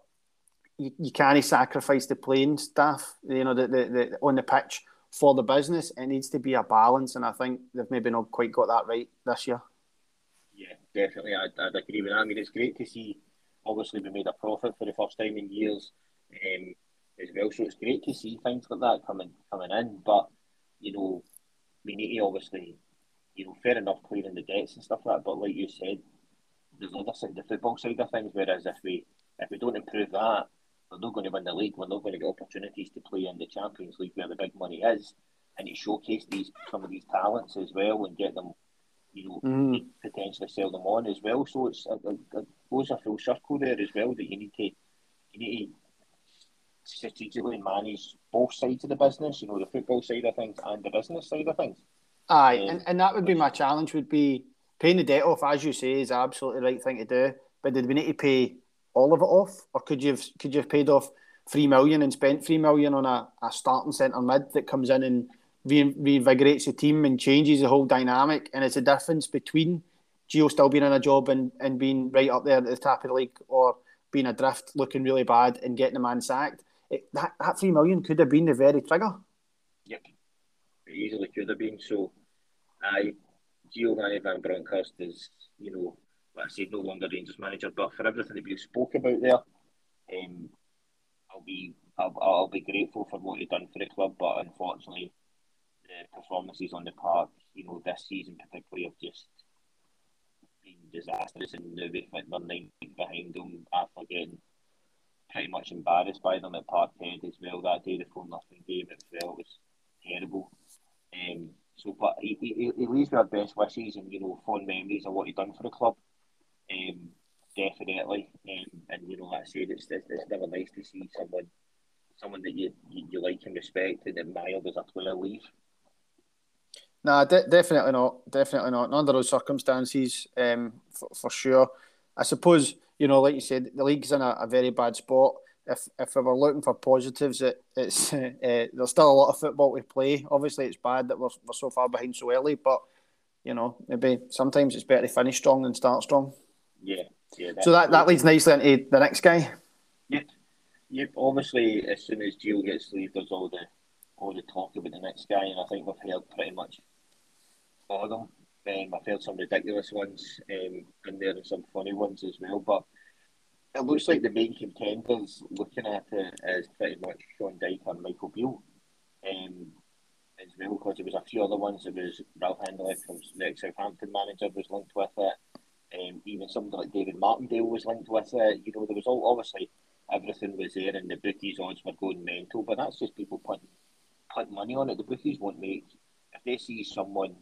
you, 0.77 0.91
you 0.99 1.11
can't 1.11 1.43
sacrifice 1.43 2.05
the 2.05 2.15
playing 2.15 2.57
staff. 2.59 3.15
You 3.27 3.43
know, 3.43 3.55
the, 3.55 3.67
the, 3.67 3.85
the 3.85 4.17
on 4.21 4.35
the 4.35 4.43
pitch 4.43 4.83
for 5.11 5.33
the 5.33 5.41
business. 5.41 5.91
It 5.97 6.05
needs 6.05 6.29
to 6.29 6.39
be 6.39 6.53
a 6.53 6.63
balance, 6.63 7.15
and 7.15 7.25
I 7.25 7.31
think 7.31 7.61
they've 7.73 7.89
maybe 7.89 8.11
not 8.11 8.31
quite 8.31 8.51
got 8.51 8.67
that 8.67 8.87
right 8.87 9.09
this 9.25 9.47
year. 9.47 9.61
Yeah, 10.53 10.75
definitely. 10.93 11.33
I'd, 11.33 11.59
I'd 11.59 11.75
agree 11.75 12.01
with 12.01 12.11
that. 12.11 12.19
I 12.19 12.25
mean, 12.25 12.37
it's 12.37 12.51
great 12.51 12.77
to 12.77 12.85
see. 12.85 13.17
Obviously, 13.65 14.01
we 14.01 14.09
made 14.09 14.27
a 14.27 14.33
profit 14.33 14.75
for 14.77 14.85
the 14.85 14.93
first 14.93 15.17
time 15.17 15.37
in 15.37 15.51
years, 15.51 15.91
um, 16.31 16.73
as 17.21 17.29
well. 17.35 17.51
So 17.51 17.63
it's 17.63 17.75
great 17.75 18.03
to 18.03 18.13
see 18.13 18.39
things 18.43 18.65
like 18.69 18.79
that 18.79 19.05
coming 19.05 19.31
coming 19.51 19.71
in. 19.71 19.99
But 20.05 20.27
you 20.79 20.93
know, 20.93 21.23
we 21.85 21.95
need 21.95 22.17
to 22.17 22.25
obviously, 22.25 22.77
you 23.35 23.45
know, 23.45 23.55
fair 23.61 23.77
enough 23.77 24.01
clearing 24.07 24.35
the 24.35 24.43
debts 24.43 24.75
and 24.75 24.83
stuff 24.83 25.01
like 25.05 25.17
that. 25.17 25.23
But 25.23 25.39
like 25.39 25.55
you 25.55 25.67
said, 25.69 25.99
there's 26.79 26.93
other 26.97 27.13
side, 27.13 27.35
the 27.35 27.43
football 27.43 27.77
side 27.77 27.99
of 27.99 28.09
things. 28.09 28.31
Whereas 28.33 28.65
if 28.65 28.77
we 28.83 29.05
if 29.39 29.49
we 29.49 29.57
don't 29.57 29.77
improve 29.77 30.11
that, 30.11 30.47
we're 30.91 30.99
not 30.99 31.13
going 31.13 31.25
to 31.25 31.31
win 31.31 31.43
the 31.43 31.53
league. 31.53 31.75
We're 31.77 31.87
not 31.87 32.03
going 32.03 32.13
to 32.13 32.19
get 32.19 32.27
opportunities 32.27 32.89
to 32.91 33.01
play 33.01 33.27
in 33.27 33.37
the 33.37 33.47
Champions 33.47 33.97
League 33.99 34.11
where 34.15 34.27
the 34.27 34.35
big 34.35 34.55
money 34.55 34.81
is, 34.81 35.13
and 35.57 35.67
to 35.67 35.75
showcase 35.75 36.25
these 36.29 36.51
some 36.71 36.83
of 36.83 36.89
these 36.89 37.05
talents 37.11 37.57
as 37.57 37.71
well 37.73 38.05
and 38.05 38.17
get 38.17 38.35
them, 38.35 38.51
you 39.13 39.29
know, 39.29 39.41
mm. 39.43 39.85
potentially 40.01 40.49
sell 40.49 40.71
them 40.71 40.81
on 40.81 41.07
as 41.07 41.19
well. 41.23 41.45
So 41.45 41.67
it's 41.67 41.85
it, 41.85 42.17
it 42.33 42.47
goes 42.69 42.89
a 42.89 42.97
full 42.97 43.17
circle 43.17 43.59
there 43.59 43.79
as 43.79 43.89
well 43.93 44.13
that 44.15 44.29
you 44.29 44.37
need 44.37 44.53
to 44.55 44.63
you 44.63 45.39
need 45.39 45.67
to 45.67 45.78
strategically 46.89 47.61
manage 47.61 48.15
both 48.31 48.53
sides 48.53 48.83
of 48.83 48.89
the 48.89 48.95
business. 48.95 49.41
You 49.41 49.47
know, 49.47 49.59
the 49.59 49.65
football 49.65 50.01
side 50.01 50.25
of 50.25 50.35
things 50.35 50.57
and 50.63 50.83
the 50.83 50.89
business 50.89 51.29
side 51.29 51.47
of 51.47 51.57
things. 51.57 51.77
Aye, 52.29 52.59
um, 52.59 52.69
and, 52.69 52.83
and 52.87 52.99
that 52.99 53.15
would 53.15 53.25
be 53.25 53.33
my 53.33 53.49
challenge. 53.49 53.93
Would 53.93 54.09
be 54.09 54.45
paying 54.79 54.97
the 54.97 55.03
debt 55.03 55.23
off, 55.23 55.43
as 55.43 55.63
you 55.63 55.73
say, 55.73 56.01
is 56.01 56.11
absolutely 56.11 56.61
the 56.61 56.65
right 56.65 56.83
thing 56.83 56.97
to 56.97 57.05
do. 57.05 57.33
But 57.61 57.73
did 57.73 57.87
we 57.87 57.93
need 57.93 58.07
to 58.07 58.13
pay 58.13 58.55
all 58.93 59.13
of 59.13 59.21
it 59.21 59.25
off, 59.25 59.67
or 59.73 59.81
could 59.81 60.03
you 60.03 60.11
have 60.11 60.23
could 60.39 60.53
you 60.53 60.61
have 60.61 60.69
paid 60.69 60.89
off 60.89 61.09
three 61.49 61.67
million 61.67 62.01
and 62.01 62.13
spent 62.13 62.45
three 62.45 62.57
million 62.57 62.93
on 62.93 63.05
a, 63.05 63.27
a 63.41 63.51
starting 63.51 63.91
centre 63.91 64.21
mid 64.21 64.53
that 64.53 64.67
comes 64.67 64.89
in 64.89 65.03
and 65.03 65.27
re- 65.65 65.93
reinvigorates 65.93 66.65
the 66.65 66.73
team 66.73 67.05
and 67.05 67.19
changes 67.19 67.61
the 67.61 67.67
whole 67.67 67.85
dynamic? 67.85 68.49
And 68.53 68.63
it's 68.63 68.77
a 68.77 68.81
difference 68.81 69.27
between 69.27 69.83
Gio 70.29 70.49
still 70.51 70.69
being 70.69 70.83
in 70.83 70.93
a 70.93 70.99
job 70.99 71.29
and, 71.29 71.51
and 71.59 71.79
being 71.79 72.11
right 72.11 72.29
up 72.29 72.45
there 72.45 72.57
at 72.57 72.65
the 72.65 72.77
top 72.77 73.03
of 73.03 73.09
the 73.09 73.15
league, 73.15 73.37
or 73.47 73.75
being 74.11 74.27
adrift, 74.27 74.71
looking 74.75 75.03
really 75.03 75.23
bad, 75.23 75.59
and 75.63 75.77
getting 75.77 75.95
the 75.95 75.99
man 75.99 76.21
sacked. 76.21 76.63
It, 76.89 77.07
that 77.13 77.33
that 77.39 77.59
three 77.59 77.71
million 77.71 78.03
could 78.03 78.19
have 78.19 78.29
been 78.29 78.45
the 78.45 78.53
very 78.53 78.81
trigger. 78.81 79.15
Yep, 79.85 80.01
it 80.87 80.91
easily 80.91 81.29
could 81.33 81.49
have 81.49 81.59
been. 81.59 81.79
So, 81.79 82.11
I 82.81 83.13
Giovanni 83.71 84.19
Van 84.19 84.41
Bronckhorst 84.41 84.93
is 84.99 85.29
you 85.59 85.71
know 85.71 85.97
I 86.37 86.47
say 86.47 86.67
no 86.71 86.79
longer 86.79 87.07
Rangers 87.11 87.37
manager, 87.39 87.69
but 87.75 87.93
for 87.93 88.07
everything 88.07 88.35
that 88.35 88.45
we 88.45 88.57
spoke 88.57 88.95
about 88.95 89.21
there, 89.21 89.33
um, 89.33 90.49
I'll 91.31 91.41
be 91.45 91.75
I'll, 91.97 92.15
I'll 92.21 92.47
be 92.47 92.61
grateful 92.61 93.07
for 93.09 93.19
what 93.19 93.39
he's 93.39 93.49
done 93.49 93.67
for 93.71 93.79
the 93.79 93.87
club. 93.87 94.15
But 94.17 94.45
unfortunately, 94.45 95.11
the 95.83 96.17
performances 96.17 96.73
on 96.73 96.85
the 96.85 96.91
park, 96.93 97.29
you 97.53 97.65
know, 97.65 97.81
this 97.85 98.05
season 98.07 98.37
particularly 98.37 98.85
have 98.85 98.99
just 99.01 99.27
been 100.63 100.77
disastrous. 100.93 101.53
And 101.53 101.75
now 101.75 101.87
we 101.91 102.07
think 102.11 102.29
they're 102.29 102.39
nine 102.39 102.69
behind 102.95 103.33
them 103.33 103.65
after 103.73 104.01
getting 104.09 104.37
pretty 105.31 105.49
much 105.49 105.71
embarrassed 105.71 106.21
by 106.23 106.39
them 106.39 106.55
at 106.55 106.67
Parkhead 106.67 107.23
as 107.23 107.35
well 107.41 107.61
that 107.61 107.83
day. 107.83 107.97
The 107.97 108.05
four 108.13 108.25
nothing 108.27 108.63
game 108.67 108.87
it 108.89 109.03
felt 109.11 109.37
was 109.37 109.59
terrible. 110.05 110.51
Um, 111.13 111.49
so, 111.75 111.95
but 111.99 112.15
he, 112.19 112.37
he, 112.41 112.71
he 112.77 112.87
leaves 112.87 113.11
with 113.11 113.19
our 113.19 113.23
best 113.23 113.55
wishes 113.55 113.95
and 113.95 114.11
you 114.11 114.19
know 114.19 114.41
fond 114.45 114.67
memories 114.67 115.05
of 115.05 115.13
what 115.13 115.27
he 115.27 115.33
done 115.33 115.53
for 115.53 115.63
the 115.63 115.69
club. 115.69 115.95
Um, 116.71 117.09
definitely, 117.55 118.29
um, 118.49 118.81
and 118.89 119.01
you 119.07 119.17
know, 119.17 119.25
like 119.25 119.43
I 119.43 119.45
said, 119.45 119.67
it's, 119.69 119.87
it's, 119.89 120.07
it's 120.09 120.29
never 120.29 120.47
nice 120.47 120.71
to 120.75 120.83
see 120.83 121.09
someone 121.17 121.47
someone 122.19 122.41
that 122.41 122.53
you, 122.53 122.71
you, 122.89 123.07
you 123.09 123.21
like 123.23 123.39
and 123.45 123.55
respect 123.55 124.05
and 124.05 124.19
admire 124.19 124.59
as 124.67 124.77
a 124.77 124.83
player 124.83 125.13
leave. 125.15 125.41
Nah, 127.03 127.23
de- 127.23 127.47
definitely 127.47 127.93
not. 127.93 128.29
Definitely 128.29 128.71
not. 128.71 128.91
Under 128.91 129.13
those 129.13 129.29
circumstances, 129.29 130.27
um, 130.35 130.73
for, 130.91 131.07
for 131.15 131.29
sure. 131.29 131.69
I 132.17 132.23
suppose 132.23 132.75
you 132.99 133.07
know, 133.07 133.21
like 133.21 133.33
you 133.33 133.41
said, 133.41 133.71
the 133.73 133.83
league's 133.83 134.11
in 134.11 134.21
a, 134.21 134.35
a 134.41 134.45
very 134.45 134.69
bad 134.69 134.95
spot. 134.95 135.35
If 135.65 135.87
if 135.97 136.15
we 136.15 136.21
were 136.21 136.37
looking 136.37 136.61
for 136.61 136.73
positives, 136.73 137.41
it, 137.41 137.63
it's 137.75 138.13
uh, 138.13 138.31
there's 138.41 138.89
still 138.89 139.11
a 139.11 139.13
lot 139.13 139.29
of 139.29 139.39
football 139.39 139.75
to 139.75 139.83
play. 139.83 140.25
Obviously, 140.29 140.65
it's 140.65 140.77
bad 140.77 141.07
that 141.07 141.17
we're, 141.17 141.29
we're 141.45 141.53
so 141.53 141.69
far 141.69 141.87
behind 141.89 142.15
so 142.15 142.31
early, 142.31 142.55
but 142.55 142.81
you 143.43 143.53
know, 143.53 143.77
maybe 143.87 144.19
sometimes 144.29 144.75
it's 144.75 144.83
better 144.83 145.07
to 145.07 145.13
finish 145.13 145.37
strong 145.37 145.63
than 145.63 145.73
start 145.73 146.03
strong. 146.03 146.33
Yeah, 146.83 147.03
yeah. 147.37 147.53
So 147.61 147.71
that, 147.71 147.91
that 147.91 148.07
leads 148.07 148.23
nicely 148.23 148.53
into 148.53 148.89
the 148.91 148.99
next 148.99 149.21
guy. 149.21 149.51
Yep, 150.09 150.25
yep. 150.89 151.09
Obviously, 151.15 151.85
as 151.87 152.05
soon 152.05 152.21
as 152.21 152.35
Gio 152.35 152.63
gets 152.65 152.91
leave, 152.91 153.13
there's 153.13 153.31
all 153.31 153.49
the 153.49 153.65
all 154.17 154.33
the 154.33 154.41
talk 154.41 154.75
about 154.75 154.91
the 154.91 154.99
next 154.99 155.27
guy, 155.29 155.43
and 155.43 155.59
I 155.59 155.63
think 155.69 155.87
we've 155.87 156.11
heard 156.11 156.29
pretty 156.35 156.51
much 156.51 156.81
all 157.87 158.03
of 158.03 158.09
them. 158.09 158.27
Um, 158.67 158.93
I've 158.93 159.05
heard 159.05 159.23
some 159.23 159.37
ridiculous 159.37 159.91
ones 159.91 160.39
um, 160.49 160.85
in 161.07 161.19
there 161.19 161.31
and 161.31 161.45
some 161.45 161.63
funny 161.73 161.93
ones 161.93 162.23
as 162.23 162.37
well. 162.39 162.59
But 162.59 162.83
it 163.75 163.85
looks 163.85 164.07
like 164.07 164.21
the 164.21 164.29
main 164.29 164.55
contenders 164.55 165.41
looking 165.49 165.85
at 165.85 166.05
it 166.11 166.33
is 166.47 166.67
pretty 166.77 166.99
much 167.01 167.21
Sean 167.37 167.59
Dyche 167.59 167.87
and 167.87 168.01
Michael 168.01 168.29
Beale. 168.29 168.61
Um, 169.27 169.73
as 170.41 170.53
well, 170.57 170.75
because 170.77 170.95
there 170.97 171.05
was 171.05 171.15
a 171.15 171.29
few 171.29 171.43
other 171.43 171.55
ones. 171.55 171.83
There 171.83 171.93
was 171.93 172.21
Ralph 172.41 172.59
Hasenhüttl 172.59 173.05
from 173.05 173.19
the 173.35 173.53
Southampton 173.55 174.11
manager 174.11 174.47
was 174.53 174.67
linked 174.69 174.91
with 174.95 175.09
it. 175.17 175.33
Um, 175.93 176.21
even 176.25 176.49
somebody 176.49 176.77
like 176.77 176.93
David 176.93 177.15
Martindale 177.17 177.65
was 177.65 177.85
linked 177.85 178.09
with 178.09 178.29
it. 178.33 178.61
You 178.63 178.71
know, 178.75 178.85
there 178.85 178.95
was 178.95 179.07
all 179.07 179.29
obviously 179.29 179.69
everything 180.11 180.57
was 180.57 180.73
there, 180.73 180.95
and 180.95 181.09
the 181.09 181.17
bookies 181.17 181.59
odds 181.59 181.81
were 181.83 181.93
going 181.93 182.23
mental. 182.23 182.63
But 182.63 182.77
that's 182.77 182.99
just 182.99 183.15
people 183.15 183.39
putting 183.39 183.67
putting 184.33 184.53
money 184.53 184.75
on 184.75 184.89
it. 184.89 184.97
The 184.97 185.03
bookies 185.03 185.39
won't 185.39 185.59
make 185.59 185.87
if 186.33 186.41
they 186.45 186.57
see 186.57 186.83
someone. 186.83 187.35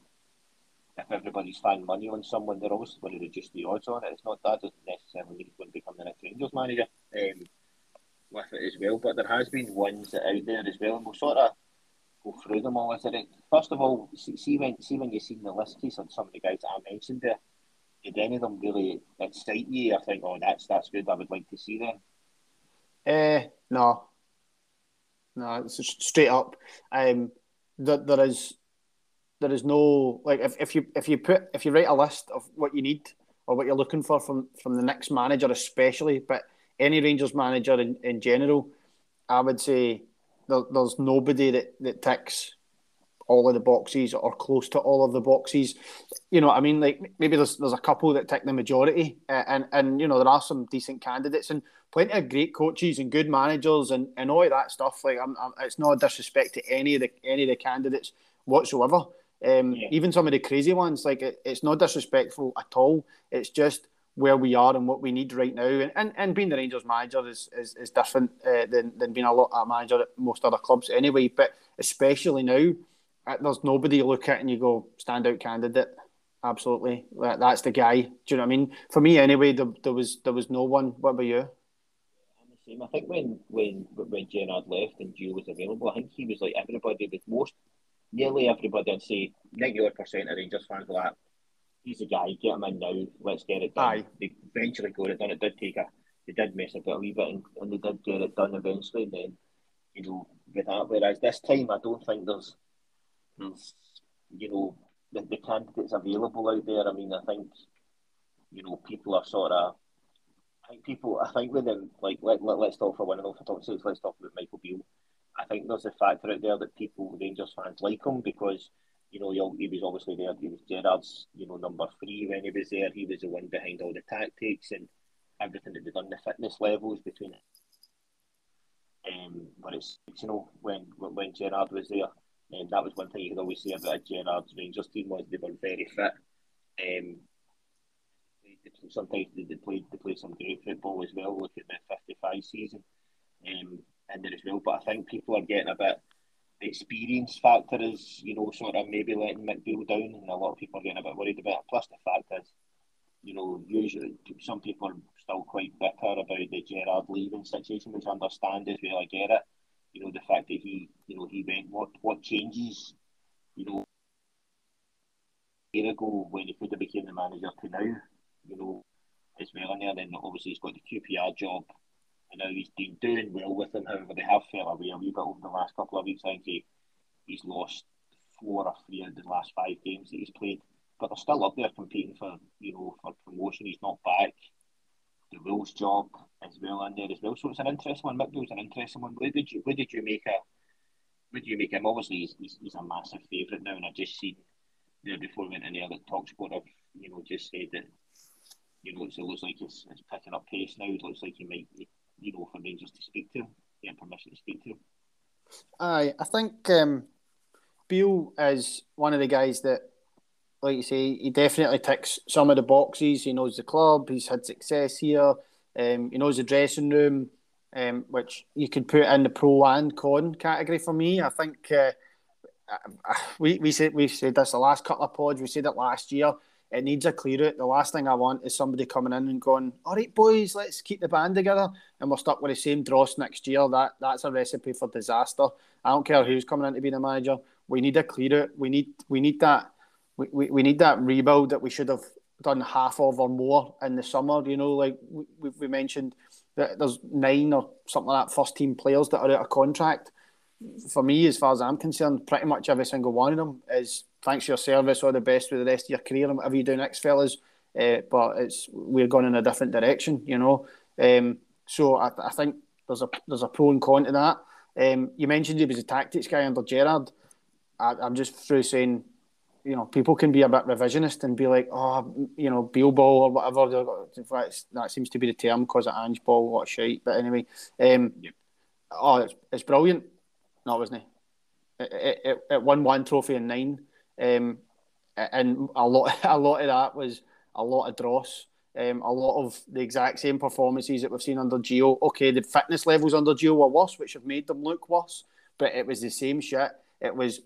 If 0.97 1.12
everybody's 1.12 1.60
throwing 1.60 1.86
money 1.86 2.10
on 2.10 2.23
someone, 2.23 2.60
they're 2.60 2.73
obviously 2.73 2.99
going 3.01 3.19
to 3.19 3.25
reduce 3.25 3.49
the 3.49 3.65
odds 3.65 3.88
on 3.88 4.03
it. 4.03 4.13
It's 4.13 4.25
not 4.25 4.39
that 4.43 4.62
doesn't 4.62 4.73
necessarily 4.88 5.38
mean 5.38 5.45
he's 5.45 5.57
going 5.57 5.69
to 5.69 5.73
become 5.73 5.93
the 5.97 6.05
next 6.05 6.23
Rangers 6.23 6.49
manager 6.53 6.86
um, 7.15 7.43
with 8.31 8.45
it 8.53 8.65
as 8.65 8.77
well. 8.81 8.97
But 8.97 9.15
there 9.15 9.27
has 9.27 9.49
been 9.49 9.75
ones 9.75 10.12
that 10.12 10.25
out 10.25 10.45
there 10.45 10.63
as 10.67 10.77
well, 10.81 10.97
and 10.97 11.05
we'll 11.05 11.13
sort 11.13 11.38
of 11.38 11.51
go 12.23 12.36
through 12.43 12.62
them 12.62 12.77
all. 12.77 12.93
Is 12.93 13.05
it 13.05 13.13
first 13.51 13.71
of 13.71 13.79
all, 13.79 14.10
see 14.15 14.57
when 14.57 14.81
see 14.81 14.97
when 14.97 15.12
you 15.12 15.19
see 15.19 15.39
the 15.41 15.51
list 15.51 15.77
of 15.83 16.12
some 16.12 16.27
of 16.27 16.33
the 16.33 16.39
guys 16.39 16.60
that 16.62 16.69
I 16.69 16.91
mentioned 16.91 17.21
there, 17.21 17.39
did 18.03 18.17
any 18.17 18.36
of 18.36 18.41
them 18.41 18.60
really 18.60 18.99
excite 19.19 19.67
you? 19.67 19.95
I 19.95 20.03
think, 20.03 20.23
oh, 20.25 20.38
that's 20.41 20.65
that's 20.67 20.89
good. 20.89 21.07
I 21.07 21.13
would 21.13 21.29
like 21.29 21.47
to 21.49 21.57
see 21.57 21.77
them. 21.77 21.99
Uh, 23.05 23.47
no, 23.69 24.10
no, 25.36 25.53
it's 25.63 25.79
straight 25.99 26.27
up. 26.27 26.55
Um, 26.91 27.31
there, 27.77 27.97
there 27.97 28.25
is 28.25 28.53
there 29.39 29.52
is 29.52 29.63
no 29.63 30.21
like 30.26 30.39
if, 30.39 30.56
if 30.60 30.76
you 30.76 30.86
if 30.95 31.08
you 31.08 31.17
put 31.17 31.50
if 31.54 31.65
you 31.65 31.71
write 31.71 31.88
a 31.88 31.93
list 31.93 32.30
of 32.34 32.47
what 32.56 32.76
you 32.76 32.82
need 32.82 33.12
or 33.45 33.56
what 33.56 33.65
you're 33.65 33.76
looking 33.76 34.04
for 34.04 34.19
from 34.19 34.47
from 34.62 34.76
the 34.76 34.84
next 34.84 35.12
manager 35.12 35.47
especially, 35.52 36.19
but 36.19 36.43
any 36.80 37.02
Rangers 37.02 37.34
manager 37.34 37.80
in, 37.80 37.97
in 38.04 38.21
general, 38.21 38.69
I 39.28 39.39
would 39.41 39.60
say 39.60 40.04
there, 40.47 40.62
there's 40.71 41.00
nobody 41.00 41.52
that, 41.52 41.73
that 41.82 42.02
ticks 42.02 42.54
all 43.28 43.47
of 43.47 43.54
the 43.54 43.60
boxes 43.60 44.13
or 44.13 44.34
close 44.34 44.69
to 44.69 44.80
all 44.80 45.04
of 45.04 45.12
the 45.12 45.21
boxes. 45.21 45.76
You 46.32 46.41
know, 46.41 46.50
I 46.50 46.60
mean, 46.60 46.80
like 46.80 47.13
maybe 47.19 47.36
there's 47.36 47.58
there's 47.58 47.73
a 47.73 47.78
couple 47.78 48.13
that 48.13 48.28
tick 48.28 48.43
the 48.45 48.54
majority, 48.54 49.17
and 49.30 49.65
and 49.71 50.00
you 50.00 50.08
know 50.08 50.17
there 50.17 50.28
are 50.28 50.41
some 50.41 50.65
decent 50.65 51.02
candidates 51.02 51.50
and 51.50 51.62
plenty 51.91 52.13
of 52.13 52.30
great 52.30 52.54
coaches 52.54 53.00
and 53.00 53.12
good 53.12 53.30
managers 53.30 53.91
and, 53.91 54.08
and 54.17 54.30
all 54.30 54.43
of 54.43 54.50
that 54.50 54.71
stuff. 54.71 55.04
Like, 55.04 55.17
I'm, 55.21 55.36
I'm, 55.41 55.54
it's 55.62 55.80
not 55.80 55.91
a 55.93 55.97
disrespect 55.97 56.54
to 56.56 56.69
any 56.69 56.95
of 56.95 57.02
the 57.02 57.12
any 57.23 57.43
of 57.43 57.50
the 57.50 57.56
candidates 57.56 58.12
whatsoever. 58.45 59.04
Um, 59.45 59.73
yeah. 59.73 59.88
Even 59.91 60.12
some 60.12 60.28
of 60.28 60.32
the 60.32 60.39
crazy 60.39 60.73
ones, 60.73 61.06
like 61.06 61.21
it, 61.21 61.39
it's 61.45 61.63
not 61.63 61.80
disrespectful 61.80 62.54
at 62.58 62.73
all. 62.76 63.06
It's 63.32 63.50
just 63.50 63.88
where 64.15 64.36
we 64.36 64.56
are 64.56 64.76
and 64.76 64.88
what 64.88 65.02
we 65.02 65.12
need 65.12 65.32
right 65.34 65.54
now. 65.54 65.67
And, 65.67 65.91
and, 65.95 66.13
and 66.17 66.34
being 66.34 66.50
the 66.50 66.58
Rangers 66.58 66.86
manager 66.86 67.28
is, 67.28 67.50
is, 67.56 67.76
is 67.76 67.91
different 67.91 68.32
uh, 68.45 68.65
than, 68.65 68.93
than 68.97 69.13
being 69.13 69.28
a, 69.28 69.34
lot, 69.34 69.52
a 69.54 69.65
manager 69.65 70.02
at 70.02 70.08
most 70.17 70.43
other 70.43 70.58
clubs 70.58 70.89
anyway. 70.89 71.28
But 71.28 71.52
especially 71.78 72.41
now, 72.41 72.73
uh, 73.28 73.38
there's 73.39 73.63
nobody 73.63 73.97
you 73.97 74.06
look 74.06 74.28
at 74.28 74.39
and 74.39 74.50
you 74.50 74.58
go, 74.58 74.88
standout 74.97 75.39
candidate. 75.39 75.95
Absolutely. 76.43 77.06
That's 77.19 77.62
the 77.62 77.71
guy. 77.71 78.02
Do 78.02 78.10
you 78.28 78.38
know 78.38 78.43
what 78.43 78.47
I 78.47 78.50
mean? 78.50 78.71
For 78.91 79.02
me 79.02 79.19
anyway, 79.19 79.54
there, 79.54 79.67
there 79.84 79.93
was 79.93 80.19
there 80.23 80.34
was 80.34 80.50
no 80.50 80.63
one. 80.63 80.93
What 81.00 81.12
about 81.12 81.23
you? 81.23 81.39
I'm 81.39 82.47
the 82.52 82.58
same. 82.65 82.82
I 82.82 82.88
think 82.88 83.10
when 83.10 83.39
when 83.47 83.88
when 83.95 84.28
Gerrard 84.32 84.65
left 84.67 85.00
and 85.00 85.13
Gio 85.13 85.34
was 85.34 85.45
available, 85.47 85.89
I 85.89 85.95
think 85.95 86.12
he 86.15 86.26
was 86.26 86.39
like 86.39 86.54
everybody 86.56 87.10
with 87.12 87.21
most 87.28 87.54
nearly 88.12 88.50
everybody 88.50 88.91
I'd 88.91 89.02
say 89.02 89.32
ninety 89.52 89.89
percent 89.96 90.30
of 90.30 90.38
Rangers 90.38 90.65
fans 90.67 90.88
were 90.88 90.96
like, 90.96 91.13
he's 91.84 92.00
the 92.00 92.08
guy, 92.08 92.28
get 92.41 92.56
him 92.56 92.63
in 92.63 92.80
now, 92.80 93.08
let's 93.22 93.43
get 93.43 93.62
it 93.62 93.76
done. 93.76 94.00
Aye. 94.00 94.06
They 94.20 94.34
eventually 94.56 94.91
got 94.91 95.10
it 95.10 95.20
done. 95.20 95.32
It 95.32 95.39
did 95.39 95.58
take 95.58 95.78
a, 95.78 95.86
they 96.26 96.34
did 96.34 96.56
mess 96.56 96.76
a 96.76 96.80
bit 96.80 96.96
a 96.96 97.00
wee 97.00 97.13
bit, 97.13 97.28
and, 97.28 97.43
and 97.62 97.72
they 97.72 97.78
did 97.78 98.04
get 98.04 98.22
it 98.22 98.36
done 98.36 98.56
eventually. 98.56 99.04
And 99.04 99.12
then, 99.12 99.38
you 99.93 100.04
know, 100.04 100.28
with 100.54 100.65
that, 100.65 100.89
whereas 100.89 101.20
this 101.20 101.39
time, 101.39 101.72
I 101.72 101.78
don't 101.82 102.06
think 102.06 102.26
there's, 102.26 102.56
there's, 103.38 103.74
you 104.36 104.50
know, 104.50 104.76
the, 105.13 105.22
the 105.22 105.38
candidates 105.38 105.93
available 105.93 106.50
out 106.50 106.65
there. 106.65 106.88
I 106.88 106.93
mean, 106.93 107.13
I 107.13 107.22
think, 107.26 107.48
you 108.52 108.63
know, 108.63 108.78
people 108.88 109.15
are 109.15 109.26
sort 109.26 109.52
of. 109.52 109.76
I 110.65 110.72
think 110.72 110.84
people. 110.84 111.22
I 111.24 111.32
think 111.32 111.54
with 111.54 111.63
them, 111.63 111.91
like 112.02 112.20
let, 112.22 112.43
let 112.43 112.58
let's 112.58 112.76
talk 112.76 112.98
for 112.98 113.06
one 113.06 113.20
of 113.20 113.24
them 113.24 113.34
for 113.38 113.46
talk 113.46 113.63
sake. 113.63 113.80
Let's 113.86 114.02
talk 114.02 114.17
about 114.20 114.34
Michael 114.36 114.60
Beale. 114.62 114.86
I 115.38 115.45
think 115.45 115.67
there's 115.67 115.86
a 115.86 115.91
factor 115.91 116.32
out 116.32 116.41
there 116.41 116.58
that 116.58 116.76
people, 116.76 117.17
Rangers 117.19 117.54
fans, 117.56 117.82
like 117.82 118.06
him 118.06 118.21
because 118.21 118.69
you 119.12 119.19
know, 119.19 119.32
he, 119.32 119.67
he 119.67 119.67
was 119.67 119.84
obviously 119.84 120.15
there. 120.17 120.34
He 120.39 120.47
was 120.50 120.62
Gerrard's, 120.69 121.28
you 121.36 121.47
know, 121.47 121.58
number 121.58 121.86
three 122.00 122.28
when 122.30 122.43
he 122.43 122.52
was 122.52 122.69
there. 122.69 122.89
He 122.93 123.06
was 123.06 123.19
the 123.21 123.30
one 123.30 123.47
behind 123.47 123.82
all 123.82 123.93
the 123.93 124.02
tactics 124.08 124.71
and 124.71 124.88
everything 125.39 125.73
that 125.73 125.86
they 125.86 125.91
done, 125.91 126.10
the 126.10 126.17
fitness 126.23 126.58
levels 126.60 127.00
between 127.00 127.34
it. 127.34 127.41
Um, 129.08 129.47
but 129.62 129.73
it's, 129.73 130.00
you 130.21 130.28
know, 130.28 130.50
when 130.62 130.88
when 130.97 131.34
Gerrard 131.34 131.71
was 131.71 131.88
there, 131.88 132.12
and 132.52 132.62
um, 132.63 132.67
that 132.71 132.84
was 132.84 132.93
one 132.95 133.10
thing 133.10 133.21
you 133.21 133.32
could 133.32 133.41
always 133.41 133.63
say 133.63 133.71
about 133.71 134.06
Gerrard's 134.06 134.54
Rangers 134.58 134.88
team 134.88 135.08
was 135.08 135.26
they 135.32 135.38
were 135.41 135.54
very 135.62 135.88
fit. 135.95 136.12
Um, 136.80 137.15
sometimes 138.89 139.28
they, 139.36 139.43
they 139.43 139.56
played 139.56 139.86
they 139.91 139.97
played 139.97 140.19
some 140.19 140.34
great 140.34 140.62
football 140.65 141.02
as 141.04 141.12
well. 141.15 141.39
Look 141.39 141.52
at 141.58 141.63
the 141.67 141.76
fifty 141.88 142.17
five 142.21 142.43
season, 142.43 142.84
um, 143.47 143.80
and 144.10 144.24
there 144.24 144.34
as 144.34 144.41
well. 144.46 144.62
But 144.63 144.82
I 144.82 144.86
think 144.86 145.08
people 145.08 145.38
are 145.38 145.41
getting 145.41 145.70
a 145.70 145.76
bit 145.76 146.02
the 146.60 146.67
experience 146.67 147.38
factor 147.38 147.78
is, 147.80 148.20
you 148.24 148.36
know, 148.36 148.52
sort 148.54 148.76
of 148.76 148.88
maybe 148.89 149.15
letting 149.15 149.46
Mick 149.46 149.63
Beale 149.63 149.84
down, 149.84 150.15
and 150.22 150.30
a 150.30 150.36
lot 150.36 150.52
of 150.52 150.58
people 150.58 150.80
are 150.80 150.84
getting 150.84 150.98
a 150.98 151.04
bit 151.04 151.15
worried 151.15 151.39
about 151.39 151.60
it. 151.60 151.65
Plus, 151.70 151.88
the 151.88 151.98
fact 152.04 152.41
is, 152.41 152.52
you 153.24 153.34
know, 153.36 153.63
usually 153.67 154.15
some 154.39 154.60
people 154.62 154.88
are 154.88 154.96
still 155.22 155.43
quite 155.43 155.78
bitter 155.80 156.20
about 156.20 156.28
the 156.28 156.65
Gerrard 156.67 157.06
leaving 157.10 157.46
situation, 157.46 157.91
which 157.91 158.06
I 158.08 158.12
understand 158.12 158.67
as 158.70 158.78
well. 158.82 159.00
I 159.00 159.06
get 159.06 159.30
it. 159.30 159.41
You 159.93 160.06
know, 160.06 160.12
the 160.12 160.20
fact 160.28 160.48
that 160.48 160.60
he, 160.60 160.89
you 161.08 161.17
know, 161.17 161.28
he 161.30 161.43
went. 161.48 161.70
What 161.70 161.89
what 162.02 162.22
changes? 162.22 162.93
You 163.56 163.65
know, 163.65 163.86
a 165.74 165.78
year 165.78 165.91
ago 165.91 166.28
when 166.30 166.48
he 166.48 166.54
could 166.54 166.72
have 166.72 166.80
became 166.80 167.06
the 167.06 167.13
manager 167.13 167.50
to 167.62 167.70
now, 167.70 167.98
you 168.50 168.58
know, 168.58 168.84
as 169.39 169.50
well 169.54 169.74
in 169.74 169.80
there. 169.80 169.96
Then 169.96 170.12
obviously 170.15 170.52
he's 170.52 170.60
got 170.60 170.74
the 170.74 170.82
QPR 170.82 171.36
job 171.36 171.63
and 172.31 172.39
now 172.39 172.49
he's 172.49 172.69
been 172.77 172.97
doing 173.01 173.31
well 173.31 173.55
with 173.55 173.71
them. 173.71 173.85
However, 173.85 174.13
they 174.15 174.23
have 174.23 174.41
fell 174.51 174.69
away 174.69 174.91
a 174.93 174.97
wee 174.97 175.11
bit 175.11 175.21
over 175.21 175.39
the 175.41 175.47
last 175.47 175.75
couple 175.75 175.99
of 175.99 176.05
weeks. 176.05 176.21
I 176.25 176.29
think 176.29 176.43
he, 176.45 176.65
he's 177.25 177.45
lost 177.45 177.85
four 178.39 178.65
or 178.65 178.73
three 178.85 179.05
of 179.07 179.15
the 179.15 179.27
last 179.29 179.53
five 179.55 179.77
games 179.83 180.11
that 180.11 180.17
he's 180.17 180.31
played, 180.31 180.61
but 180.99 181.09
they're 181.09 181.17
still 181.17 181.43
up 181.43 181.55
there 181.55 181.69
competing 181.75 182.15
for 182.15 182.37
you 182.59 182.73
know 182.73 182.95
for 183.01 183.13
promotion. 183.25 183.65
He's 183.65 183.81
not 183.81 183.97
back. 184.03 184.33
The 185.31 185.39
Wolves 185.43 185.73
job 185.73 186.07
as 186.43 186.57
well 186.61 186.85
in 186.85 186.95
there 186.95 187.11
as 187.11 187.21
well. 187.21 187.35
So 187.35 187.49
it's 187.49 187.59
an 187.59 187.67
interesting 187.67 188.03
one. 188.03 188.17
Mick 188.17 188.51
an 188.51 188.59
interesting 188.59 189.01
one. 189.01 189.13
Where 189.17 189.31
did 189.31 189.51
you 189.51 189.61
where 189.63 189.75
did 189.75 189.91
you 189.91 190.03
make 190.03 190.23
a 190.27 190.37
where 191.31 191.41
did 191.41 191.47
you 191.47 191.57
make 191.57 191.73
him? 191.73 191.85
Obviously, 191.85 192.17
he's, 192.17 192.35
he's, 192.39 192.57
he's 192.61 192.75
a 192.75 192.83
massive 192.83 193.19
favourite 193.29 193.63
now, 193.63 193.75
and 193.75 193.85
I 193.85 193.89
just 193.93 194.17
seen 194.17 194.37
there 195.03 195.17
before 195.17 195.45
we 195.45 195.51
went 195.51 195.65
in 195.65 195.73
there 195.73 195.89
that 195.89 196.07
Talksport 196.07 196.53
have 196.53 196.63
you 196.99 197.09
know 197.09 197.21
just 197.27 197.51
said 197.51 197.67
that 197.73 197.83
you 198.83 198.95
know 198.95 199.03
it 199.03 199.17
looks 199.17 199.43
like 199.43 199.61
it's, 199.61 199.85
it's 199.89 200.03
picking 200.11 200.33
up 200.33 200.45
pace 200.47 200.75
now. 200.77 200.85
It 200.87 201.03
looks 201.03 201.21
like 201.21 201.35
he 201.37 201.45
might 201.45 201.67
you 202.19 202.34
know, 202.34 202.49
for 202.51 202.62
Rangers 202.62 202.91
to 202.91 203.01
speak 203.01 203.32
to 203.34 203.39
him, 203.39 203.47
get 203.84 203.97
permission 203.97 204.32
to 204.32 204.38
speak 204.38 204.63
to 204.63 204.69
him. 204.69 204.80
Aye, 205.80 206.13
I 206.19 206.23
think 206.25 206.69
um, 206.69 207.03
is 207.89 208.82
one 208.95 209.13
of 209.13 209.19
the 209.19 209.27
guys 209.27 209.62
that, 209.62 209.82
like 210.62 210.75
you 210.75 210.84
say, 210.84 211.15
he 211.15 211.30
definitely 211.30 211.80
ticks 211.80 212.19
some 212.27 212.49
of 212.49 212.56
the 212.56 212.63
boxes. 212.63 213.23
He 213.23 213.34
knows 213.34 213.58
the 213.58 213.63
club, 213.63 214.10
he's 214.10 214.27
had 214.27 214.45
success 214.45 214.97
here, 214.97 215.36
um, 215.77 216.12
he 216.12 216.17
knows 216.17 216.38
the 216.38 216.43
dressing 216.43 216.89
room, 216.89 217.30
um, 217.75 218.06
which 218.10 218.45
you 218.56 218.67
could 218.67 218.88
put 218.88 219.03
in 219.03 219.23
the 219.23 219.30
pro 219.30 219.63
and 219.65 219.95
con 219.95 220.36
category 220.36 220.80
for 220.80 220.93
me. 220.93 221.21
I 221.21 221.30
think 221.30 221.71
uh, 221.71 221.91
we 223.39 223.60
we 223.60 223.71
said 223.71 223.93
we've 223.93 224.12
said 224.12 224.36
this 224.36 224.51
the 224.51 224.58
last 224.58 224.84
couple 224.84 225.06
of 225.06 225.13
pods. 225.13 225.39
We 225.39 225.47
said 225.47 225.65
it 225.65 225.75
last 225.75 226.12
year. 226.12 226.34
It 226.71 226.84
needs 226.84 227.06
a 227.06 227.13
clear 227.13 227.47
out. 227.47 227.58
The 227.58 227.65
last 227.65 227.93
thing 227.93 228.08
I 228.08 228.13
want 228.13 228.45
is 228.45 228.56
somebody 228.56 228.86
coming 228.86 229.13
in 229.13 229.30
and 229.30 229.41
going, 229.41 229.71
"All 229.86 229.95
right, 229.95 230.13
boys, 230.13 230.53
let's 230.53 230.82
keep 230.82 230.99
the 230.99 231.08
band 231.08 231.36
together," 231.36 231.69
and 231.99 232.12
we're 232.12 232.17
stuck 232.17 232.41
with 232.41 232.51
the 232.51 232.56
same 232.56 232.84
dross 232.84 233.17
next 233.17 233.47
year. 233.47 233.67
That 233.69 233.93
that's 234.01 234.25
a 234.25 234.32
recipe 234.32 234.73
for 234.73 234.89
disaster. 234.89 235.47
I 235.86 235.91
don't 235.91 236.06
care 236.06 236.25
who's 236.25 236.43
coming 236.43 236.67
in 236.67 236.73
to 236.73 236.82
be 236.82 236.89
the 236.89 236.99
manager. 236.99 237.38
We 237.69 237.80
need 237.80 237.95
a 237.95 238.03
clear 238.03 238.43
out. 238.43 238.49
We 238.58 238.69
need 238.69 238.89
we 239.08 239.21
need 239.21 239.39
that. 239.39 239.71
We, 240.17 240.27
we, 240.32 240.49
we 240.49 240.63
need 240.63 240.80
that 240.80 240.99
rebuild 240.99 241.51
that 241.51 241.62
we 241.62 241.69
should 241.69 241.89
have 241.89 242.03
done 242.41 242.62
half 242.62 242.99
of 242.99 243.19
or 243.19 243.30
more 243.30 243.75
in 243.82 243.95
the 243.95 244.03
summer. 244.03 244.47
You 244.47 244.58
know, 244.58 244.73
like 244.73 244.97
we, 245.10 245.49
we 245.49 245.67
mentioned 245.67 246.15
that 246.56 246.80
there's 246.80 246.99
nine 247.03 247.53
or 247.53 247.69
something 247.88 248.08
like 248.08 248.27
that 248.27 248.36
first 248.36 248.58
team 248.58 248.75
players 248.75 249.10
that 249.10 249.19
are 249.19 249.32
out 249.32 249.41
of 249.41 249.49
contract. 249.49 250.12
For 250.91 251.03
me, 251.03 251.27
as 251.27 251.38
far 251.38 251.53
as 251.53 251.62
I'm 251.62 251.77
concerned, 251.77 252.25
pretty 252.25 252.45
much 252.45 252.67
every 252.67 252.86
single 252.86 253.13
one 253.13 253.34
of 253.34 253.38
them 253.38 253.62
is 253.71 254.06
thanks 254.23 254.45
for 254.45 254.51
your 254.51 254.58
service. 254.58 255.03
All 255.03 255.12
the 255.12 255.21
best 255.21 255.51
with 255.51 255.62
the 255.62 255.65
rest 255.65 255.86
of 255.86 255.89
your 255.91 255.99
career 255.99 256.27
and 256.27 256.38
whatever 256.38 256.56
you 256.56 256.63
do 256.63 256.75
next, 256.75 256.99
fellas. 256.99 257.38
Uh, 257.80 258.01
but 258.10 258.38
it's 258.38 258.69
we're 258.71 259.08
going 259.08 259.25
in 259.25 259.36
a 259.36 259.41
different 259.41 259.71
direction, 259.71 260.22
you 260.26 260.38
know. 260.38 260.65
Um, 260.99 261.38
so 261.68 261.95
I, 261.95 262.11
I, 262.18 262.32
think 262.32 262.55
there's 262.88 263.03
a 263.03 263.09
there's 263.28 263.43
a 263.43 263.47
pro 263.47 263.70
and 263.70 263.82
con 263.82 264.05
to 264.05 264.11
that. 264.11 264.38
Um, 264.80 265.11
you 265.18 265.28
mentioned 265.28 265.59
he 265.59 265.65
was 265.65 265.78
a 265.78 265.84
tactics 265.84 266.28
guy 266.28 266.45
under 266.45 266.63
Gerrard. 266.63 267.11
I, 267.80 267.93
am 268.01 268.15
just 268.15 268.36
through 268.36 268.63
saying, 268.63 269.03
you 269.63 269.76
know, 269.76 269.86
people 269.86 270.15
can 270.15 270.32
be 270.32 270.41
a 270.41 270.49
bit 270.49 270.65
revisionist 270.65 271.24
and 271.24 271.36
be 271.36 271.47
like, 271.47 271.68
oh, 271.72 272.30
you 272.38 272.49
know, 272.49 272.63
Beale 272.63 272.91
ball 272.91 273.24
or 273.24 273.32
whatever. 273.32 274.07
That 274.74 274.91
seems 274.91 275.09
to 275.09 275.20
be 275.20 275.28
the 275.28 275.34
term 275.34 275.61
because 275.61 275.88
of 275.88 275.93
Ange 275.95 276.24
ball, 276.24 276.49
what 276.49 276.68
shite. 276.68 277.01
But 277.03 277.18
anyway, 277.18 277.45
um, 277.80 278.13
yep. 278.22 278.34
oh, 278.91 279.18
it's, 279.18 279.36
it's 279.51 279.63
brilliant. 279.63 280.05
No, 280.65 280.78
wasn't 280.78 281.01
he? 281.01 281.84
It, 281.84 281.93
it, 281.93 282.22
it, 282.24 282.38
it 282.51 282.63
won 282.63 282.84
one 282.84 283.05
trophy 283.05 283.36
in 283.36 283.47
nine. 283.47 283.82
Um, 284.20 284.59
and 285.15 285.70
a 285.76 285.88
lot, 285.88 286.18
a 286.24 286.38
lot 286.38 286.61
of 286.61 286.68
that 286.68 286.95
was 286.95 287.22
a 287.55 287.63
lot 287.63 287.88
of 287.88 287.95
dross. 287.95 288.45
Um, 288.78 289.01
a 289.01 289.11
lot 289.11 289.43
of 289.43 289.59
the 289.72 289.82
exact 289.82 290.20
same 290.20 290.38
performances 290.38 291.01
that 291.01 291.09
we've 291.09 291.22
seen 291.22 291.39
under 291.39 291.57
Gio. 291.57 291.99
Okay, 291.99 292.30
the 292.30 292.43
fitness 292.43 292.86
levels 292.86 293.15
under 293.15 293.34
Gio 293.34 293.55
were 293.55 293.68
worse, 293.68 293.97
which 293.97 294.13
have 294.13 294.26
made 294.26 294.45
them 294.45 294.61
look 294.63 294.88
worse, 294.88 295.24
but 295.57 295.74
it 295.74 295.88
was 295.88 295.99
the 296.01 296.11
same 296.11 296.39
shit. 296.41 296.70
It 297.01 297.15
was 297.15 297.41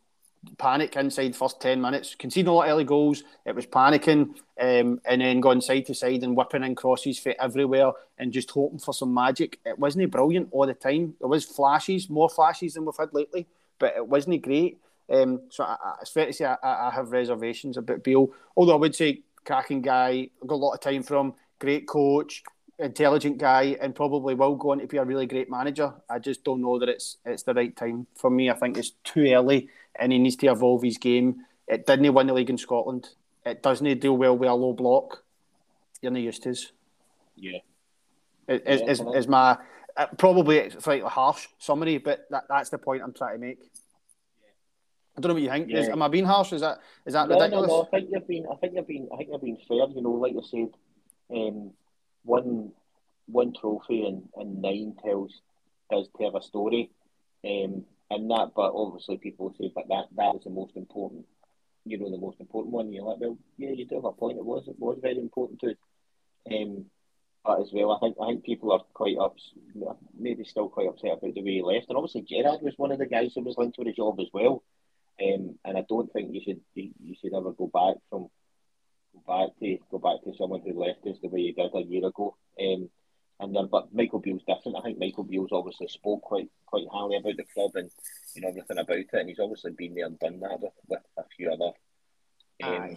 panic 0.57 0.95
inside 0.95 1.35
first 1.35 1.61
10 1.61 1.79
minutes, 1.79 2.15
conceding 2.15 2.49
a 2.49 2.53
lot 2.53 2.65
of 2.65 2.71
early 2.71 2.83
goals. 2.83 3.23
It 3.45 3.55
was 3.55 3.65
panicking 3.65 4.35
um, 4.59 4.99
and 5.05 5.21
then 5.21 5.39
going 5.39 5.61
side 5.61 5.85
to 5.85 5.93
side 5.93 6.23
and 6.23 6.35
whipping 6.35 6.63
in 6.63 6.75
crosses 6.75 7.19
for 7.19 7.33
everywhere 7.39 7.91
and 8.17 8.33
just 8.33 8.51
hoping 8.51 8.79
for 8.79 8.93
some 8.93 9.13
magic. 9.13 9.59
It 9.65 9.77
wasn't 9.77 10.11
brilliant 10.11 10.49
all 10.51 10.65
the 10.65 10.73
time. 10.73 11.15
There 11.19 11.27
was 11.27 11.45
flashes, 11.45 12.09
more 12.09 12.29
flashes 12.29 12.73
than 12.73 12.85
we've 12.85 12.95
had 12.97 13.13
lately, 13.13 13.47
but 13.79 13.95
it 13.95 14.07
wasn't 14.07 14.41
great. 14.41 14.79
Um, 15.11 15.41
so 15.49 15.63
I, 15.63 15.75
I, 15.83 15.93
it's 16.01 16.11
fair 16.11 16.27
to 16.27 16.33
say 16.33 16.45
I, 16.45 16.57
I, 16.63 16.91
have 16.91 17.11
reservations 17.11 17.75
about 17.75 18.03
Beale. 18.03 18.29
Although 18.55 18.73
I 18.73 18.77
would 18.77 18.95
say 18.95 19.23
cracking 19.43 19.81
guy, 19.81 20.29
I've 20.41 20.47
got 20.47 20.55
a 20.55 20.63
lot 20.63 20.73
of 20.73 20.79
time 20.79 21.03
from, 21.03 21.33
great 21.59 21.87
coach, 21.87 22.43
intelligent 22.79 23.37
guy, 23.37 23.77
and 23.81 23.93
probably 23.93 24.35
will 24.35 24.55
go 24.55 24.71
on 24.71 24.79
to 24.79 24.87
be 24.87 24.97
a 24.97 25.03
really 25.03 25.27
great 25.27 25.49
manager. 25.49 25.93
I 26.09 26.19
just 26.19 26.43
don't 26.43 26.61
know 26.61 26.79
that 26.79 26.87
it's 26.87 27.17
it's 27.25 27.43
the 27.43 27.53
right 27.53 27.75
time 27.75 28.07
for 28.15 28.29
me. 28.29 28.49
I 28.49 28.53
think 28.53 28.77
it's 28.77 28.91
too 29.03 29.25
early, 29.33 29.69
and 29.95 30.13
he 30.13 30.19
needs 30.19 30.37
to 30.37 30.47
evolve 30.47 30.83
his 30.83 30.97
game. 30.97 31.45
It 31.67 31.85
didn't 31.85 32.13
win 32.13 32.27
the 32.27 32.33
league 32.33 32.49
in 32.49 32.57
Scotland. 32.57 33.09
It 33.45 33.63
doesn't 33.63 33.99
deal 33.99 34.17
well 34.17 34.37
with 34.37 34.49
a 34.49 34.53
low 34.53 34.73
block. 34.73 35.23
You're 36.01 36.11
not 36.11 36.21
used 36.21 36.43
to. 36.43 36.55
Yeah. 37.35 37.59
Is, 38.47 38.61
yeah, 38.65 38.89
is, 38.89 39.01
is 39.15 39.27
my 39.27 39.57
uh, 39.97 40.07
probably 40.17 40.69
slightly 40.69 41.09
harsh 41.09 41.47
summary, 41.59 41.97
but 41.97 42.27
that, 42.29 42.45
that's 42.49 42.69
the 42.69 42.77
point 42.77 43.03
I'm 43.03 43.13
trying 43.13 43.39
to 43.39 43.45
make. 43.45 43.59
I 45.17 45.21
don't 45.21 45.29
know 45.29 45.33
what 45.33 45.43
you 45.43 45.49
think. 45.49 45.69
Yeah. 45.69 45.79
Is, 45.79 45.89
am 45.89 46.01
I 46.01 46.07
being 46.07 46.25
harsh? 46.25 46.53
Is 46.53 46.61
that 46.61 46.79
is 47.05 47.13
that 47.13 47.27
no, 47.27 47.35
ridiculous? 47.35 47.67
No, 47.67 47.81
no. 47.81 47.87
I 47.87 47.89
think 47.89 48.09
you've 48.11 48.27
been. 48.27 48.45
I 48.51 48.55
think 48.55 48.73
you've 48.75 48.87
been. 48.87 49.09
I 49.13 49.17
think 49.17 49.29
you've 49.31 49.41
been 49.41 49.57
fair. 49.67 49.87
You 49.93 50.01
know, 50.01 50.11
like 50.11 50.33
you 50.33 50.43
said, 50.49 50.69
um, 51.35 51.71
one 52.23 52.71
one 53.25 53.53
trophy 53.53 54.05
and, 54.05 54.29
and 54.35 54.61
nine 54.61 54.95
tells 55.03 55.41
does 55.89 56.07
tell 56.17 56.35
a 56.37 56.41
story, 56.41 56.91
um, 57.45 57.83
and 58.09 58.31
that. 58.31 58.51
But 58.55 58.71
obviously, 58.73 59.17
people 59.17 59.53
say, 59.59 59.71
but 59.73 59.87
that 59.89 60.05
that 60.15 60.35
is 60.35 60.43
the 60.45 60.49
most 60.49 60.77
important. 60.77 61.25
You 61.83 61.97
know, 61.97 62.09
the 62.09 62.17
most 62.17 62.39
important 62.39 62.73
one. 62.73 62.93
You're 62.93 63.03
like, 63.03 63.19
well, 63.19 63.37
yeah, 63.57 63.71
you 63.71 63.85
do 63.85 63.95
have 63.95 64.05
a 64.05 64.11
point. 64.13 64.37
It 64.37 64.45
was 64.45 64.67
it 64.67 64.79
was 64.79 64.97
very 65.01 65.17
important 65.17 65.59
to. 65.61 65.75
Um, 66.49 66.85
but 67.43 67.59
as 67.59 67.71
well, 67.73 67.91
I 67.91 67.99
think 67.99 68.17
I 68.21 68.27
think 68.27 68.43
people 68.43 68.71
are 68.71 68.83
quite 68.93 69.17
ups, 69.19 69.51
maybe 70.17 70.43
still 70.45 70.69
quite 70.69 70.87
upset 70.87 71.17
about 71.17 71.33
the 71.33 71.41
way 71.41 71.53
he 71.53 71.61
left. 71.63 71.87
And 71.89 71.97
obviously, 71.97 72.21
Gerrard 72.21 72.61
was 72.61 72.77
one 72.77 72.91
of 72.91 72.99
the 72.99 73.07
guys 73.07 73.33
who 73.33 73.41
was 73.41 73.57
linked 73.57 73.77
with 73.77 73.87
the 73.87 73.93
job 73.93 74.19
as 74.19 74.27
well. 74.31 74.63
Um, 75.21 75.57
and 75.65 75.77
I 75.77 75.83
don't 75.87 76.11
think 76.13 76.33
you 76.33 76.41
should 76.43 76.61
you 76.75 77.15
should 77.21 77.33
ever 77.33 77.51
go 77.51 77.67
back 77.67 77.95
from 78.09 78.29
go 79.13 79.23
back 79.27 79.59
to 79.59 79.77
go 79.89 79.97
back 79.97 80.23
to 80.23 80.37
someone 80.37 80.61
who 80.65 80.79
left 80.79 81.05
us 81.05 81.17
the 81.21 81.29
way 81.29 81.41
you 81.41 81.53
did 81.53 81.71
a 81.73 81.81
year 81.81 82.05
ago. 82.05 82.35
Um, 82.59 82.89
and 83.39 83.55
then, 83.55 83.67
but 83.71 83.93
Michael 83.93 84.19
Beale's 84.19 84.43
different. 84.47 84.77
I 84.77 84.81
think 84.81 84.99
Michael 84.99 85.23
Beale's 85.23 85.51
obviously 85.51 85.87
spoke 85.87 86.21
quite 86.21 86.49
quite 86.67 86.85
highly 86.91 87.17
about 87.17 87.37
the 87.37 87.43
club 87.53 87.71
and 87.75 87.89
you 88.35 88.41
know 88.41 88.49
everything 88.49 88.77
about 88.77 88.97
it, 88.97 89.09
and 89.13 89.29
he's 89.29 89.39
obviously 89.39 89.71
been 89.71 89.95
there 89.95 90.05
and 90.05 90.19
done 90.19 90.39
that 90.41 90.59
with, 90.61 90.73
with 90.87 91.01
a 91.17 91.23
few 91.35 91.51
other 91.51 91.71
um, 92.63 92.95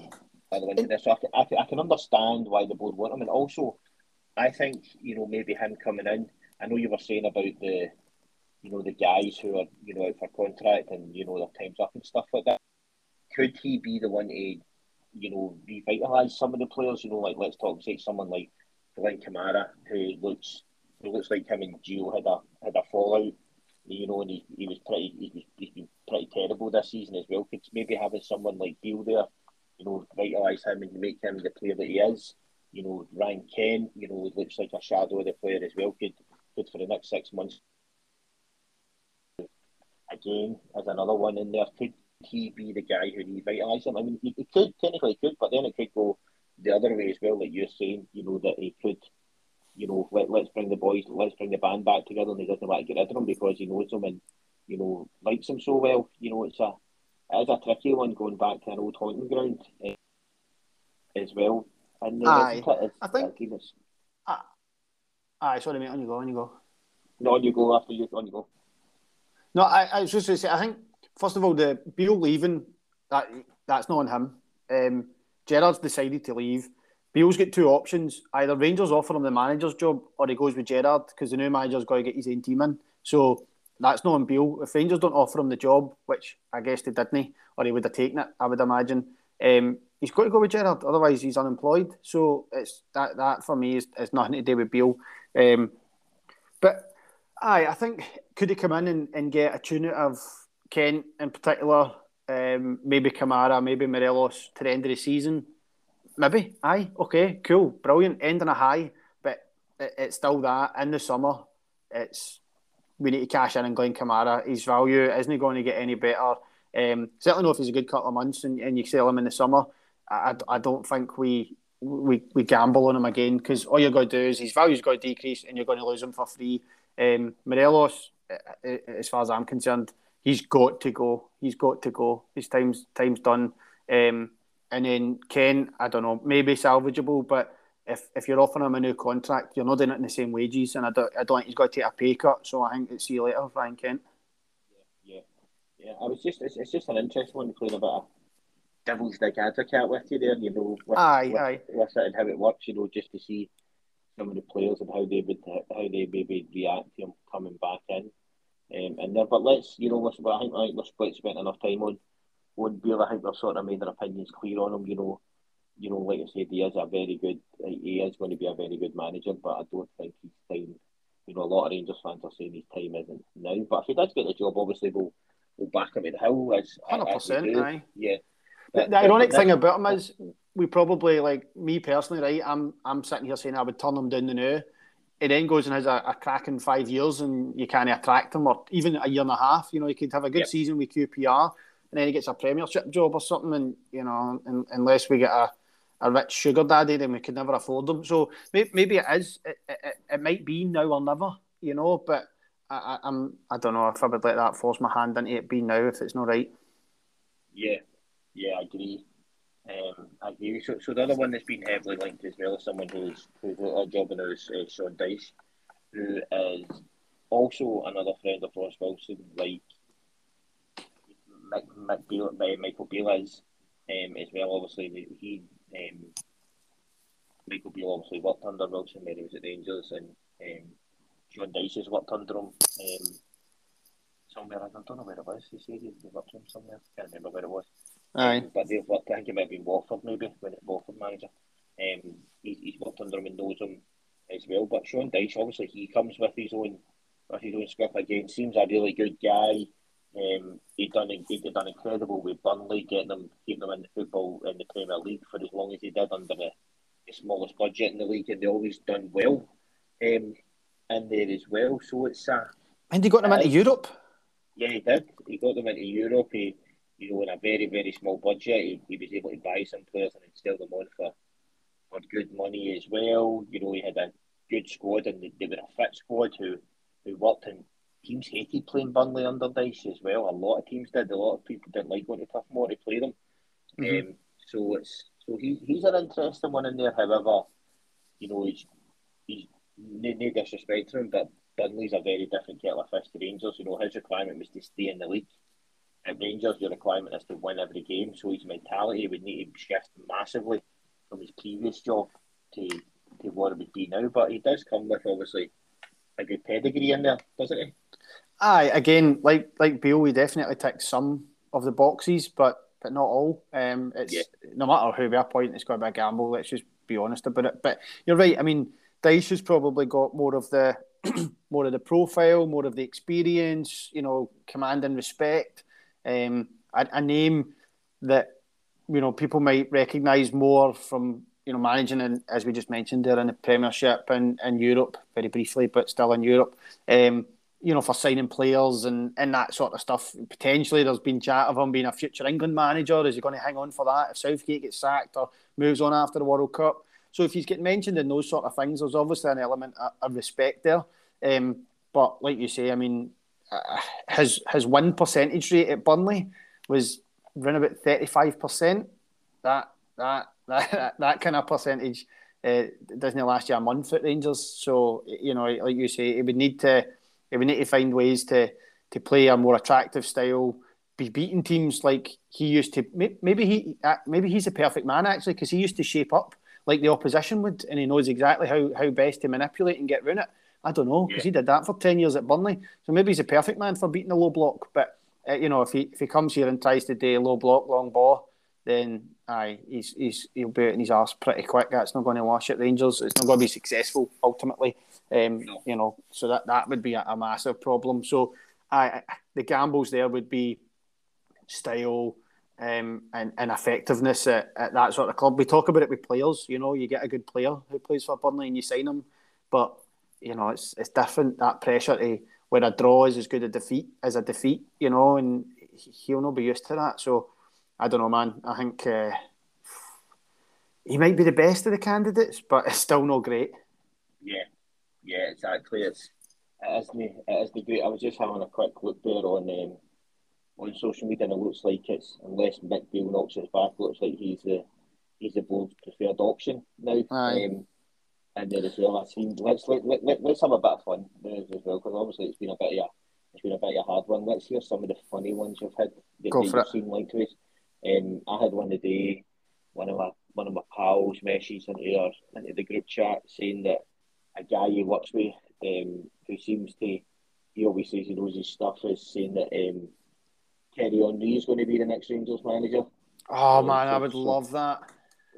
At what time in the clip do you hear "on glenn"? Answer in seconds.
113.66-113.92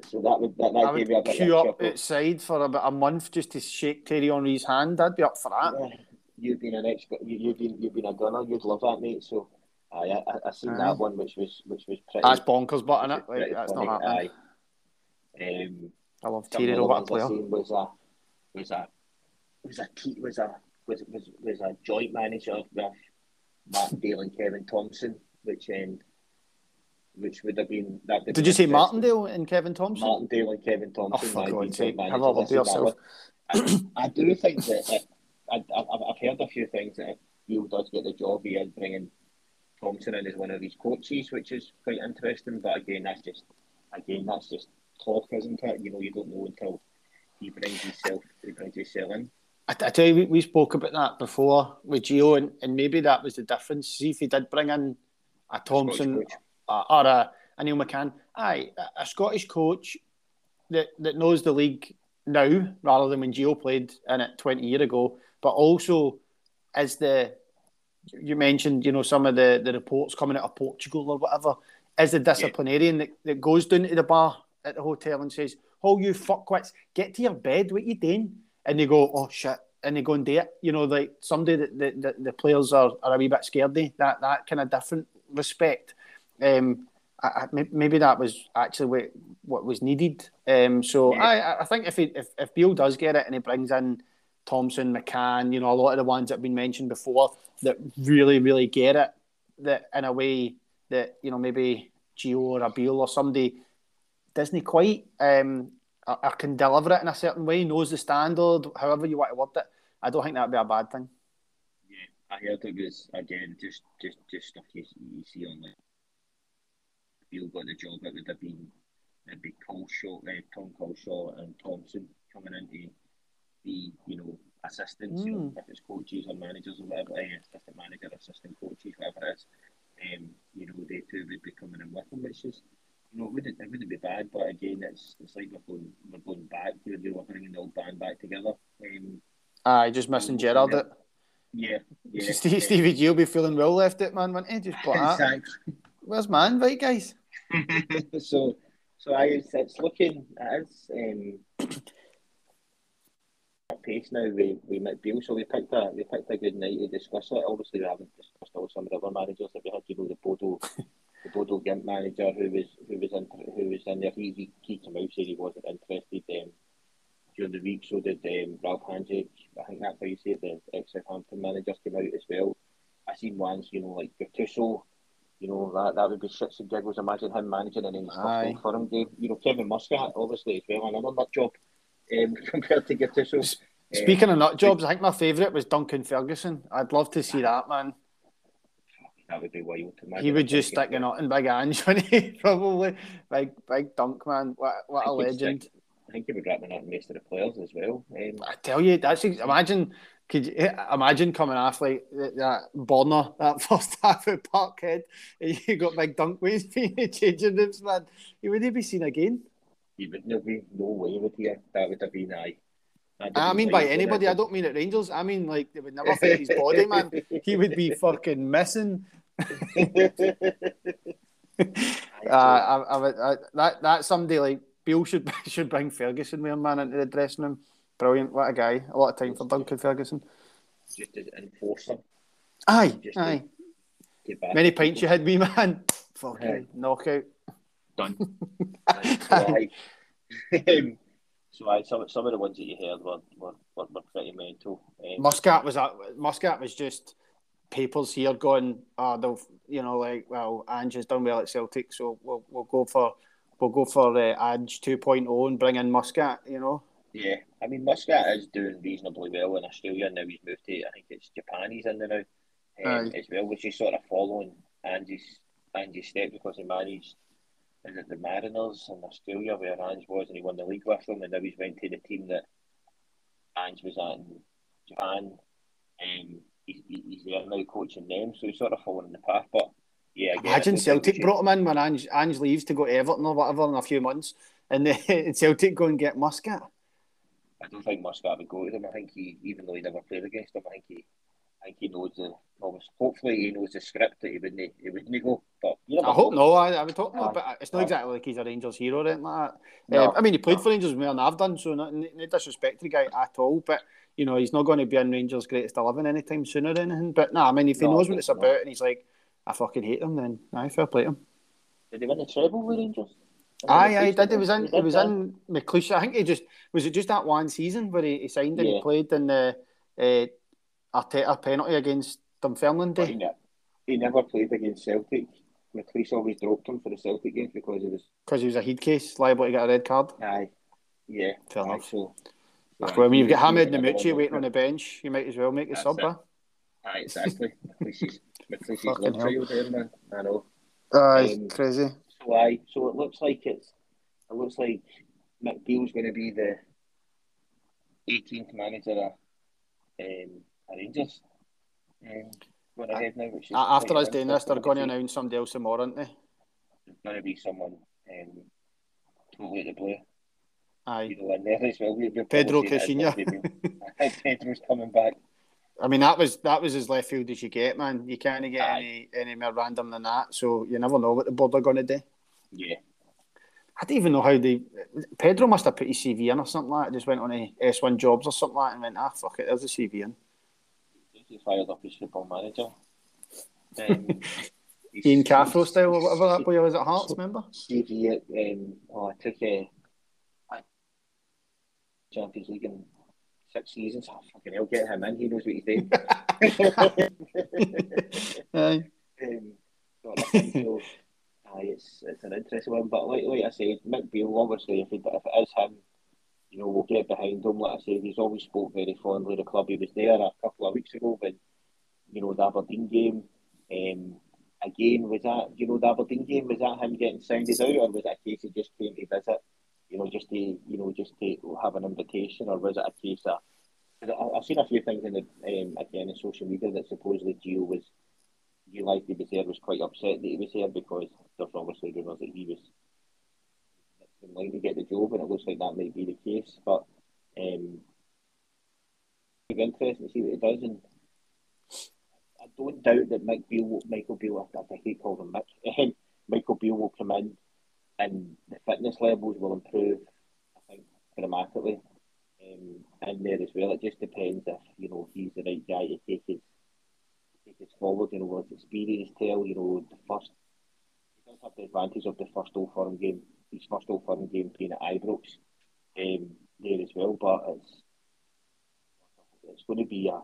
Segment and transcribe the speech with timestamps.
[0.07, 2.87] So that would that, that I would me a bit queue up outside for about
[2.87, 5.01] a month just to shake Thierry Henry's hand.
[5.01, 5.73] I'd be up for that.
[5.79, 5.95] Yeah,
[6.37, 7.19] you've been an expert.
[7.23, 8.43] You, have been you've been a gunner.
[8.43, 9.23] You'd love that, mate.
[9.23, 9.47] So
[9.91, 12.27] Aye, I, I seen that one, which was which was pretty.
[12.27, 13.85] That's bonkers, but in it, like, that's funny.
[13.85, 14.29] not happening.
[15.39, 15.63] Aye.
[15.63, 15.91] Um,
[16.23, 17.27] I love Thierry over player.
[17.29, 17.87] Was a
[18.53, 18.87] was a
[19.63, 19.87] was a
[20.19, 20.55] was a
[20.87, 22.91] was was was a joint manager with
[23.71, 25.99] Martindale and Kevin Thomson, which um,
[27.19, 28.25] which would have been that.
[28.25, 30.07] Did you say Martindale and Kevin Thomson?
[30.07, 31.29] Martindale and Kevin Thomson.
[31.29, 31.99] Oh, for God's sake!
[31.99, 32.95] Have a look yourself.
[33.49, 35.03] I, I do think that if,
[35.51, 38.69] I, I've, I've heard a few things that if does get the job, he is
[38.69, 39.09] bringing
[39.81, 42.59] Thomson in as one of his coaches, which is quite interesting.
[42.59, 43.43] But again, that's just
[43.93, 44.67] again that's just
[45.03, 45.81] talk, isn't it?
[45.81, 46.81] You know, you don't know until
[47.39, 49.29] he brings himself he brings himself in.
[49.67, 53.01] I, I tell you, we, we spoke about that before with Gio, and, and maybe
[53.01, 53.87] that was the difference.
[53.87, 54.95] See if he did bring in
[55.49, 56.23] a Thomson,
[56.67, 58.13] a, or a, a Neil McCann.
[58.35, 59.97] Aye, a, a Scottish coach
[60.69, 61.95] that, that knows the league
[62.25, 66.19] now rather than when Gio played in it 20 years ago, but also
[66.75, 67.33] as the
[68.13, 71.55] you mentioned, you know, some of the, the reports coming out of Portugal or whatever,
[71.99, 73.05] is the disciplinarian yeah.
[73.05, 76.73] that, that goes down to the bar at the hotel and says, Oh, you fuckwits,
[76.93, 78.35] get to your bed, what you doing?
[78.65, 80.49] And they go, Oh shit, and they go and do it.
[80.61, 83.77] You know, like somebody that the, the, the players are, are a wee bit scared
[83.77, 85.95] of, that, that kind of different respect.
[86.41, 86.87] Um,
[87.21, 89.11] I, maybe that was actually what,
[89.43, 90.29] what was needed.
[90.47, 91.23] Um, so yeah.
[91.23, 94.03] I, I think if, he, if if Beale does get it and he brings in
[94.45, 97.77] Thomson, McCann, you know, a lot of the ones that have been mentioned before that
[97.97, 99.09] really, really get it,
[99.59, 100.55] that in a way
[100.89, 103.61] that, you know, maybe Gio or a Beale or somebody
[104.35, 105.71] doesn't quite um,
[106.07, 109.35] or can deliver it in a certain way, knows the standard, however you want to
[109.35, 109.65] word it.
[110.01, 111.09] I don't think that'd be a bad thing.
[111.89, 114.85] Yeah, I heard it was again just just just stuff you,
[115.15, 115.73] you see on like
[117.31, 117.99] Beale got the job.
[118.03, 118.67] It would have been
[119.27, 122.89] it'd be Culshaw, uh, Tom Culshaw and Thomson coming in to
[123.63, 125.25] be you know assistants, mm.
[125.25, 125.57] you know, hmm.
[125.57, 129.45] if it's coaches or managers or whatever, uh, assistant manager, assistant coaches, whatever it is.
[129.97, 132.61] Um, you know, they two would be coming in with them, which is
[133.13, 135.89] you know, it wouldn't it wouldn't be bad, but again, it's it's like we're going
[136.11, 136.73] we're going back.
[136.85, 138.53] We're, we're bringing the old band back together.
[138.81, 139.21] Um,
[139.65, 140.73] Aye, just missing Gerrard.
[140.73, 140.87] It.
[141.53, 141.77] Yeah,
[142.11, 142.31] yeah.
[142.31, 142.59] Steve, yeah.
[142.59, 144.33] Stevie G will be feeling well left it, man.
[144.33, 144.59] Wouldn't he?
[144.59, 145.73] Just put exactly.
[146.07, 147.15] Where's my invite, guys?
[148.19, 148.55] so,
[148.97, 151.39] so I it's, it's looking is um,
[153.83, 154.29] pace now.
[154.29, 157.27] We we met Beale, so we picked a we picked a good night to discuss
[157.31, 157.43] it.
[157.45, 159.83] Obviously, we haven't discussed all some of the other managers that we had.
[159.87, 163.27] You know, the Bodo the Bodo Glimt manager who was who was in
[163.57, 164.11] who was in there.
[164.15, 166.23] He he, he came out said he wasn't interested.
[166.41, 166.51] Um,
[167.35, 169.27] during the week, so did um, Ralph Hanjic.
[169.59, 170.41] I think that's how you say it.
[170.41, 172.55] The ex Southampton managers came out as well.
[173.09, 174.83] I seen ones, you know, like Gattuso.
[175.39, 176.97] You know that that would be shits and giggles.
[176.97, 178.89] Imagine him managing and then stuff for him.
[178.91, 180.89] You know, Kevin Muscat obviously as well.
[180.89, 181.51] Another nut job
[182.17, 183.57] um, compared to Gattuso.
[183.93, 186.63] Speaking um, of nut jobs, I think my favourite was Duncan Ferguson.
[186.71, 187.93] I'd love to see that man
[189.29, 189.93] that would be wild.
[190.21, 191.83] He would just stick a nut in Big Ange?
[192.41, 192.95] Probably.
[193.29, 194.53] Big, big dunk, man.
[194.57, 195.63] What, what a legend.
[195.63, 195.71] Stick,
[196.07, 198.05] I think he would wrap the nut in most of the players as well.
[198.15, 199.93] Um, I tell you, that's imagine.
[200.29, 205.03] Could you eh, imagine coming off like that Bonner that first half at Parkhead?
[205.39, 208.05] And you got big dunk ways being the changing rooms, man.
[208.41, 209.41] He wouldn't be seen again.
[209.95, 211.49] He would not be no way would he.
[211.73, 212.57] That would have been aye.
[213.33, 214.27] I mean by anybody.
[214.27, 215.09] I don't mean at Rangers.
[215.09, 217.09] I mean like they would never fit his body, man.
[217.43, 219.05] He would be fucking missing.
[219.39, 219.45] uh,
[222.29, 226.79] I, I, I, that that somebody like Bill should should bring Ferguson with him, man,
[226.79, 227.59] into the dressing room.
[227.97, 228.83] Brilliant, what a guy!
[228.93, 230.23] A lot of time for Duncan Ferguson.
[230.95, 231.99] Just to enforce him.
[232.67, 233.43] Aye, just aye.
[234.53, 235.83] Many pints you had, me man.
[236.15, 237.23] Fucking knockout.
[237.95, 238.37] Done.
[238.87, 239.69] aye.
[240.67, 240.97] um,
[241.51, 244.31] so I some some of the ones that you heard were were, were, were pretty
[244.31, 244.81] mental.
[245.03, 247.15] Um, Muscat was that Muscat was just
[247.69, 251.93] papers here going, oh, they'll you know like well Ange has done well at Celtic,
[251.93, 253.13] so we'll we'll go for
[253.59, 256.83] we'll go for uh, Ange 2.0 and bring in Muscat, you know.
[257.23, 260.73] Yeah, I mean Muscat is doing reasonably well in Australia and now he's moved to
[260.73, 262.23] I think it's Japan he's in there now
[262.85, 264.51] um, as well, which is sort of following
[264.83, 265.23] Ange's
[265.75, 267.15] Ange's step because he managed
[267.85, 271.05] is it the Mariners in Australia where Ange was and he won the league with
[271.05, 272.43] them and now he's went to the team that
[273.57, 274.39] Ange was at in
[274.87, 275.37] Japan.
[275.99, 279.45] Um, he's, he's there now coaching them, so he's sort of following the path.
[279.51, 279.71] But
[280.15, 283.25] yeah, again, imagine Celtic brought him in when Ange, Ange leaves to go to Everton
[283.25, 284.33] or whatever in a few months,
[284.69, 286.61] and then Celtic go and get Muscat.
[287.63, 288.85] I don't think Muscat would go to them.
[288.87, 291.05] I think he, even though he never played against them, I think he
[291.61, 292.31] I think he knows the
[292.61, 292.89] almost.
[292.99, 295.41] Hopefully, he knows the script that he wouldn't he wouldn't go.
[295.61, 296.53] But I hope no.
[296.53, 297.31] I, I would hope no.
[297.33, 299.59] But it's not exactly like he's a Rangers hero or anything like that.
[299.89, 300.63] No, um, I mean, he played no.
[300.63, 303.63] for Rangers more than I've done, so no, no disrespect to the guy at all.
[303.65, 303.81] But
[304.15, 307.11] you know, he's not going to be in Rangers' greatest eleven anytime soon or anything.
[307.11, 309.05] But nah, I mean, if he knows what it's about and he's like,
[309.45, 311.17] I fucking hate them, then I fair play him.
[311.91, 313.15] Did he win the treble with Rangers?
[313.67, 314.31] Aye, aye, did.
[314.31, 314.69] It was in.
[314.71, 315.91] It was in McLeish.
[315.91, 316.43] I think he just
[316.73, 318.75] was it just that one season where he, he signed and yeah.
[318.75, 319.57] he played in the
[319.97, 320.25] uh,
[320.93, 323.05] Arteta penalty against Dunfermline Day.
[323.07, 325.25] He, he never played against Celtic.
[325.75, 328.61] McLeish always dropped him for the Celtic games because he was because he was a
[328.61, 330.11] head case liable to get a red card.
[330.21, 330.49] Aye,
[331.07, 331.85] yeah, fair enough.
[331.85, 332.13] So,
[332.79, 335.51] so well, when you've got Hamed Namouchi waiting on the bench, you might as well
[335.51, 335.99] make the sub.
[335.99, 336.15] Huh?
[336.85, 337.53] Aye, exactly.
[337.81, 338.19] McLeish
[338.51, 339.89] McLeish love child there, man.
[340.15, 340.45] I know.
[340.93, 341.89] Aye, um, crazy.
[342.27, 343.71] So so it looks like it's
[344.29, 344.81] it looks like
[345.43, 346.57] Mick Beale's going to be the
[348.09, 349.11] 18th manager of
[349.99, 351.21] um, Rangers.
[352.05, 352.31] Um,
[352.89, 353.25] ahead now.
[353.25, 356.09] Which is After us doing this, they're going to announce somebody else tomorrow, aren't they?
[356.85, 357.77] There's going to be someone
[358.09, 358.41] um,
[359.35, 359.95] totally to blue.
[360.85, 361.03] Aye.
[361.03, 361.95] You know, in there as well.
[361.95, 363.17] We- Pedro probably saying Caixinha.
[363.17, 365.13] it's gonna be- I think Pedro's coming back.
[365.81, 368.07] I mean, that was that was as left field as you get, man.
[368.07, 368.77] You can't get Aye.
[368.79, 370.33] any any more random than that.
[370.33, 372.01] So you never know what the board are going to do.
[372.51, 372.75] Yeah.
[373.79, 374.61] I don't even know how they.
[375.19, 376.93] Pedro must have put his CV in or something like that.
[376.93, 379.45] Just went on a S1 jobs or something like that and went, ah, fuck it,
[379.45, 380.15] there's a CV in.
[381.11, 382.67] He fired up his football manager.
[383.79, 384.07] Um,
[385.05, 387.43] Ian Cathro style or whatever that boy was at Hearts, remember?
[387.51, 389.69] CV at um, oh, I took a
[392.11, 392.83] Champions League in
[393.51, 394.07] six seasons.
[394.09, 395.19] Oh, fucking hell, get him in.
[395.19, 395.91] He knows what he's doing.
[399.19, 399.53] Um,
[400.03, 400.51] sort of thing.
[400.53, 400.79] so,
[401.57, 402.87] aye, it's it's an interesting one.
[402.87, 405.75] But like like I said, Mick Beale, obviously, if it, if it is him,
[406.49, 407.59] you know, we'll get behind him.
[407.59, 409.67] Like I said, he's always spoke very fondly of the club.
[409.69, 411.35] He was there a couple of weeks ago when,
[412.11, 413.23] you know, the Aberdeen game.
[413.71, 414.15] Um,
[414.63, 416.47] again, was that you know the Aberdeen game?
[416.47, 419.05] Was that him getting sounded out, or was it a case he just came to
[419.05, 419.41] visit?
[419.89, 423.01] You know, just to you know, just to have an invitation, or was it a
[423.01, 423.39] case of?
[424.03, 427.65] I've seen a few things in the um, again in social media that supposedly Gio
[427.65, 427.81] was
[428.73, 431.07] realised he was there was quite upset that he was there because
[431.37, 432.59] there's obviously rumours that he was
[434.23, 436.57] in line to get the job, and it looks like that might be the case.
[436.65, 436.85] But
[437.37, 437.79] um,
[439.49, 440.81] it'll be interesting to see what he does, and
[442.41, 445.95] I don't doubt that Mike Beale, Michael Beale, I, I hate calling him Mick,
[446.29, 447.37] Michael Beale will come in,
[447.99, 449.99] and the fitness levels will improve.
[450.55, 450.83] I think
[451.17, 451.79] dramatically.
[452.43, 452.83] Um,
[453.21, 456.23] there as well, it just depends if you know he's the right guy to take
[456.27, 456.39] his
[457.47, 458.09] take us forward.
[458.11, 460.31] You know, with experience tell, you know, the first
[461.15, 463.21] he does have the advantage of the first Old Firm game,
[463.51, 465.21] his first Old Firm game being at Ibrox
[465.97, 467.17] um, there as well.
[467.19, 467.81] But it's
[469.49, 470.17] it's going to be a,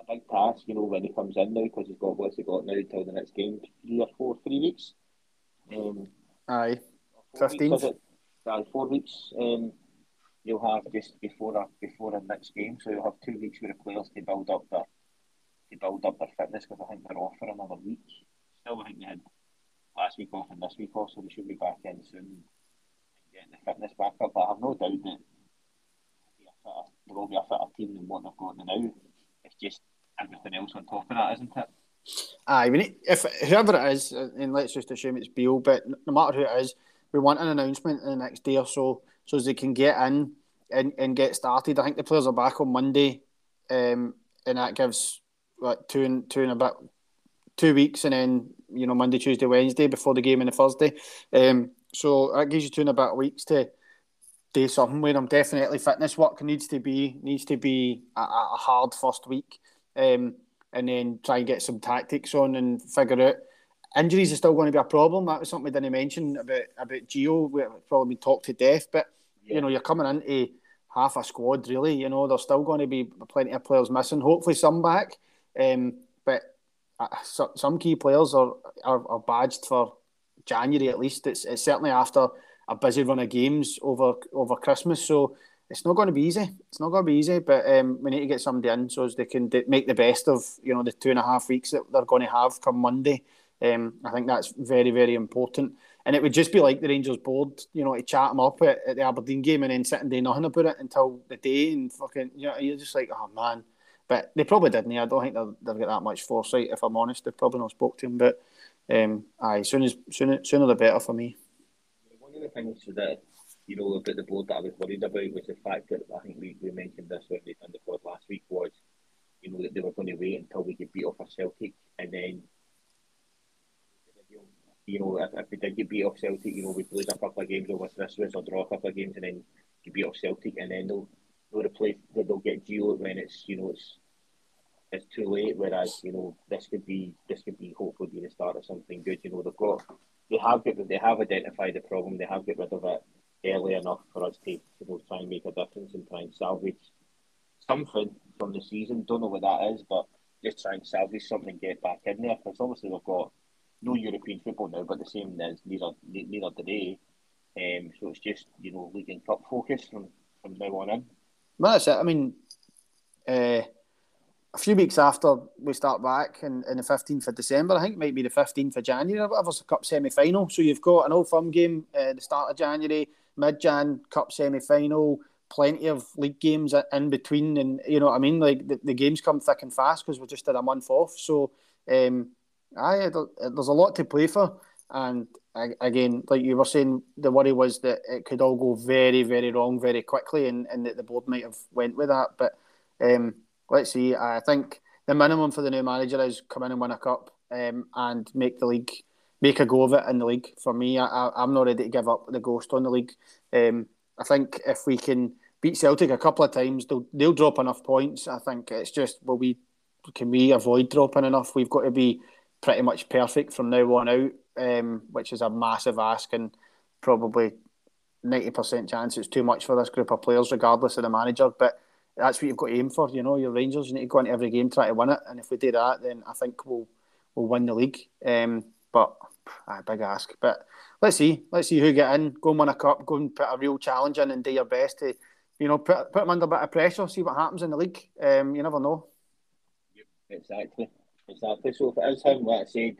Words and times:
a 0.00 0.04
big 0.08 0.26
task, 0.28 0.62
you 0.66 0.74
know, 0.74 0.84
when 0.84 1.02
he 1.02 1.12
comes 1.12 1.36
in 1.36 1.52
now 1.52 1.64
because 1.64 1.86
he's 1.86 1.98
got 1.98 2.16
what's 2.16 2.36
he 2.36 2.42
got 2.42 2.66
now 2.66 2.74
till 2.90 3.04
the 3.04 3.12
next 3.12 3.34
game, 3.34 3.60
three 3.82 4.00
or 4.00 4.08
four, 4.16 4.38
three 4.44 4.60
weeks. 4.60 4.94
Um, 5.72 6.08
Aye. 6.48 6.80
four 7.36 7.48
weeks, 7.48 7.62
15th. 7.62 7.76
is 7.76 7.84
it? 7.84 8.00
Aye, 8.46 8.64
four 8.72 8.88
weeks. 8.88 9.32
Um, 9.38 9.72
you'll 10.44 10.74
have 10.74 10.92
just 10.92 11.18
before 11.20 11.56
a, 11.56 11.64
before 11.80 12.12
the 12.12 12.20
next 12.26 12.54
game, 12.54 12.78
so 12.82 12.90
you'll 12.90 13.04
have 13.04 13.20
two 13.24 13.38
weeks 13.40 13.58
with 13.62 13.72
the 13.76 13.82
players 13.82 14.10
to 14.14 14.22
build 14.22 14.50
up 14.50 14.64
their 14.70 14.84
to 15.72 15.78
build 15.78 16.04
up 16.04 16.18
their 16.18 16.28
fitness 16.38 16.66
because 16.66 16.84
I 16.84 16.90
think 16.90 17.02
they're 17.08 17.18
off 17.18 17.34
for 17.38 17.48
another 17.48 17.80
week. 17.84 17.98
Still, 18.60 18.80
I 18.80 18.84
think 18.84 18.98
they 18.98 19.06
had 19.06 19.20
last 19.96 20.18
week 20.18 20.32
off 20.32 20.46
and 20.50 20.62
this 20.62 20.76
week 20.78 20.94
off, 20.94 21.10
so 21.14 21.22
they 21.22 21.32
should 21.34 21.48
be 21.48 21.54
back 21.54 21.78
in 21.84 22.02
soon 22.10 22.44
getting 23.32 23.50
the 23.50 23.58
fitness 23.64 23.92
back 23.98 24.12
up. 24.22 24.32
But 24.34 24.40
I 24.40 24.48
have 24.48 24.60
no 24.60 24.74
doubt 24.74 25.02
that 25.04 25.18
there 27.06 27.16
will 27.16 27.28
be 27.28 27.36
a 27.36 27.42
fitter 27.42 27.70
team 27.76 27.96
than 27.96 28.08
what 28.08 28.22
they've 28.22 28.36
got 28.38 28.56
now. 28.56 28.92
It's 29.44 29.56
just 29.60 29.80
everything 30.20 30.54
else 30.54 30.72
on 30.74 30.86
top 30.86 31.04
of 31.10 31.16
that, 31.16 31.34
isn't 31.34 31.56
it? 31.56 31.68
Aye, 32.46 32.70
we 32.70 32.78
need, 32.78 32.96
if 33.02 33.22
whoever 33.48 33.76
it 33.76 33.92
is, 33.92 34.12
uh, 34.12 34.28
and 34.38 34.52
let's 34.52 34.74
just 34.74 34.90
assume 34.90 35.16
it's 35.16 35.28
Beale, 35.28 35.60
but 35.60 35.82
no 36.06 36.12
matter 36.12 36.38
who 36.38 36.42
it 36.42 36.60
is, 36.60 36.74
we 37.12 37.18
want 37.18 37.40
an 37.40 37.48
announcement 37.48 38.02
in 38.02 38.08
the 38.10 38.16
next 38.16 38.44
day 38.44 38.56
or 38.56 38.66
so, 38.66 39.02
so 39.24 39.38
they 39.38 39.54
can 39.54 39.72
get 39.72 40.00
in 40.06 40.32
and, 40.70 40.92
and 40.98 41.16
get 41.16 41.34
started. 41.34 41.78
I 41.78 41.84
think 41.84 41.96
the 41.96 42.04
players 42.04 42.26
are 42.26 42.32
back 42.32 42.60
on 42.60 42.68
Monday, 42.68 43.22
um, 43.70 44.14
and 44.46 44.58
that 44.58 44.74
gives 44.74 45.22
what 45.64 45.88
two 45.88 46.04
and 46.04 46.28
two 46.30 46.42
and 46.42 46.52
a 46.52 46.54
bit, 46.54 46.72
two 47.56 47.74
weeks, 47.74 48.04
and 48.04 48.12
then 48.12 48.50
you 48.72 48.86
know 48.86 48.94
Monday, 48.94 49.18
Tuesday, 49.18 49.46
Wednesday 49.46 49.86
before 49.86 50.14
the 50.14 50.22
game 50.22 50.40
on 50.40 50.46
the 50.46 50.52
Thursday. 50.52 50.92
Um, 51.32 51.70
so 51.92 52.32
that 52.34 52.48
gives 52.48 52.64
you 52.64 52.70
two 52.70 52.82
and 52.82 52.90
a 52.90 52.94
bit 52.94 53.16
weeks 53.16 53.44
to 53.44 53.70
do 54.52 54.68
something 54.68 55.00
with 55.00 55.14
them. 55.14 55.26
Definitely, 55.26 55.78
fitness 55.78 56.18
work 56.18 56.42
needs 56.42 56.68
to 56.68 56.80
be 56.80 57.18
needs 57.22 57.44
to 57.46 57.56
be 57.56 58.02
a, 58.16 58.20
a 58.20 58.56
hard 58.58 58.94
first 58.94 59.26
week. 59.26 59.58
Um, 59.96 60.34
and 60.74 60.88
then 60.88 61.20
try 61.24 61.38
and 61.38 61.46
get 61.46 61.62
some 61.62 61.80
tactics 61.80 62.34
on 62.34 62.56
and 62.56 62.82
figure 62.82 63.20
out. 63.22 63.36
Injuries 63.96 64.32
are 64.32 64.36
still 64.36 64.54
going 64.54 64.66
to 64.66 64.72
be 64.72 64.78
a 64.78 64.84
problem. 64.84 65.26
That 65.26 65.38
was 65.38 65.48
something 65.48 65.64
we 65.64 65.70
didn't 65.70 65.92
mention 65.92 66.36
about 66.36 66.62
about 66.76 67.06
Gio. 67.06 67.48
We've 67.48 67.66
probably 67.88 68.16
been 68.16 68.20
talked 68.20 68.46
to 68.46 68.52
death, 68.52 68.88
but 68.92 69.06
you 69.44 69.60
know 69.60 69.68
you're 69.68 69.80
coming 69.80 70.06
into 70.06 70.48
half 70.92 71.16
a 71.16 71.22
squad 71.22 71.68
really. 71.68 71.94
You 71.94 72.08
know 72.08 72.26
there's 72.26 72.42
still 72.42 72.64
going 72.64 72.80
to 72.80 72.88
be 72.88 73.08
plenty 73.28 73.52
of 73.52 73.62
players 73.62 73.90
missing. 73.90 74.20
Hopefully 74.20 74.56
some 74.56 74.82
back, 74.82 75.16
um, 75.58 75.94
but 76.24 76.42
uh, 76.98 77.08
so, 77.22 77.52
some 77.56 77.78
key 77.78 77.96
players 77.96 78.34
are, 78.34 78.54
are 78.84 79.06
are 79.08 79.20
badged 79.20 79.66
for 79.66 79.94
January 80.46 80.88
at 80.88 80.98
least. 80.98 81.26
It's 81.26 81.44
it's 81.44 81.62
certainly 81.62 81.90
after 81.90 82.28
a 82.68 82.76
busy 82.76 83.02
run 83.02 83.18
of 83.18 83.28
games 83.28 83.78
over 83.82 84.14
over 84.32 84.56
Christmas. 84.56 85.04
So 85.04 85.36
it's 85.70 85.84
not 85.84 85.94
going 85.94 86.06
to 86.06 86.12
be 86.12 86.22
easy. 86.22 86.48
It's 86.68 86.80
not 86.80 86.90
going 86.90 87.04
to 87.04 87.10
be 87.10 87.18
easy, 87.18 87.38
but 87.38 87.66
um, 87.66 87.98
we 88.02 88.10
need 88.10 88.20
to 88.20 88.26
get 88.26 88.40
somebody 88.40 88.68
in 88.68 88.88
so 88.88 89.04
as 89.04 89.16
they 89.16 89.24
can 89.24 89.48
d- 89.48 89.64
make 89.66 89.86
the 89.86 89.94
best 89.94 90.28
of 90.28 90.44
you 90.62 90.74
know 90.74 90.82
the 90.82 90.92
two 90.92 91.10
and 91.10 91.18
a 91.18 91.22
half 91.22 91.48
weeks 91.48 91.70
that 91.70 91.82
they're 91.92 92.04
going 92.04 92.22
to 92.22 92.30
have 92.30 92.60
come 92.60 92.78
Monday. 92.78 93.22
Um, 93.62 93.94
I 94.04 94.10
think 94.10 94.26
that's 94.26 94.52
very 94.56 94.90
very 94.90 95.14
important, 95.14 95.74
and 96.04 96.14
it 96.14 96.22
would 96.22 96.34
just 96.34 96.52
be 96.52 96.60
like 96.60 96.80
the 96.80 96.88
Rangers 96.88 97.16
board, 97.16 97.60
you 97.72 97.84
know, 97.84 97.94
to 97.94 98.02
chat 98.02 98.30
them 98.30 98.40
up 98.40 98.60
at, 98.62 98.78
at 98.86 98.96
the 98.96 99.02
Aberdeen 99.02 99.42
game 99.42 99.62
and 99.62 99.72
then 99.72 99.84
sit 99.84 100.00
and 100.00 100.10
do 100.10 100.20
nothing 100.20 100.44
about 100.44 100.66
it 100.66 100.76
until 100.78 101.20
the 101.28 101.36
day 101.36 101.72
and 101.72 101.92
fucking 101.92 102.30
you 102.36 102.48
know 102.48 102.58
you're 102.58 102.76
just 102.76 102.94
like 102.94 103.10
oh 103.12 103.30
man. 103.34 103.64
But 104.08 104.32
they 104.36 104.44
probably 104.44 104.70
didn't. 104.70 104.96
I 104.98 105.06
don't 105.06 105.22
think 105.22 105.34
they've, 105.34 105.78
got 105.78 105.88
that 105.88 106.02
much 106.02 106.22
foresight. 106.22 106.68
If 106.70 106.82
I'm 106.82 106.96
honest, 106.96 107.24
they've 107.24 107.36
probably 107.36 107.60
not 107.60 107.70
spoke 107.70 107.96
to 107.98 108.06
him. 108.06 108.18
But 108.18 108.42
um, 108.90 109.24
aye, 109.40 109.62
soon 109.62 109.82
as 109.82 109.96
sooner, 110.10 110.44
sooner 110.44 110.66
the 110.66 110.74
better 110.74 111.00
for 111.00 111.14
me. 111.14 111.36
One 112.18 112.34
of 112.34 112.42
the 112.42 112.48
things 112.48 112.82
that 112.88 113.22
you 113.66 113.76
know 113.76 113.94
about 113.94 114.16
the 114.16 114.22
board 114.22 114.48
that 114.48 114.56
I 114.56 114.60
was 114.60 114.72
worried 114.78 115.02
about 115.02 115.32
was 115.32 115.46
the 115.46 115.56
fact 115.64 115.88
that 115.88 116.02
I 116.14 116.20
think 116.20 116.36
we, 116.38 116.56
we 116.60 116.70
mentioned 116.70 117.08
this 117.08 117.24
when 117.28 117.40
they 117.46 117.54
done 117.60 117.70
the 117.72 117.78
pod 117.86 118.00
last 118.04 118.24
week 118.28 118.44
was 118.48 118.70
you 119.40 119.50
know 119.50 119.62
that 119.62 119.74
they 119.74 119.80
were 119.80 119.92
going 119.92 120.08
to 120.08 120.14
wait 120.14 120.40
until 120.40 120.64
we 120.64 120.74
could 120.74 120.92
beat 120.92 121.04
off 121.04 121.20
a 121.20 121.30
Celtic 121.30 121.72
and 121.98 122.12
then 122.12 122.42
you 124.86 124.98
know 124.98 125.18
if, 125.18 125.30
if 125.32 125.50
we 125.50 125.56
did 125.56 125.76
get 125.76 125.88
beat 125.88 126.04
off 126.04 126.18
Celtic 126.18 126.54
you 126.54 126.64
know 126.64 126.72
we'd 126.72 126.92
lose 126.92 127.06
a 127.08 127.18
couple 127.18 127.42
of 127.42 127.48
games 127.48 127.68
over 127.70 127.88
Christmas 127.88 128.32
or 128.34 128.42
draw 128.42 128.64
a 128.64 128.68
couple 128.68 128.90
of 128.90 128.96
games 128.96 129.14
and 129.16 129.24
then 129.24 129.42
get 129.82 129.94
beat 129.94 130.04
off 130.04 130.16
Celtic 130.16 130.54
and 130.58 130.70
then 130.70 130.86
they'll 130.86 131.08
they'll 131.54 131.64
replace 131.64 131.96
they'll 132.14 132.38
get 132.38 132.66
Gio 132.66 132.98
when 132.98 133.18
it's 133.18 133.44
you 133.46 133.56
know 133.56 133.70
it's 133.70 133.98
it's 134.92 135.06
too 135.14 135.26
late. 135.26 135.56
Whereas 135.56 136.00
you 136.02 136.12
know 136.12 136.36
this 136.48 136.66
could 136.68 136.84
be 136.86 137.14
this 137.28 137.42
could 137.42 137.58
be 137.58 137.74
hopefully 137.76 138.10
be 138.12 138.20
the 138.20 138.30
start 138.30 138.56
of 138.56 138.64
something 138.64 139.02
good. 139.02 139.20
You 139.22 139.30
know 139.30 139.42
they've 139.42 139.56
got 139.56 139.82
they 140.30 140.38
have 140.38 140.64
got 140.64 140.88
they 140.88 140.98
have 140.98 141.20
identified 141.20 141.74
the 141.74 141.80
problem. 141.80 142.18
They 142.18 142.26
have 142.26 142.46
got 142.46 142.58
rid 142.58 142.72
of 142.72 142.84
it 142.84 143.02
early 143.46 143.74
enough 143.74 144.00
for 144.12 144.24
us 144.24 144.38
to 144.44 144.50
you 144.50 144.60
know 144.88 145.00
try 145.08 145.18
and 145.18 145.28
make 145.28 145.44
a 145.46 145.52
difference 145.52 145.94
and 145.94 146.06
try 146.08 146.20
and 146.20 146.34
salvage 146.34 146.76
something 147.66 148.10
from 148.38 148.52
the 148.52 148.60
season. 148.60 149.04
Don't 149.06 149.20
know 149.20 149.28
what 149.28 149.42
that 149.42 149.72
is, 149.74 149.82
but 149.88 150.06
just 150.42 150.60
try 150.62 150.74
and 150.74 150.86
salvage 150.86 151.24
something 151.24 151.50
and 151.50 151.60
get 151.60 151.82
back 151.82 152.00
in 152.04 152.20
there. 152.20 152.36
Because 152.36 152.58
obviously 152.60 152.90
we've 152.90 153.04
got 153.04 153.32
no 153.82 153.94
European 153.94 154.40
football 154.40 154.68
now, 154.68 154.84
but 154.84 154.98
the 154.98 155.06
same 155.06 155.40
as 155.40 155.60
neither 155.64 155.90
neither 156.10 156.50
today. 156.56 156.98
Um, 157.56 157.90
so 158.00 158.08
it's 158.08 158.18
just 158.18 158.46
you 158.60 158.72
know 158.72 158.90
league 158.94 159.10
and 159.10 159.24
cup 159.24 159.42
focus 159.48 159.84
from 159.90 160.08
from 160.42 160.58
now 160.58 160.80
on 160.80 160.90
in. 160.90 161.04
That's 161.58 161.88
it. 161.88 161.92
I 161.92 162.02
mean, 162.02 162.34
uh, 163.28 163.62
a 164.54 164.58
few 164.58 164.76
weeks 164.76 164.98
after 164.98 165.36
we 165.60 165.72
start 165.72 166.02
back 166.02 166.38
in, 166.42 166.64
in 166.70 166.76
the 166.76 166.82
15th 166.82 167.26
of 167.26 167.34
December, 167.34 167.74
I 167.74 167.82
think 167.82 167.94
it 167.94 167.98
might 167.98 168.14
be 168.14 168.22
the 168.22 168.30
15th 168.30 168.76
of 168.76 168.84
January 168.84 169.20
or 169.20 169.28
whatever, 169.28 169.48
it's 169.48 169.60
a 169.60 169.64
cup 169.64 169.84
semi 169.84 170.10
final. 170.10 170.48
So 170.48 170.62
you've 170.62 170.80
got 170.80 171.06
an 171.06 171.12
old 171.12 171.28
firm 171.28 171.50
game 171.50 171.86
uh, 171.98 172.12
the 172.12 172.20
start 172.20 172.50
of 172.50 172.56
January, 172.56 173.08
mid 173.36 173.60
Jan, 173.60 174.00
cup 174.10 174.32
semi 174.32 174.60
final, 174.60 175.18
plenty 175.50 175.88
of 175.88 176.06
league 176.16 176.38
games 176.38 176.74
in 176.92 177.10
between. 177.10 177.56
And 177.56 177.80
you 177.86 177.98
know 177.98 178.06
what 178.06 178.16
I 178.16 178.18
mean? 178.18 178.38
Like 178.38 178.66
the, 178.66 178.78
the 178.84 178.94
games 178.94 179.20
come 179.20 179.40
thick 179.40 179.62
and 179.62 179.74
fast 179.74 180.06
because 180.06 180.20
we 180.20 180.26
just 180.26 180.46
had 180.46 180.56
a 180.56 180.62
month 180.62 180.88
off. 180.88 181.14
So 181.16 181.50
um, 181.90 182.30
aye, 182.76 183.10
there's 183.10 183.68
a 183.68 183.72
lot 183.72 183.96
to 183.96 184.04
play 184.04 184.28
for. 184.28 184.60
And 184.90 185.26
again, 185.54 186.22
like 186.28 186.42
you 186.42 186.56
were 186.56 186.64
saying, 186.64 187.02
the 187.16 187.30
worry 187.30 187.52
was 187.52 187.80
that 187.80 188.00
it 188.08 188.24
could 188.24 188.40
all 188.40 188.56
go 188.56 188.74
very, 188.74 189.22
very 189.22 189.52
wrong 189.52 189.80
very 189.80 190.02
quickly, 190.02 190.48
and, 190.48 190.66
and 190.72 190.86
that 190.86 190.96
the 190.96 191.02
board 191.02 191.26
might 191.26 191.44
have 191.44 191.56
went 191.72 191.96
with 191.96 192.08
that. 192.08 192.30
But 192.38 192.52
um, 193.00 193.34
let's 193.70 193.92
see. 193.92 194.14
I 194.14 194.40
think 194.44 194.80
the 195.06 195.14
minimum 195.14 195.52
for 195.52 195.62
the 195.62 195.70
new 195.70 195.82
manager 195.82 196.20
is 196.22 196.42
come 196.48 196.62
in 196.64 196.72
and 196.72 196.80
win 196.80 196.90
a 196.90 196.98
cup 196.98 197.30
um, 197.50 197.86
and 197.94 198.30
make 198.34 198.58
the 198.58 198.66
league, 198.66 198.90
make 199.40 199.60
a 199.60 199.66
go 199.66 199.82
of 199.82 199.92
it 199.92 200.04
in 200.08 200.18
the 200.18 200.26
league. 200.26 200.48
For 200.62 200.72
me, 200.72 200.98
I, 200.98 201.30
am 201.36 201.54
not 201.54 201.66
ready 201.66 201.84
to 201.84 201.88
give 201.88 202.08
up 202.08 202.26
the 202.28 202.40
ghost 202.40 202.72
on 202.72 202.82
the 202.82 202.90
league. 202.90 203.12
Um, 203.52 203.86
I 204.18 204.24
think 204.24 204.60
if 204.66 204.86
we 204.86 204.96
can 204.96 205.34
beat 205.60 205.76
Celtic 205.76 206.10
a 206.10 206.18
couple 206.18 206.44
of 206.44 206.50
times, 206.50 206.86
they'll 206.86 207.06
they'll 207.12 207.32
drop 207.32 207.58
enough 207.58 207.82
points. 207.84 208.28
I 208.28 208.38
think 208.38 208.70
it's 208.70 208.90
just 208.90 209.18
will 209.24 209.38
we 209.38 209.58
can 210.14 210.30
we 210.30 210.52
avoid 210.52 210.90
dropping 210.90 211.24
enough? 211.24 211.54
We've 211.54 211.70
got 211.70 211.82
to 211.82 211.90
be 211.90 212.20
pretty 212.64 212.82
much 212.82 213.08
perfect 213.08 213.52
from 213.52 213.70
now 213.70 213.84
on 213.94 214.08
out, 214.08 214.32
um, 214.56 215.02
which 215.12 215.32
is 215.32 215.42
a 215.42 215.50
massive 215.50 215.98
ask 215.98 216.32
and 216.32 216.50
probably 217.00 217.52
ninety 218.22 218.50
percent 218.50 218.88
chance 218.88 219.18
it's 219.18 219.28
too 219.28 219.44
much 219.44 219.66
for 219.66 219.76
this 219.76 219.90
group 219.90 220.10
of 220.10 220.22
players, 220.22 220.50
regardless 220.50 220.96
of 220.96 221.02
the 221.02 221.10
manager. 221.10 221.50
But 221.50 221.78
that's 222.16 222.40
what 222.40 222.48
you've 222.48 222.56
got 222.56 222.68
to 222.68 222.78
aim 222.78 222.90
for. 222.90 223.10
You 223.10 223.22
know, 223.22 223.36
your 223.36 223.50
Rangers, 223.50 223.88
you 223.88 223.94
need 223.94 224.00
to 224.00 224.06
go 224.06 224.20
into 224.20 224.30
every 224.30 224.50
game 224.50 224.70
try 224.70 224.88
to 224.88 224.94
win 224.94 225.10
it, 225.10 225.20
and 225.28 225.38
if 225.38 225.50
we 225.50 225.56
do 225.56 225.72
that, 225.72 226.02
then 226.02 226.22
I 226.26 226.32
think 226.32 226.64
we'll 226.64 226.88
we'll 227.34 227.46
win 227.46 227.66
the 227.66 227.74
league. 227.74 227.98
Um, 228.24 228.64
but 228.92 229.14
a 229.68 229.82
big 229.82 230.00
ask. 230.00 230.32
But 230.40 230.66
let's 231.02 231.16
see, 231.16 231.42
let's 231.52 231.68
see 231.68 231.80
who 231.80 231.92
get 231.92 232.14
in, 232.14 232.34
go 232.40 232.50
and 232.50 232.58
win 232.60 232.68
a 232.68 232.74
cup, 232.74 233.04
go 233.04 233.16
and 233.16 233.34
put 233.34 233.48
a 233.50 233.58
real 233.58 233.78
challenge 233.78 234.18
in, 234.18 234.30
and 234.30 234.42
do 234.42 234.50
your 234.50 234.64
best 234.64 235.00
to, 235.00 235.14
you 235.58 235.68
know, 235.68 235.78
put 235.78 236.12
put 236.12 236.20
them 236.20 236.30
under 236.30 236.44
a 236.44 236.48
bit 236.48 236.60
of 236.60 236.72
pressure, 236.72 237.06
see 237.08 237.22
what 237.22 237.36
happens 237.36 237.62
in 237.62 237.70
the 237.70 237.76
league. 237.76 238.08
Um, 238.22 238.54
you 238.54 238.62
never 238.62 238.80
know. 238.80 239.06
Exactly, 240.30 240.88
exactly. 241.28 241.72
So 241.72 241.90
if 241.90 241.98
it 241.98 242.12
is 242.12 242.22
him, 242.22 242.44
like 242.44 242.66
I 242.66 242.70
said, 242.70 242.96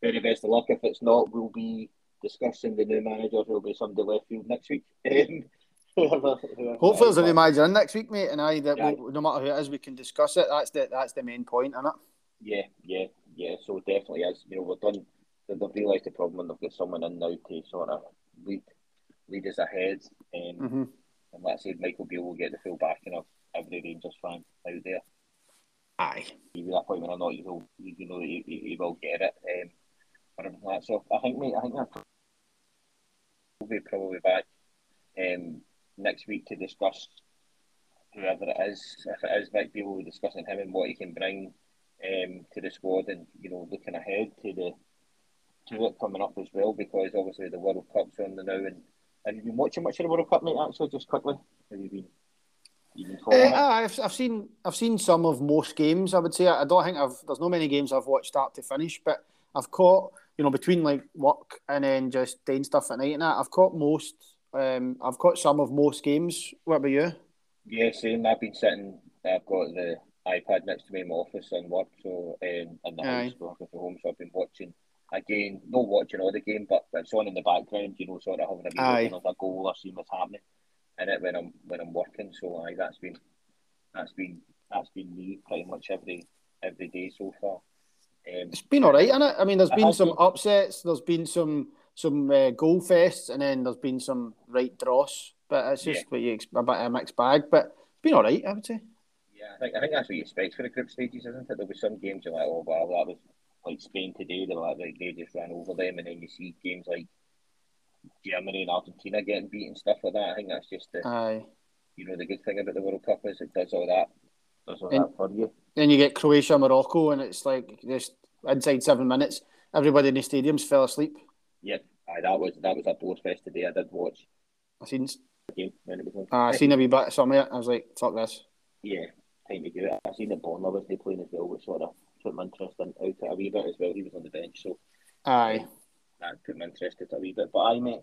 very 0.00 0.20
best 0.20 0.44
of 0.44 0.50
luck. 0.50 0.66
If 0.68 0.80
it's 0.82 1.02
not, 1.02 1.32
we'll 1.32 1.50
be 1.50 1.90
discussing 2.22 2.76
the 2.76 2.84
new 2.84 3.02
manager. 3.02 3.42
There'll 3.46 3.60
be 3.60 3.74
somebody 3.74 4.06
left 4.06 4.28
field 4.28 4.46
next 4.48 4.70
week. 4.70 4.84
whoever, 5.04 6.36
whoever 6.56 6.76
Hopefully, 6.76 7.08
there's 7.08 7.16
a 7.18 7.22
new 7.22 7.34
manager 7.34 7.64
in 7.64 7.72
next 7.72 7.94
week, 7.94 8.10
mate. 8.10 8.28
And 8.30 8.40
I 8.40 8.60
that 8.60 8.76
yeah. 8.76 8.92
we'll, 8.92 9.12
no 9.12 9.20
matter 9.20 9.44
who 9.44 9.50
it 9.50 9.60
is, 9.60 9.70
we 9.70 9.78
can 9.78 9.94
discuss 9.94 10.36
it. 10.36 10.46
That's 10.48 10.70
the 10.70 10.88
that's 10.90 11.12
the 11.12 11.22
main 11.22 11.44
point, 11.44 11.74
isn't 11.74 11.86
it? 11.86 11.92
Yeah, 12.40 12.62
yeah, 12.82 13.06
yeah. 13.34 13.56
So 13.66 13.78
definitely 13.80 14.24
as 14.24 14.44
You 14.48 14.56
know, 14.56 14.62
we've 14.62 14.80
done. 14.80 15.04
They've 15.48 15.58
realised 15.74 16.04
the 16.04 16.10
problem 16.10 16.40
and 16.40 16.50
they've 16.50 16.60
got 16.60 16.76
someone 16.76 17.04
in 17.04 17.20
now 17.20 17.30
to 17.30 17.62
sort 17.70 17.88
of 17.88 18.02
lead 18.44 18.62
lead 19.28 19.46
us 19.46 19.58
ahead. 19.58 20.00
Um, 20.34 20.56
mm-hmm. 20.56 20.82
And 21.32 21.42
let's 21.42 21.62
say 21.62 21.74
Michael 21.78 22.04
Beale 22.04 22.22
will 22.22 22.34
get 22.34 22.52
the 22.52 22.58
full 22.58 22.76
backing 22.76 23.14
of 23.14 23.26
every 23.54 23.80
Rangers 23.82 24.16
fan 24.20 24.44
out 24.68 24.82
there. 24.84 25.00
Aye. 25.98 26.26
Even 26.54 26.70
that 26.72 26.86
point 26.86 27.00
when 27.00 27.10
or 27.10 27.18
not 27.18 27.34
you 27.34 27.44
will, 27.44 27.68
you 27.78 28.08
know, 28.08 28.20
he, 28.20 28.44
he 28.46 28.76
will 28.78 28.98
get 29.02 29.20
it. 29.20 29.34
Um, 29.44 29.70
or 30.38 30.72
that. 30.72 30.84
So 30.84 31.04
I 31.12 31.18
think, 31.20 31.38
mate, 31.38 31.54
I 31.56 31.60
think 31.62 31.74
will 33.60 33.66
be 33.68 33.80
probably 33.80 34.18
back. 34.20 34.44
Um, 35.18 35.62
next 35.96 36.26
week 36.26 36.44
to 36.46 36.56
discuss 36.56 37.08
whoever 38.14 38.44
it 38.44 38.70
is. 38.70 39.06
If 39.06 39.24
it 39.24 39.42
is 39.42 39.48
Vic 39.48 39.72
Beale, 39.72 39.94
we're 39.94 40.02
discussing 40.02 40.44
him 40.46 40.58
and 40.58 40.72
what 40.72 40.88
he 40.88 40.94
can 40.94 41.14
bring 41.14 41.54
um, 42.04 42.46
to 42.52 42.60
the 42.60 42.70
squad, 42.70 43.08
and 43.08 43.26
you 43.40 43.50
know, 43.50 43.68
looking 43.70 43.94
ahead 43.94 44.32
to 44.42 44.52
the 44.52 44.72
to 45.68 45.86
it 45.86 45.96
coming 45.98 46.22
up 46.22 46.34
as 46.38 46.48
well, 46.52 46.72
because 46.72 47.10
obviously 47.16 47.48
the 47.48 47.58
World 47.58 47.86
Cup's 47.92 48.18
on 48.20 48.36
the 48.36 48.42
now. 48.42 48.54
And 48.54 48.82
have 49.24 49.34
you 49.34 49.42
been 49.42 49.56
watching 49.56 49.82
much 49.82 49.98
of 49.98 50.04
the 50.04 50.10
World 50.10 50.28
Cup, 50.30 50.42
mate? 50.42 50.56
Actually, 50.60 50.90
just 50.90 51.08
quickly, 51.08 51.34
have 51.70 51.80
you 51.80 51.90
been? 51.90 52.06
Uh, 53.30 53.54
I've, 53.54 53.98
I've 54.00 54.12
seen 54.12 54.48
I've 54.64 54.76
seen 54.76 54.98
some 54.98 55.26
of 55.26 55.40
most 55.40 55.76
games. 55.76 56.14
I 56.14 56.18
would 56.18 56.34
say 56.34 56.46
I 56.46 56.64
don't 56.64 56.84
think 56.84 56.96
I've 56.96 57.16
there's 57.26 57.40
no 57.40 57.48
many 57.48 57.68
games 57.68 57.92
I've 57.92 58.06
watched 58.06 58.28
start 58.28 58.54
to 58.54 58.62
finish, 58.62 59.00
but 59.04 59.24
I've 59.54 59.70
caught 59.70 60.12
you 60.38 60.44
know 60.44 60.50
between 60.50 60.82
like 60.82 61.02
work 61.14 61.60
and 61.68 61.84
then 61.84 62.10
just 62.10 62.44
doing 62.44 62.64
stuff 62.64 62.90
at 62.90 62.98
night 62.98 63.12
and 63.12 63.22
that 63.22 63.36
I've 63.36 63.50
caught 63.50 63.74
most 63.74 64.14
um, 64.54 64.96
I've 65.02 65.18
caught 65.18 65.38
some 65.38 65.60
of 65.60 65.70
most 65.70 66.02
games. 66.02 66.54
What 66.64 66.76
about 66.76 66.88
you? 66.88 67.12
Yeah, 67.66 67.90
same. 67.92 68.24
I've 68.24 68.40
been 68.40 68.54
sitting. 68.54 68.98
I've 69.24 69.44
got 69.44 69.74
the 69.74 69.96
iPad 70.26 70.64
next 70.64 70.86
to 70.86 70.92
me 70.92 71.00
in 71.00 71.08
my 71.08 71.16
office 71.16 71.48
and 71.52 71.68
work, 71.68 71.88
so 72.02 72.38
um, 72.42 72.78
in 72.84 72.96
the 72.96 73.02
Aye. 73.02 73.24
house 73.24 73.32
working 73.38 73.66
from 73.70 73.80
home. 73.80 73.96
So 74.02 74.10
I've 74.10 74.18
been 74.18 74.30
watching 74.32 74.72
again, 75.12 75.60
not 75.68 75.86
watching 75.86 76.20
all 76.20 76.32
the 76.32 76.40
game, 76.40 76.66
but 76.68 76.86
it's 76.92 77.12
on 77.12 77.28
in 77.28 77.34
the 77.34 77.42
background. 77.42 77.96
You 77.98 78.06
know, 78.06 78.20
sort 78.20 78.40
of 78.40 78.48
having 78.48 78.72
a 78.78 79.02
wee 79.02 79.06
of 79.12 79.24
a 79.24 79.34
goal 79.38 79.64
or 79.66 79.74
seeing 79.76 79.94
what's 79.94 80.10
happening 80.10 80.40
in 80.98 81.08
it 81.08 81.22
when 81.22 81.36
I'm 81.36 81.52
when 81.66 81.80
I'm 81.80 81.92
working. 81.92 82.32
So 82.32 82.64
aye, 82.64 82.74
that's 82.76 82.98
been 82.98 83.16
that's 83.94 84.12
been 84.12 84.40
that's 84.70 84.90
been 84.90 85.14
me 85.16 85.38
pretty 85.46 85.64
much 85.64 85.90
every 85.90 86.26
every 86.62 86.88
day 86.88 87.12
so 87.16 87.32
far. 87.40 87.60
Um, 88.28 88.48
it's 88.48 88.62
been 88.62 88.84
all 88.84 88.92
right, 88.92 89.08
it? 89.08 89.34
I 89.38 89.44
mean, 89.44 89.58
there's 89.58 89.70
been 89.70 89.92
some 89.92 90.08
been... 90.08 90.16
upsets. 90.18 90.82
There's 90.82 91.00
been 91.00 91.26
some 91.26 91.68
some 91.94 92.30
uh, 92.30 92.50
goal 92.50 92.80
fests, 92.80 93.30
and 93.30 93.40
then 93.40 93.62
there's 93.62 93.76
been 93.76 94.00
some 94.00 94.34
right 94.48 94.76
dross. 94.78 95.32
But 95.48 95.72
it's 95.72 95.84
just 95.84 96.00
yeah. 96.00 96.06
what 96.08 96.20
you 96.20 96.32
expect, 96.32 96.60
a 96.60 96.62
bit 96.64 96.76
of 96.76 96.86
a 96.86 96.90
mixed 96.90 97.16
bag. 97.16 97.44
But 97.50 97.66
it's 97.66 98.02
been 98.02 98.14
all 98.14 98.24
right, 98.24 98.44
I 98.44 98.52
would 98.52 98.66
say. 98.66 98.80
Yeah, 99.32 99.54
I 99.54 99.58
think 99.60 99.76
I 99.76 99.80
think 99.80 99.92
that's 99.92 100.08
what 100.08 100.16
you 100.16 100.22
expect 100.22 100.54
for 100.54 100.62
the 100.62 100.68
group 100.68 100.90
stages, 100.90 101.24
isn't 101.26 101.42
it? 101.42 101.48
There'll 101.48 101.66
be 101.66 101.78
some 101.78 101.98
games 101.98 102.24
you're 102.24 102.34
like, 102.34 102.46
oh 102.46 102.64
wow, 102.66 102.86
that 102.86 103.06
was 103.06 103.18
like 103.64 103.80
Spain 103.80 104.12
today. 104.16 104.44
They're 104.46 104.56
like, 104.56 104.78
like 104.78 104.96
they 104.98 105.12
just 105.12 105.34
ran 105.34 105.52
over 105.52 105.74
them, 105.74 105.98
and 105.98 106.06
then 106.06 106.18
you 106.20 106.28
see 106.28 106.56
games 106.64 106.86
like 106.88 107.06
Germany 108.24 108.62
and 108.62 108.70
Argentina 108.70 109.22
getting 109.22 109.48
beat 109.48 109.68
and 109.68 109.78
stuff 109.78 109.98
like 110.02 110.14
that. 110.14 110.30
I 110.30 110.34
think 110.34 110.48
that's 110.48 110.68
just 110.68 110.88
the, 110.92 111.06
Aye. 111.06 111.44
you 111.96 112.06
know, 112.06 112.16
the 112.16 112.26
good 112.26 112.44
thing 112.44 112.58
about 112.58 112.74
the 112.74 112.82
World 112.82 113.04
Cup 113.04 113.20
is 113.24 113.40
it 113.40 113.52
does 113.54 113.72
all 113.72 113.86
that, 113.86 114.08
does 114.70 114.82
all 114.82 114.90
and, 114.90 115.04
that 115.04 115.16
for 115.16 115.30
you. 115.30 115.50
Then 115.74 115.90
you 115.90 115.96
get 115.96 116.14
Croatia, 116.14 116.58
Morocco, 116.58 117.10
and 117.10 117.22
it's 117.22 117.44
like 117.46 117.80
just 117.86 118.14
inside 118.46 118.82
seven 118.82 119.08
minutes, 119.08 119.40
everybody 119.74 120.08
in 120.08 120.14
the 120.14 120.20
stadiums 120.20 120.62
fell 120.62 120.84
asleep. 120.84 121.16
Yep, 121.62 121.84
Aye, 122.08 122.20
that 122.22 122.38
was 122.38 122.52
that 122.62 122.76
was 122.76 122.86
a 122.86 122.94
board 122.94 123.18
fest 123.22 123.44
today. 123.44 123.66
I 123.66 123.72
did 123.72 123.88
watch. 123.90 124.26
I 124.82 124.86
seen. 124.86 125.08
Game 125.56 125.72
when 125.84 126.00
it 126.00 126.06
was 126.06 126.26
on. 126.30 126.38
I 126.38 126.56
seen 126.56 126.72
a 126.72 126.76
wee 126.76 126.86
bit 126.86 127.06
of 127.06 127.12
some 127.12 127.30
of 127.30 127.36
it. 127.36 127.48
I 127.52 127.56
was 127.56 127.68
like, 127.68 127.86
"Fuck 127.98 128.16
this." 128.16 128.42
Yeah, 128.82 129.06
time 129.48 129.62
to 129.62 129.70
do 129.70 129.86
it. 129.86 130.00
I 130.04 130.12
seen 130.14 130.30
the 130.30 130.36
Bonner 130.36 130.70
was 130.70 130.84
they 130.88 130.96
playing 130.96 131.20
as 131.20 131.28
well, 131.30 131.48
which 131.48 131.64
sort 131.64 131.82
of 131.82 131.94
put 132.22 132.34
my 132.34 132.44
interest 132.44 132.74
in 132.80 132.88
out 132.88 133.32
a 133.32 133.34
wee 133.34 133.50
bit 133.50 133.66
as 133.66 133.76
well. 133.78 133.92
He 133.94 134.02
was 134.02 134.14
on 134.14 134.22
the 134.22 134.30
bench, 134.30 134.62
so 134.62 134.78
aye, 135.24 135.64
that 136.20 136.44
put 136.44 136.56
my 136.56 136.66
interest 136.66 137.00
in 137.00 137.08
a 137.12 137.18
wee 137.18 137.34
bit. 137.36 137.50
But 137.52 137.64
I 137.64 137.80
mate, 137.80 138.00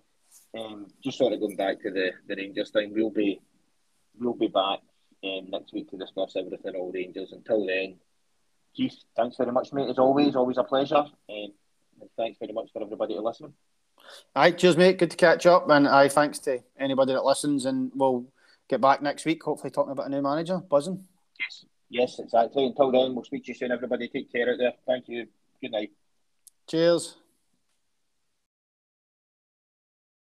um, 0.58 0.88
just 1.04 1.18
sort 1.18 1.34
of 1.34 1.40
going 1.40 1.56
back 1.56 1.82
to 1.82 1.92
the 1.92 2.12
the 2.28 2.36
Rangers 2.36 2.72
thing, 2.72 2.94
we'll 2.94 3.10
be 3.10 3.40
we'll 4.20 4.34
be 4.34 4.48
back 4.48 4.80
um, 5.24 5.50
next 5.50 5.74
week 5.74 5.90
to 5.92 5.98
discuss 5.98 6.36
everything 6.36 6.76
all 6.76 6.92
Rangers. 6.92 7.32
Until 7.32 7.66
then, 7.66 7.96
Keith, 8.76 8.96
thanks 9.16 9.38
very 9.38 9.52
much, 9.52 9.74
mate. 9.74 9.90
As 9.90 10.00
always, 10.00 10.36
always 10.36 10.58
a 10.58 10.64
pleasure. 10.64 10.96
Um, 10.96 11.54
and 12.02 12.10
thanks 12.18 12.40
very 12.40 12.54
much 12.54 12.70
for 12.74 12.82
everybody 12.84 13.16
to 13.16 13.22
listen. 13.22 13.54
Aye, 14.36 14.52
cheers, 14.52 14.78
mate. 14.78 14.98
Good 14.98 15.12
to 15.12 15.18
catch 15.18 15.46
up. 15.46 15.70
And 15.70 15.88
aye, 15.88 16.10
thanks 16.10 16.40
to 16.40 16.60
anybody 16.78 17.14
that 17.14 17.24
listens. 17.24 17.66
And 17.66 17.92
we'll 17.96 18.26
get 18.70 18.82
back 18.82 19.02
next 19.02 19.26
week, 19.26 19.44
hopefully 19.44 19.72
talking 19.72 19.92
about 19.92 20.08
a 20.08 20.10
new 20.10 20.22
manager. 20.22 20.58
Buzzing. 20.58 21.06
Yes, 21.40 21.66
yes, 21.90 22.20
exactly. 22.20 22.66
Until 22.66 22.92
then, 22.92 23.16
we'll 23.16 23.24
speak 23.24 23.46
to 23.46 23.52
you 23.52 23.56
soon, 23.56 23.72
everybody. 23.72 24.08
Take 24.08 24.32
care 24.32 24.50
out 24.50 24.58
there. 24.58 24.74
Thank 24.86 25.08
you. 25.08 25.28
Good 25.62 25.72
night. 25.72 25.92
Cheers. 26.68 27.18